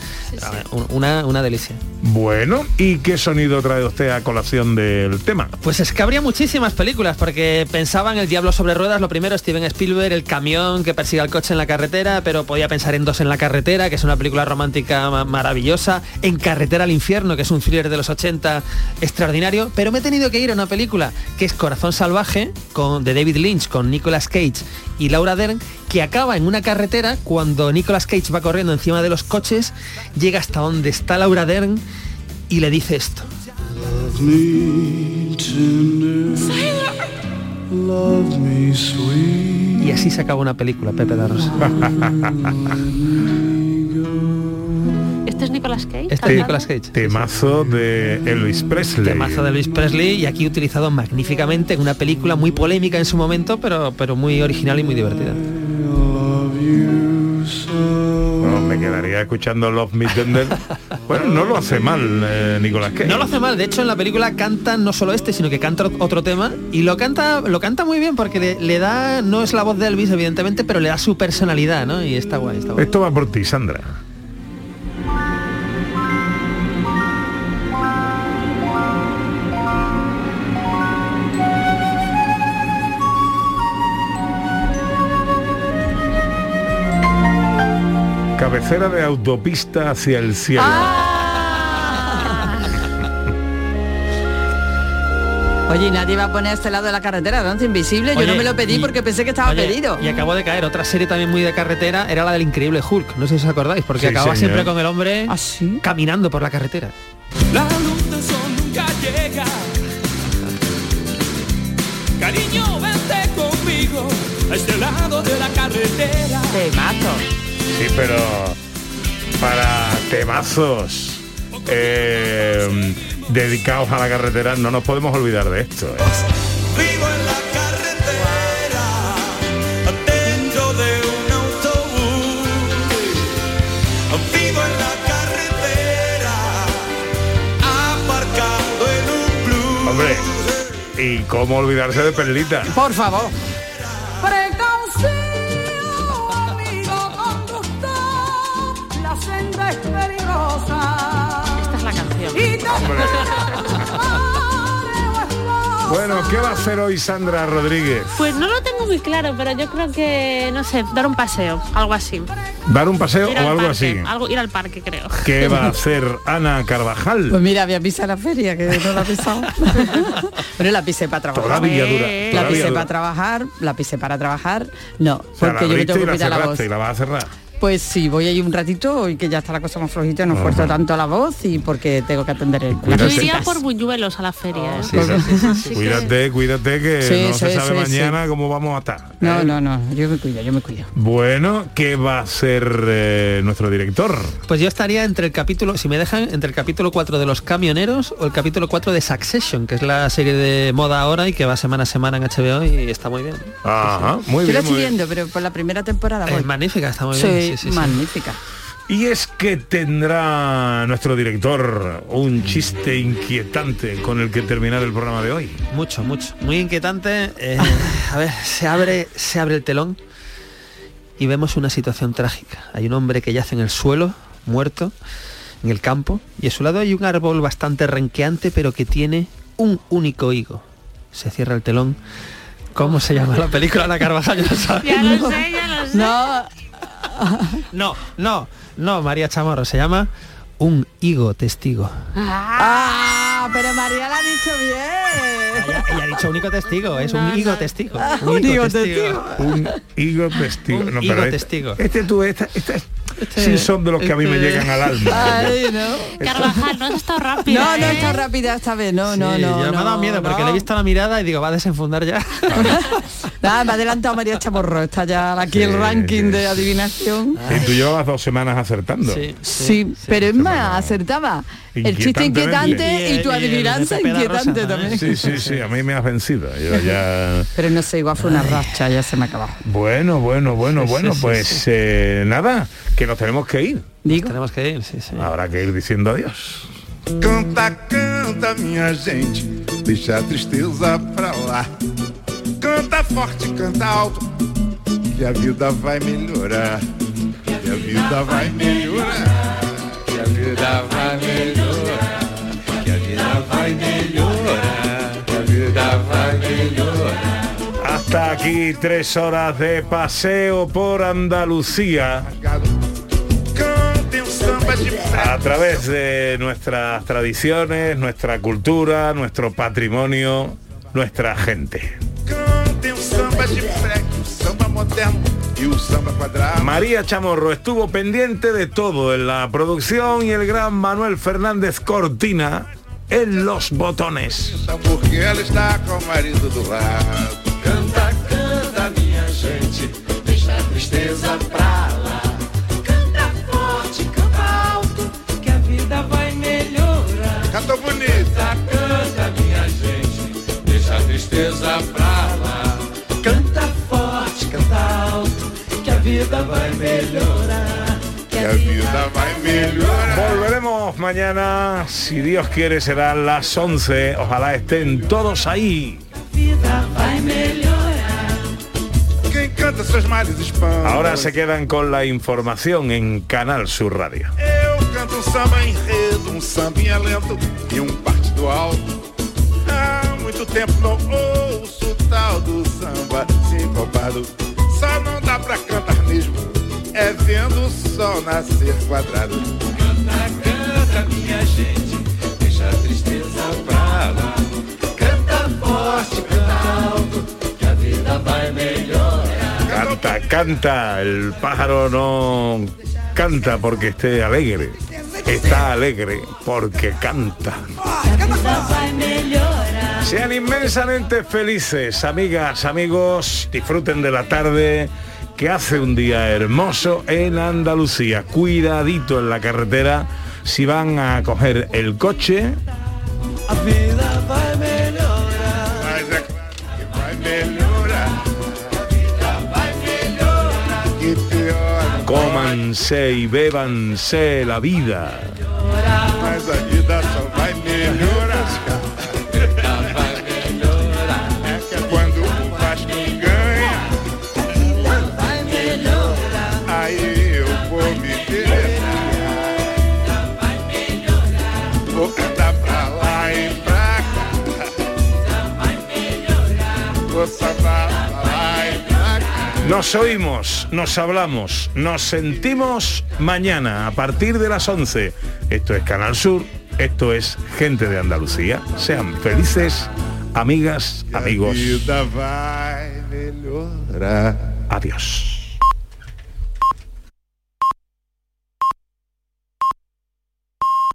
Una, 0.89 1.25
una 1.25 1.43
delicia. 1.43 1.75
Bueno, 2.01 2.65
¿y 2.77 2.97
qué 2.97 3.17
sonido 3.17 3.61
trae 3.61 3.83
usted 3.85 4.09
a 4.09 4.21
colación 4.21 4.75
del 4.75 5.19
tema? 5.21 5.47
Pues 5.61 5.79
es 5.79 5.91
que 5.93 6.01
habría 6.01 6.21
muchísimas 6.21 6.73
películas, 6.73 7.17
porque 7.17 7.67
pensaba 7.71 8.11
en 8.11 8.17
El 8.19 8.27
Diablo 8.27 8.51
sobre 8.51 8.73
Ruedas, 8.73 8.99
lo 8.99 9.07
primero, 9.09 9.37
Steven 9.37 9.63
Spielberg, 9.63 10.11
el 10.11 10.23
camión 10.23 10.83
que 10.83 10.93
persigue 10.93 11.21
al 11.21 11.29
coche 11.29 11.53
en 11.53 11.59
la 11.59 11.67
carretera, 11.67 12.21
pero 12.23 12.43
podía 12.45 12.67
pensar 12.67 12.95
en 12.95 13.05
Dos 13.05 13.21
en 13.21 13.29
la 13.29 13.37
carretera, 13.37 13.89
que 13.89 13.95
es 13.95 14.03
una 14.03 14.17
película 14.17 14.43
romántica 14.45 15.09
ma- 15.11 15.23
maravillosa, 15.25 16.01
en 16.23 16.37
Carretera 16.37 16.83
al 16.85 16.91
Infierno, 16.91 17.35
que 17.35 17.43
es 17.43 17.51
un 17.51 17.61
thriller 17.61 17.89
de 17.89 17.97
los 17.97 18.09
80 18.09 18.63
extraordinario, 19.01 19.71
pero 19.75 19.91
me 19.91 19.99
he 19.99 20.01
tenido 20.01 20.31
que 20.31 20.39
ir 20.39 20.49
a 20.49 20.53
una 20.53 20.65
película 20.65 21.11
que 21.37 21.45
es 21.45 21.53
Corazón 21.53 21.93
Salvaje, 21.93 22.51
con, 22.73 23.03
de 23.03 23.13
David 23.13 23.37
Lynch, 23.37 23.67
con 23.67 23.89
Nicolas 23.91 24.27
Cage 24.27 24.53
y 24.99 25.09
Laura 25.09 25.35
Dern, 25.35 25.59
que 25.89 26.01
acaba 26.01 26.37
en 26.37 26.47
una 26.47 26.61
carretera 26.61 27.17
cuando 27.23 27.71
Nicolas 27.71 28.07
Cage 28.07 28.31
va 28.31 28.41
corriendo 28.41 28.73
encima 28.73 29.01
de 29.01 29.09
los 29.09 29.23
coches, 29.23 29.73
llega 30.19 30.39
hasta 30.39 30.59
donde 30.59 30.89
está 30.89 31.17
Laura 31.17 31.45
Dern 31.45 31.79
y 32.49 32.59
le 32.59 32.69
dice 32.69 32.95
esto. 32.95 33.23
Love 33.75 34.21
me 34.21 35.35
tender, 35.35 36.37
love 37.71 38.37
me 38.37 38.73
sweet. 38.73 39.83
Y 39.85 39.91
así 39.91 40.09
se 40.09 40.21
acaba 40.21 40.41
una 40.41 40.55
película, 40.55 40.91
Pepe 40.91 41.15
da 41.15 41.27
Rosa. 41.27 41.51
¿Este 45.45 45.57
es 45.57 45.61
Nicolas 45.61 45.85
Cage? 45.85 46.07
Este 46.09 46.31
es 46.31 46.37
Nicolas 46.39 46.65
Cage. 46.65 46.79
Temazo 46.91 47.63
de 47.65 48.15
Elvis 48.25 48.63
Presley. 48.63 49.05
Temazo 49.05 49.43
de 49.43 49.49
Elvis 49.49 49.67
Presley 49.67 50.15
y 50.15 50.25
aquí 50.25 50.47
utilizado 50.47 50.89
magníficamente 50.89 51.75
en 51.75 51.81
una 51.81 51.93
película 51.93 52.35
muy 52.35 52.51
polémica 52.51 52.97
en 52.97 53.05
su 53.05 53.15
momento, 53.15 53.59
pero, 53.59 53.93
pero 53.95 54.15
muy 54.15 54.41
original 54.41 54.79
y 54.79 54.83
muy 54.83 54.95
divertida. 54.95 55.33
Bueno, 58.41 58.59
me 58.61 58.79
quedaría 58.79 59.21
escuchando 59.21 59.69
Love 59.69 59.93
Me 59.93 60.07
Tender. 60.07 60.47
Bueno, 61.07 61.27
no 61.27 61.45
lo 61.45 61.55
hace 61.55 61.79
mal 61.79 61.99
eh, 62.23 62.57
Nicolás 62.59 62.91
Cage. 62.93 63.05
No 63.05 63.19
lo 63.19 63.25
hace 63.25 63.39
mal, 63.39 63.55
de 63.55 63.65
hecho 63.65 63.81
en 63.81 63.87
la 63.87 63.95
película 63.95 64.35
canta 64.35 64.75
no 64.75 64.91
solo 64.91 65.13
este, 65.13 65.33
sino 65.33 65.51
que 65.51 65.59
canta 65.59 65.87
otro 65.99 66.23
tema 66.23 66.51
y 66.71 66.81
lo 66.81 66.97
canta, 66.97 67.41
lo 67.41 67.59
canta 67.59 67.85
muy 67.85 67.99
bien 67.99 68.15
porque 68.15 68.39
le, 68.39 68.59
le 68.59 68.79
da, 68.79 69.21
no 69.21 69.43
es 69.43 69.53
la 69.53 69.61
voz 69.61 69.77
de 69.77 69.85
Elvis 69.85 70.09
evidentemente, 70.09 70.63
pero 70.63 70.79
le 70.79 70.89
da 70.89 70.97
su 70.97 71.15
personalidad, 71.15 71.85
¿no? 71.85 72.03
Y 72.03 72.15
está 72.15 72.37
guay, 72.37 72.57
está 72.57 72.73
guay. 72.73 72.85
Esto 72.85 73.01
va 73.01 73.11
por 73.11 73.31
ti, 73.31 73.43
Sandra. 73.43 73.81
Cabecera 88.67 88.89
de 88.89 89.03
autopista 89.03 89.91
hacia 89.91 90.17
el 90.17 90.35
cielo. 90.35 90.63
Oye, 95.69 95.87
y 95.87 95.91
nadie 95.91 96.15
va 96.15 96.23
a 96.25 96.31
poner 96.31 96.49
a 96.49 96.53
este 96.55 96.71
lado 96.71 96.87
de 96.87 96.91
la 96.91 96.99
carretera, 96.99 97.43
danza 97.43 97.63
invisible. 97.65 98.13
Yo 98.15 98.19
Oye, 98.21 98.27
no 98.27 98.35
me 98.35 98.43
lo 98.43 98.55
pedí 98.55 98.75
y- 98.75 98.79
porque 98.79 99.03
pensé 99.03 99.23
que 99.23 99.29
estaba 99.29 99.51
Oye, 99.51 99.67
pedido. 99.67 99.99
Y 100.01 100.07
acabo 100.07 100.33
de 100.33 100.43
caer, 100.43 100.65
otra 100.65 100.83
serie 100.83 101.05
también 101.05 101.29
muy 101.29 101.41
de 101.43 101.53
carretera 101.53 102.07
era 102.11 102.23
la 102.25 102.31
del 102.31 102.41
increíble 102.41 102.81
Hulk, 102.89 103.17
no 103.17 103.27
sé 103.27 103.37
si 103.37 103.45
os 103.45 103.51
acordáis, 103.51 103.83
porque 103.85 104.01
Sí, 104.01 104.07
acababa 104.07 104.35
señor. 104.35 104.49
siempre 104.53 104.65
con 104.65 104.79
el 104.79 104.85
hombre 104.87 105.27
caminando 105.83 106.31
por 106.31 106.41
la 106.41 106.49
carretera. 106.49 106.89
La 107.53 107.65
luz 107.65 108.09
del 108.09 108.23
sol 108.23 108.35
nunca 108.65 108.87
llega. 108.99 109.45
Cariño, 112.19 112.79
vente 112.79 113.29
conmigo 113.35 114.07
a 114.51 114.55
este 114.55 114.75
lado 114.77 115.21
de 115.21 115.37
la 115.39 115.49
carretera. 115.49 116.41
Te 116.51 116.75
mato. 116.75 117.44
Sí, 117.77 117.87
pero 117.95 118.15
para 119.41 119.89
temazos 120.09 121.19
eh, 121.67 122.93
dedicados 123.29 123.91
a 123.91 123.99
la 123.99 124.07
carretera 124.07 124.55
no 124.55 124.71
nos 124.71 124.83
podemos 124.83 125.13
olvidar 125.15 125.49
de 125.49 125.61
esto. 125.61 125.87
¿eh? 125.87 125.97
Vivo 126.77 127.05
en 127.05 127.25
la 127.25 127.39
carretera, 127.53 128.85
dentro 130.05 130.73
de 130.73 131.01
un 131.01 131.31
autobús. 131.31 132.47
Vivo 134.33 134.61
en 134.61 134.73
la 134.79 134.93
carretera, 135.09 136.35
aparcado 137.61 138.85
en 138.89 139.05
un 139.09 139.27
club. 139.45 139.89
Hombre, 139.89 140.15
y 140.97 141.19
cómo 141.23 141.57
olvidarse 141.57 142.01
de 142.03 142.11
Perlita. 142.13 142.63
Por 142.73 142.93
favor. 142.93 143.29
Bueno, 155.89 156.15
¿qué 156.29 156.37
va 156.37 156.49
a 156.49 156.53
hacer 156.53 156.79
hoy 156.79 156.97
Sandra 156.97 157.45
Rodríguez? 157.45 158.03
Pues 158.17 158.35
no 158.35 158.47
lo 158.47 158.61
tengo 158.63 158.85
muy 158.87 158.99
claro, 158.99 159.33
pero 159.37 159.51
yo 159.51 159.67
creo 159.69 159.91
que, 159.91 160.49
no 160.51 160.63
sé, 160.63 160.83
dar 160.93 161.05
un 161.07 161.15
paseo, 161.15 161.61
algo 161.73 161.93
así. 161.93 162.21
¿Dar 162.67 162.89
un 162.89 162.97
paseo 162.97 163.29
Ir 163.29 163.37
o 163.37 163.39
al 163.39 163.45
algo 163.47 163.57
parque, 163.57 163.71
así? 163.71 163.95
Algo, 164.05 164.27
ir 164.29 164.39
al 164.39 164.49
parque, 164.49 164.81
creo. 164.81 165.07
¿Qué 165.25 165.47
va 165.47 165.65
a 165.65 165.67
hacer 165.69 166.03
Ana 166.25 166.63
Carvajal? 166.65 167.29
Pues 167.29 167.41
mira, 167.41 167.61
había 167.63 167.79
pisado 167.79 168.07
la 168.07 168.17
feria, 168.17 168.57
que 168.57 168.65
no 168.83 168.93
la 168.93 169.01
he 169.01 169.05
pisado. 169.05 169.41
Pero 170.57 170.71
la 170.71 170.81
pisé 170.81 171.07
para 171.07 171.21
trabajar. 171.21 171.45
Todavía 171.59 171.85
dura, 171.85 172.07
La 172.41 172.47
pisé 172.49 172.61
dura. 172.63 172.73
para 172.73 172.85
trabajar, 172.87 173.45
la 173.59 173.73
pisé 173.75 173.97
para 173.99 174.17
trabajar. 174.17 174.67
No, 174.99 175.17
O 175.17 175.35
sea, 175.37 175.53
la 175.53 175.59
porque 175.59 175.69
yo 175.69 175.77
me 175.77 175.85
tengo 175.85 175.99
que 175.99 176.05
la 176.07 176.11
cuidar 176.13 176.29
la 176.31 176.35
voz. 176.37 176.43
cerraste 176.57 176.65
y 176.65 176.69
la 176.69 176.77
vas 176.77 176.89
a 176.89 176.95
cerrar. 176.95 177.27
Pues 177.59 177.81
sí, 177.81 178.09
voy 178.09 178.27
ahí 178.27 178.41
un 178.41 178.51
ratito 178.51 179.07
y 179.09 179.15
que 179.15 179.29
ya 179.29 179.39
está 179.39 179.53
la 179.53 179.61
cosa 179.61 179.79
más 179.79 179.89
flojita, 179.91 180.25
no 180.25 180.35
esfuerzo 180.35 180.65
tanto 180.65 180.95
la 180.97 181.05
voz 181.05 181.43
y 181.45 181.59
porque 181.59 182.03
tengo 182.05 182.25
que 182.25 182.31
atender 182.31 182.63
el, 182.63 182.75
Yo 182.97 183.07
iría 183.07 183.41
por 183.41 183.61
buñuelos 183.61 184.19
a 184.19 184.23
la 184.23 184.33
feria. 184.33 184.79
¿eh? 184.79 184.83
Sí, 184.83 184.97
sí, 184.99 185.53
sí. 185.69 185.73
Cuídate, 185.73 186.31
cuídate 186.31 186.81
que 186.81 187.01
Sí, 187.01 187.27
no 187.29 187.33
se 187.33 187.55
sabe 187.55 187.85
sí, 187.85 187.91
mañana 187.91 188.27
cómo 188.27 188.49
vamos 188.49 188.75
a 188.75 188.79
estar. 188.79 189.15
No, 189.21 189.43
no, 189.43 189.61
no, 189.61 189.79
yo 189.93 190.09
me 190.09 190.17
cuido, 190.17 190.41
yo 190.41 190.51
me 190.51 190.61
cuido. 190.61 190.85
Bueno, 190.95 191.65
¿qué 191.73 191.95
va 191.95 192.19
a 192.19 192.21
hacer 192.23 192.83
eh, 192.87 193.41
nuestro 193.43 193.69
director? 193.69 194.15
Pues 194.47 194.59
yo 194.59 194.67
estaría 194.67 195.03
entre 195.03 195.27
el 195.27 195.31
capítulo, 195.31 195.77
si 195.77 195.87
me 195.87 195.97
dejan, 195.97 196.23
entre 196.31 196.49
el 196.49 196.55
capítulo 196.55 196.91
4 196.91 197.17
de 197.19 197.25
Los 197.25 197.41
Camioneros 197.41 198.13
o 198.19 198.25
el 198.25 198.31
capítulo 198.31 198.67
4 198.67 198.91
de 198.91 199.01
Succession, 199.01 199.65
que 199.65 199.75
es 199.75 199.81
la 199.81 200.09
serie 200.09 200.33
de 200.33 200.73
moda 200.73 201.01
ahora 201.01 201.27
y 201.27 201.33
que 201.33 201.45
va 201.45 201.55
semana 201.57 201.83
a 201.83 201.85
semana 201.85 202.17
en 202.17 202.23
HBO 202.23 202.63
y 202.63 202.89
está 202.89 203.09
muy 203.09 203.23
bien. 203.23 203.35
Ajá, 203.63 204.19
muy 204.27 204.45
yo 204.45 204.53
la 204.53 204.59
bien, 204.59 204.65
estoy 204.65 204.77
viendo, 204.77 205.07
pero 205.07 205.27
por 205.27 205.41
la 205.41 205.51
primera 205.51 205.83
temporada 205.83 206.25
voy. 206.25 206.35
Es 206.39 206.45
magnífica, 206.45 206.89
está 206.89 207.05
muy 207.05 207.15
Sí, 207.15 207.27
bien. 207.27 207.44
Sí, 207.51 207.57
sí, 207.57 207.69
sí. 207.71 207.75
magnífica. 207.75 208.33
Y 208.87 209.05
es 209.05 209.25
que 209.25 209.57
tendrá 209.57 210.85
nuestro 210.87 211.15
director 211.15 212.03
un 212.09 212.43
chiste 212.43 212.97
inquietante 212.97 213.99
con 214.03 214.19
el 214.21 214.29
que 214.29 214.43
terminar 214.43 214.83
el 214.83 214.91
programa 214.93 215.23
de 215.23 215.31
hoy. 215.31 215.49
Mucho, 215.73 216.03
mucho. 216.03 216.35
Muy 216.41 216.59
inquietante. 216.59 217.31
eh, 217.37 217.57
a 218.11 218.17
ver, 218.17 218.29
se 218.43 218.67
abre, 218.67 219.07
se 219.15 219.39
abre 219.39 219.55
el 219.55 219.63
telón 219.63 219.97
y 221.17 221.25
vemos 221.25 221.57
una 221.57 221.71
situación 221.71 222.13
trágica. 222.13 222.63
Hay 222.73 222.85
un 222.85 222.93
hombre 222.93 223.21
que 223.23 223.33
yace 223.33 223.55
en 223.55 223.61
el 223.61 223.71
suelo, 223.71 224.13
muerto, 224.45 224.91
en 225.63 225.71
el 225.71 225.81
campo, 225.81 226.19
y 226.39 226.47
a 226.47 226.51
su 226.51 226.61
lado 226.63 226.79
hay 226.79 226.93
un 226.93 227.05
árbol 227.05 227.41
bastante 227.41 227.87
renqueante, 227.87 228.51
pero 228.51 228.71
que 228.71 228.85
tiene 228.85 229.27
un 229.57 229.79
único 229.89 230.31
higo. 230.31 230.61
Se 231.11 231.31
cierra 231.31 231.55
el 231.55 231.63
telón. 231.63 231.95
¿Cómo 232.73 232.99
se 232.99 233.13
llama 233.15 233.37
la 233.37 233.47
película 233.47 233.87
La 233.87 233.97
Carvajal? 233.97 234.43
Ya 234.43 234.51
lo 234.51 234.57
sabes. 234.57 234.83
Ya 234.93 235.01
lo 235.01 235.29
sé, 235.29 235.51
ya 235.51 235.67
lo 235.67 235.87
sé. 235.87 235.97
No, 235.97 236.43
No, 237.71 237.95
no, 238.17 238.47
no, 238.77 239.01
María 239.01 239.29
Chamorro, 239.29 239.65
se 239.65 239.77
llama 239.77 240.07
Un 240.57 240.87
higo 241.01 241.33
testigo. 241.33 241.89
Ah, 242.15 243.24
pero 243.53 243.73
María 243.73 244.09
la 244.09 244.17
ha 244.17 244.21
dicho 244.21 244.51
bien. 244.59 245.65
Ella, 245.67 245.83
ella 245.93 246.03
ha 246.03 246.07
dicho 246.07 246.29
único 246.29 246.51
testigo, 246.51 246.99
es 246.99 247.13
un 247.13 247.37
higo 247.37 247.53
testigo. 247.55 247.97
Ah, 247.99 248.17
un 248.21 248.45
higo 248.45 248.63
testigo. 248.69 249.23
Un 249.39 249.69
higo 249.95 250.29
testigo. 250.29 250.79
Un 250.79 250.93
No, 250.95 251.01
higo 251.01 251.13
pero 251.13 251.25
este- 251.25 251.31
testigo. 251.31 251.75
Este 251.77 252.03
tú, 252.03 252.23
esta, 252.23 252.47
esta- 252.53 252.75
sí 253.35 253.57
son 253.57 253.83
de 253.85 253.91
los 253.93 254.01
que 254.01 254.11
a 254.11 254.15
mí 254.17 254.25
me 254.25 254.35
este- 254.35 254.49
llegan 254.51 254.69
al 254.69 254.81
alma. 254.81 255.11
Ay, 255.39 255.67
no. 255.71 256.25
Carvajal, 256.25 256.79
no 256.79 256.85
has 256.85 256.93
estado 256.95 257.19
rápida. 257.19 257.59
No, 257.63 257.77
no 257.77 257.85
¿eh? 257.85 257.91
está 257.93 258.13
rápida 258.13 258.55
esta 258.55 258.75
vez, 258.75 258.93
no, 258.93 259.15
no, 259.15 259.35
Sí, 259.35 259.41
no. 259.41 259.63
ya 259.63 259.71
me 259.71 259.77
ha 259.77 259.83
dado 259.83 259.95
no, 259.95 260.01
miedo 260.01 260.21
porque 260.21 260.39
no. 260.39 260.45
le 260.45 260.49
he 260.51 260.53
visto 260.53 260.75
la 260.75 260.83
mirada 260.83 261.21
y 261.21 261.23
digo, 261.23 261.39
va 261.41 261.47
a 261.47 261.51
desenfundar 261.51 262.03
ya. 262.05 262.25
Nada, 263.41 263.63
me 263.63 263.71
ha 263.71 263.75
adelantado 263.75 264.15
María 264.15 264.39
Chamorro, 264.39 264.81
está 264.83 265.05
ya 265.05 265.39
aquí 265.39 265.59
Sí, 265.59 265.63
el 265.63 265.77
ranking 265.77 266.23
sí. 266.23 266.31
de 266.31 266.47
adivinación. 266.47 267.37
Y 267.55 267.65
tú 267.65 267.71
llevabas 267.73 268.05
dos 268.05 268.21
semanas 268.21 268.57
acertando. 268.57 269.13
Sí, 269.41 269.93
pero 270.07 270.25
es 270.27 270.35
más, 270.35 270.83
acertaba 270.83 271.43
el 271.73 271.97
chiste 271.97 272.25
inquietante 272.25 273.09
y, 273.09 273.13
Y 273.13 273.13
y 273.13 273.17
de 273.17 273.23
adivinanza 273.35 273.99
inquietante 273.99 274.61
Rosa 274.61 274.67
también. 274.67 274.99
Sí, 274.99 275.15
sí, 275.15 275.37
sí, 275.37 275.59
a 275.61 275.67
mí 275.67 275.83
me 275.83 275.93
has 275.93 276.03
vencido. 276.03 276.49
Yo 276.57 276.79
ya... 276.79 277.43
Pero 277.55 277.69
no 277.69 277.81
sé, 277.81 277.99
igual 277.99 278.15
fue 278.17 278.29
una 278.29 278.43
racha, 278.43 278.89
ya 278.89 279.01
se 279.03 279.15
me 279.17 279.25
ha 279.25 279.27
acabado. 279.27 279.51
Bueno, 279.65 280.19
bueno, 280.19 280.55
bueno, 280.55 280.81
Sí, 280.81 280.87
sí, 280.87 280.91
bueno, 280.93 281.13
sí, 281.13 281.19
pues 281.21 281.47
sí. 281.47 281.71
eh, 281.73 282.23
nada, 282.25 282.67
que 282.95 283.05
nos 283.07 283.17
tenemos 283.17 283.47
que 283.47 283.61
ir. 283.61 283.81
Digo, 284.03 284.27
Tenemos 284.27 284.51
que 284.51 284.69
ir, 284.69 284.83
sí, 284.83 284.99
sí. 285.01 285.15
Habrá 285.19 285.47
que 285.49 285.63
ir 285.63 285.73
diciendo 285.73 286.11
adiós. 286.11 286.67
Canta, 287.21 287.75
canta, 287.87 288.55
minha 288.55 288.93
gente, 288.95 289.43
deixa 289.83 290.17
a 290.17 290.21
tristeza 290.23 290.99
pra 291.15 291.31
lá. 291.47 291.65
Canta 292.59 293.03
forte, 293.03 293.53
canta 293.53 294.01
alto, 294.01 294.19
que 295.17 295.25
a 295.25 295.31
vida 295.31 295.69
vai 295.71 295.99
melhorar. 295.99 296.79
Que 297.45 297.71
a 297.71 297.75
vida 297.75 298.23
vai 298.23 298.49
melhorar. 298.49 299.59
Que 300.07 300.19
a 300.19 300.23
vida 300.23 300.83
vai 300.91 301.17
melhorar. 301.17 301.64
Aquí 308.15 308.73
tres 308.79 309.17
horas 309.17 309.59
de 309.59 309.83
paseo 309.83 310.69
por 310.69 311.03
Andalucía 311.03 312.23
a 315.25 315.37
través 315.39 315.85
de 315.85 316.37
nuestras 316.39 317.03
tradiciones, 317.03 317.97
nuestra 317.97 318.39
cultura, 318.39 319.13
nuestro 319.13 319.51
patrimonio, 319.51 320.55
nuestra 320.93 321.35
gente. 321.35 321.97
María 326.63 327.03
Chamorro 327.03 327.51
estuvo 327.51 327.89
pendiente 327.89 328.53
de 328.53 328.67
todo 328.67 329.13
en 329.13 329.27
la 329.27 329.49
producción 329.51 330.25
y 330.25 330.31
el 330.31 330.47
gran 330.47 330.73
Manuel 330.73 331.17
Fernández 331.17 331.81
Cortina 331.81 332.67
en 333.09 333.43
los 333.43 333.71
botones. 333.71 334.55
Canta, 337.75 338.09
canta, 338.29 338.89
minha 338.97 339.27
gente, 339.27 339.87
deixa 340.23 340.53
a 340.55 340.63
tristeza 340.63 341.37
pra 341.51 341.89
lá. 342.05 342.21
Canta 342.85 343.29
forte, 343.51 344.05
canta 344.05 344.71
alto, 344.73 345.11
que 345.41 345.51
a 345.51 345.57
vida 345.57 346.01
vai 346.03 346.31
melhorar. 346.31 347.41
Cantou 347.51 347.77
bonito. 347.81 348.31
Canta, 348.33 348.55
canta, 348.71 349.41
minha 349.41 349.67
gente, 349.67 350.61
deixa 350.63 350.95
a 350.95 351.01
tristeza 351.01 351.77
pra 351.93 352.35
lá. 352.45 352.77
Canta 353.21 353.67
forte, 353.89 354.45
canta 354.45 354.77
alto, 355.11 355.51
que 355.83 355.91
a 355.91 355.95
vida 355.95 356.43
vai 356.43 356.71
melhorar. 356.75 357.99
Que 358.29 358.37
a 358.37 358.51
vida 358.53 359.09
vai 359.13 359.39
melhorar. 359.39 360.15
Volveremos 360.15 360.97
mañana, 360.97 361.83
si 361.89 362.21
Dios 362.21 362.47
quiere 362.47 362.79
será 362.79 363.13
las 363.13 363.57
11. 363.57 364.15
Ojalá 364.17 364.55
estén 364.55 365.01
todos 365.01 365.45
ahí. 365.45 365.99
Vida 366.35 366.85
vai 366.93 367.21
melhorar. 367.21 368.37
Quem 369.31 369.49
canta 369.51 369.83
seus 369.83 370.05
males 370.05 370.37
espanta. 370.39 370.89
Ahora 370.89 371.15
se 371.15 371.31
quedan 371.31 371.65
con 371.65 371.91
la 371.91 372.03
información 372.05 372.91
en 372.91 373.21
Canal 373.21 373.67
Sur 373.67 373.97
Radio. 373.97 374.27
Eu 374.37 374.77
canto 374.93 375.15
um 375.17 375.21
samba 375.23 375.63
enredo, 375.63 376.31
um 376.31 376.41
sambinha 376.41 376.97
lento 376.99 377.37
e 377.73 377.79
um 377.79 377.87
partido 378.03 378.49
alto. 378.49 379.01
Há 379.67 380.15
muito 380.21 380.45
tempo 380.45 380.73
não 380.81 380.97
ouço 381.09 381.85
o 381.91 381.95
tal 382.09 382.41
do 382.41 382.63
samba 382.67 383.25
sincopado. 383.49 384.23
Só 384.79 384.99
não 385.01 385.21
dá 385.21 385.39
pra 385.39 385.57
cantar 385.57 386.03
mesmo, 386.03 386.35
é 386.93 387.13
vendo 387.13 387.65
o 387.65 387.69
sol 387.69 388.21
nascer 388.21 388.75
quadrado. 388.87 389.35
Canta, 389.77 390.29
canta, 390.43 391.07
minha 391.09 391.45
gente, 391.45 391.97
deixa 392.39 392.67
a 392.67 392.73
tristeza 392.73 393.41
pra 393.65 394.11
lá. 394.11 394.44
Canta 399.69 400.19
canta. 400.19 400.27
Canta. 400.27 401.01
El 401.01 401.33
pájaro 401.39 401.89
no 401.89 402.65
canta 403.13 403.57
porque 403.57 403.89
esté 403.89 404.23
alegre. 404.23 404.71
Está 405.25 405.73
alegre 405.73 406.19
porque 406.45 406.93
canta. 406.99 407.53
Sean 410.03 410.31
inmensamente 410.31 411.23
felices, 411.23 412.03
amigas, 412.03 412.65
amigos, 412.65 413.49
disfruten 413.51 414.01
de 414.01 414.11
la 414.11 414.23
tarde 414.25 414.89
que 415.35 415.49
hace 415.49 415.79
un 415.79 415.95
día 415.95 416.29
hermoso 416.29 417.03
en 417.07 417.39
Andalucía. 417.39 418.23
Cuidadito 418.23 419.19
en 419.19 419.29
la 419.29 419.39
carretera 419.39 420.05
si 420.43 420.65
van 420.65 420.99
a 420.99 421.23
coger 421.23 421.69
el 421.73 421.97
coche. 421.97 422.53
Cómanse 432.55 433.11
y 433.11 433.27
bébanse 433.27 434.45
la 434.45 434.61
vida. 434.61 435.19
Mas 436.21 436.47
a 436.47 436.53
vida 436.71 437.01
só 437.01 437.23
vai 437.37 437.53
melhorar. 437.53 438.47
É 441.43 441.57
que 441.59 441.75
quando 441.89 442.21
o 442.23 442.49
Vasco 442.51 442.87
ganha, 443.19 443.77
vai 445.17 445.43
melhorar. 445.43 446.53
Aí 446.69 447.35
eu 447.35 447.47
vou 447.69 447.89
me 447.97 448.13
interessar. 448.13 448.95
Vou 451.93 452.07
cantar 452.07 452.53
pra 452.53 452.87
lá 452.87 453.33
e 453.33 453.53
pra 453.65 454.01
cá. 454.13 454.27
Vou 457.09 457.27
sambar 457.27 457.84
Nos 459.69 459.95
oímos, 459.95 460.67
nos 460.71 460.97
hablamos, 460.99 461.71
nos 461.73 462.03
sentimos 462.03 463.03
mañana 463.17 463.87
a 463.87 463.91
partir 463.91 464.37
de 464.37 464.47
las 464.47 464.69
11. 464.69 465.11
Esto 465.49 465.75
es 465.75 465.83
Canal 465.83 466.15
Sur, 466.15 466.43
esto 466.77 467.13
es 467.13 467.35
Gente 467.57 467.87
de 467.89 467.97
Andalucía. 467.97 468.61
Sean 468.77 469.15
felices, 469.21 469.89
amigas, 470.35 471.03
amigos. 471.13 471.57
Adiós. 474.69 475.44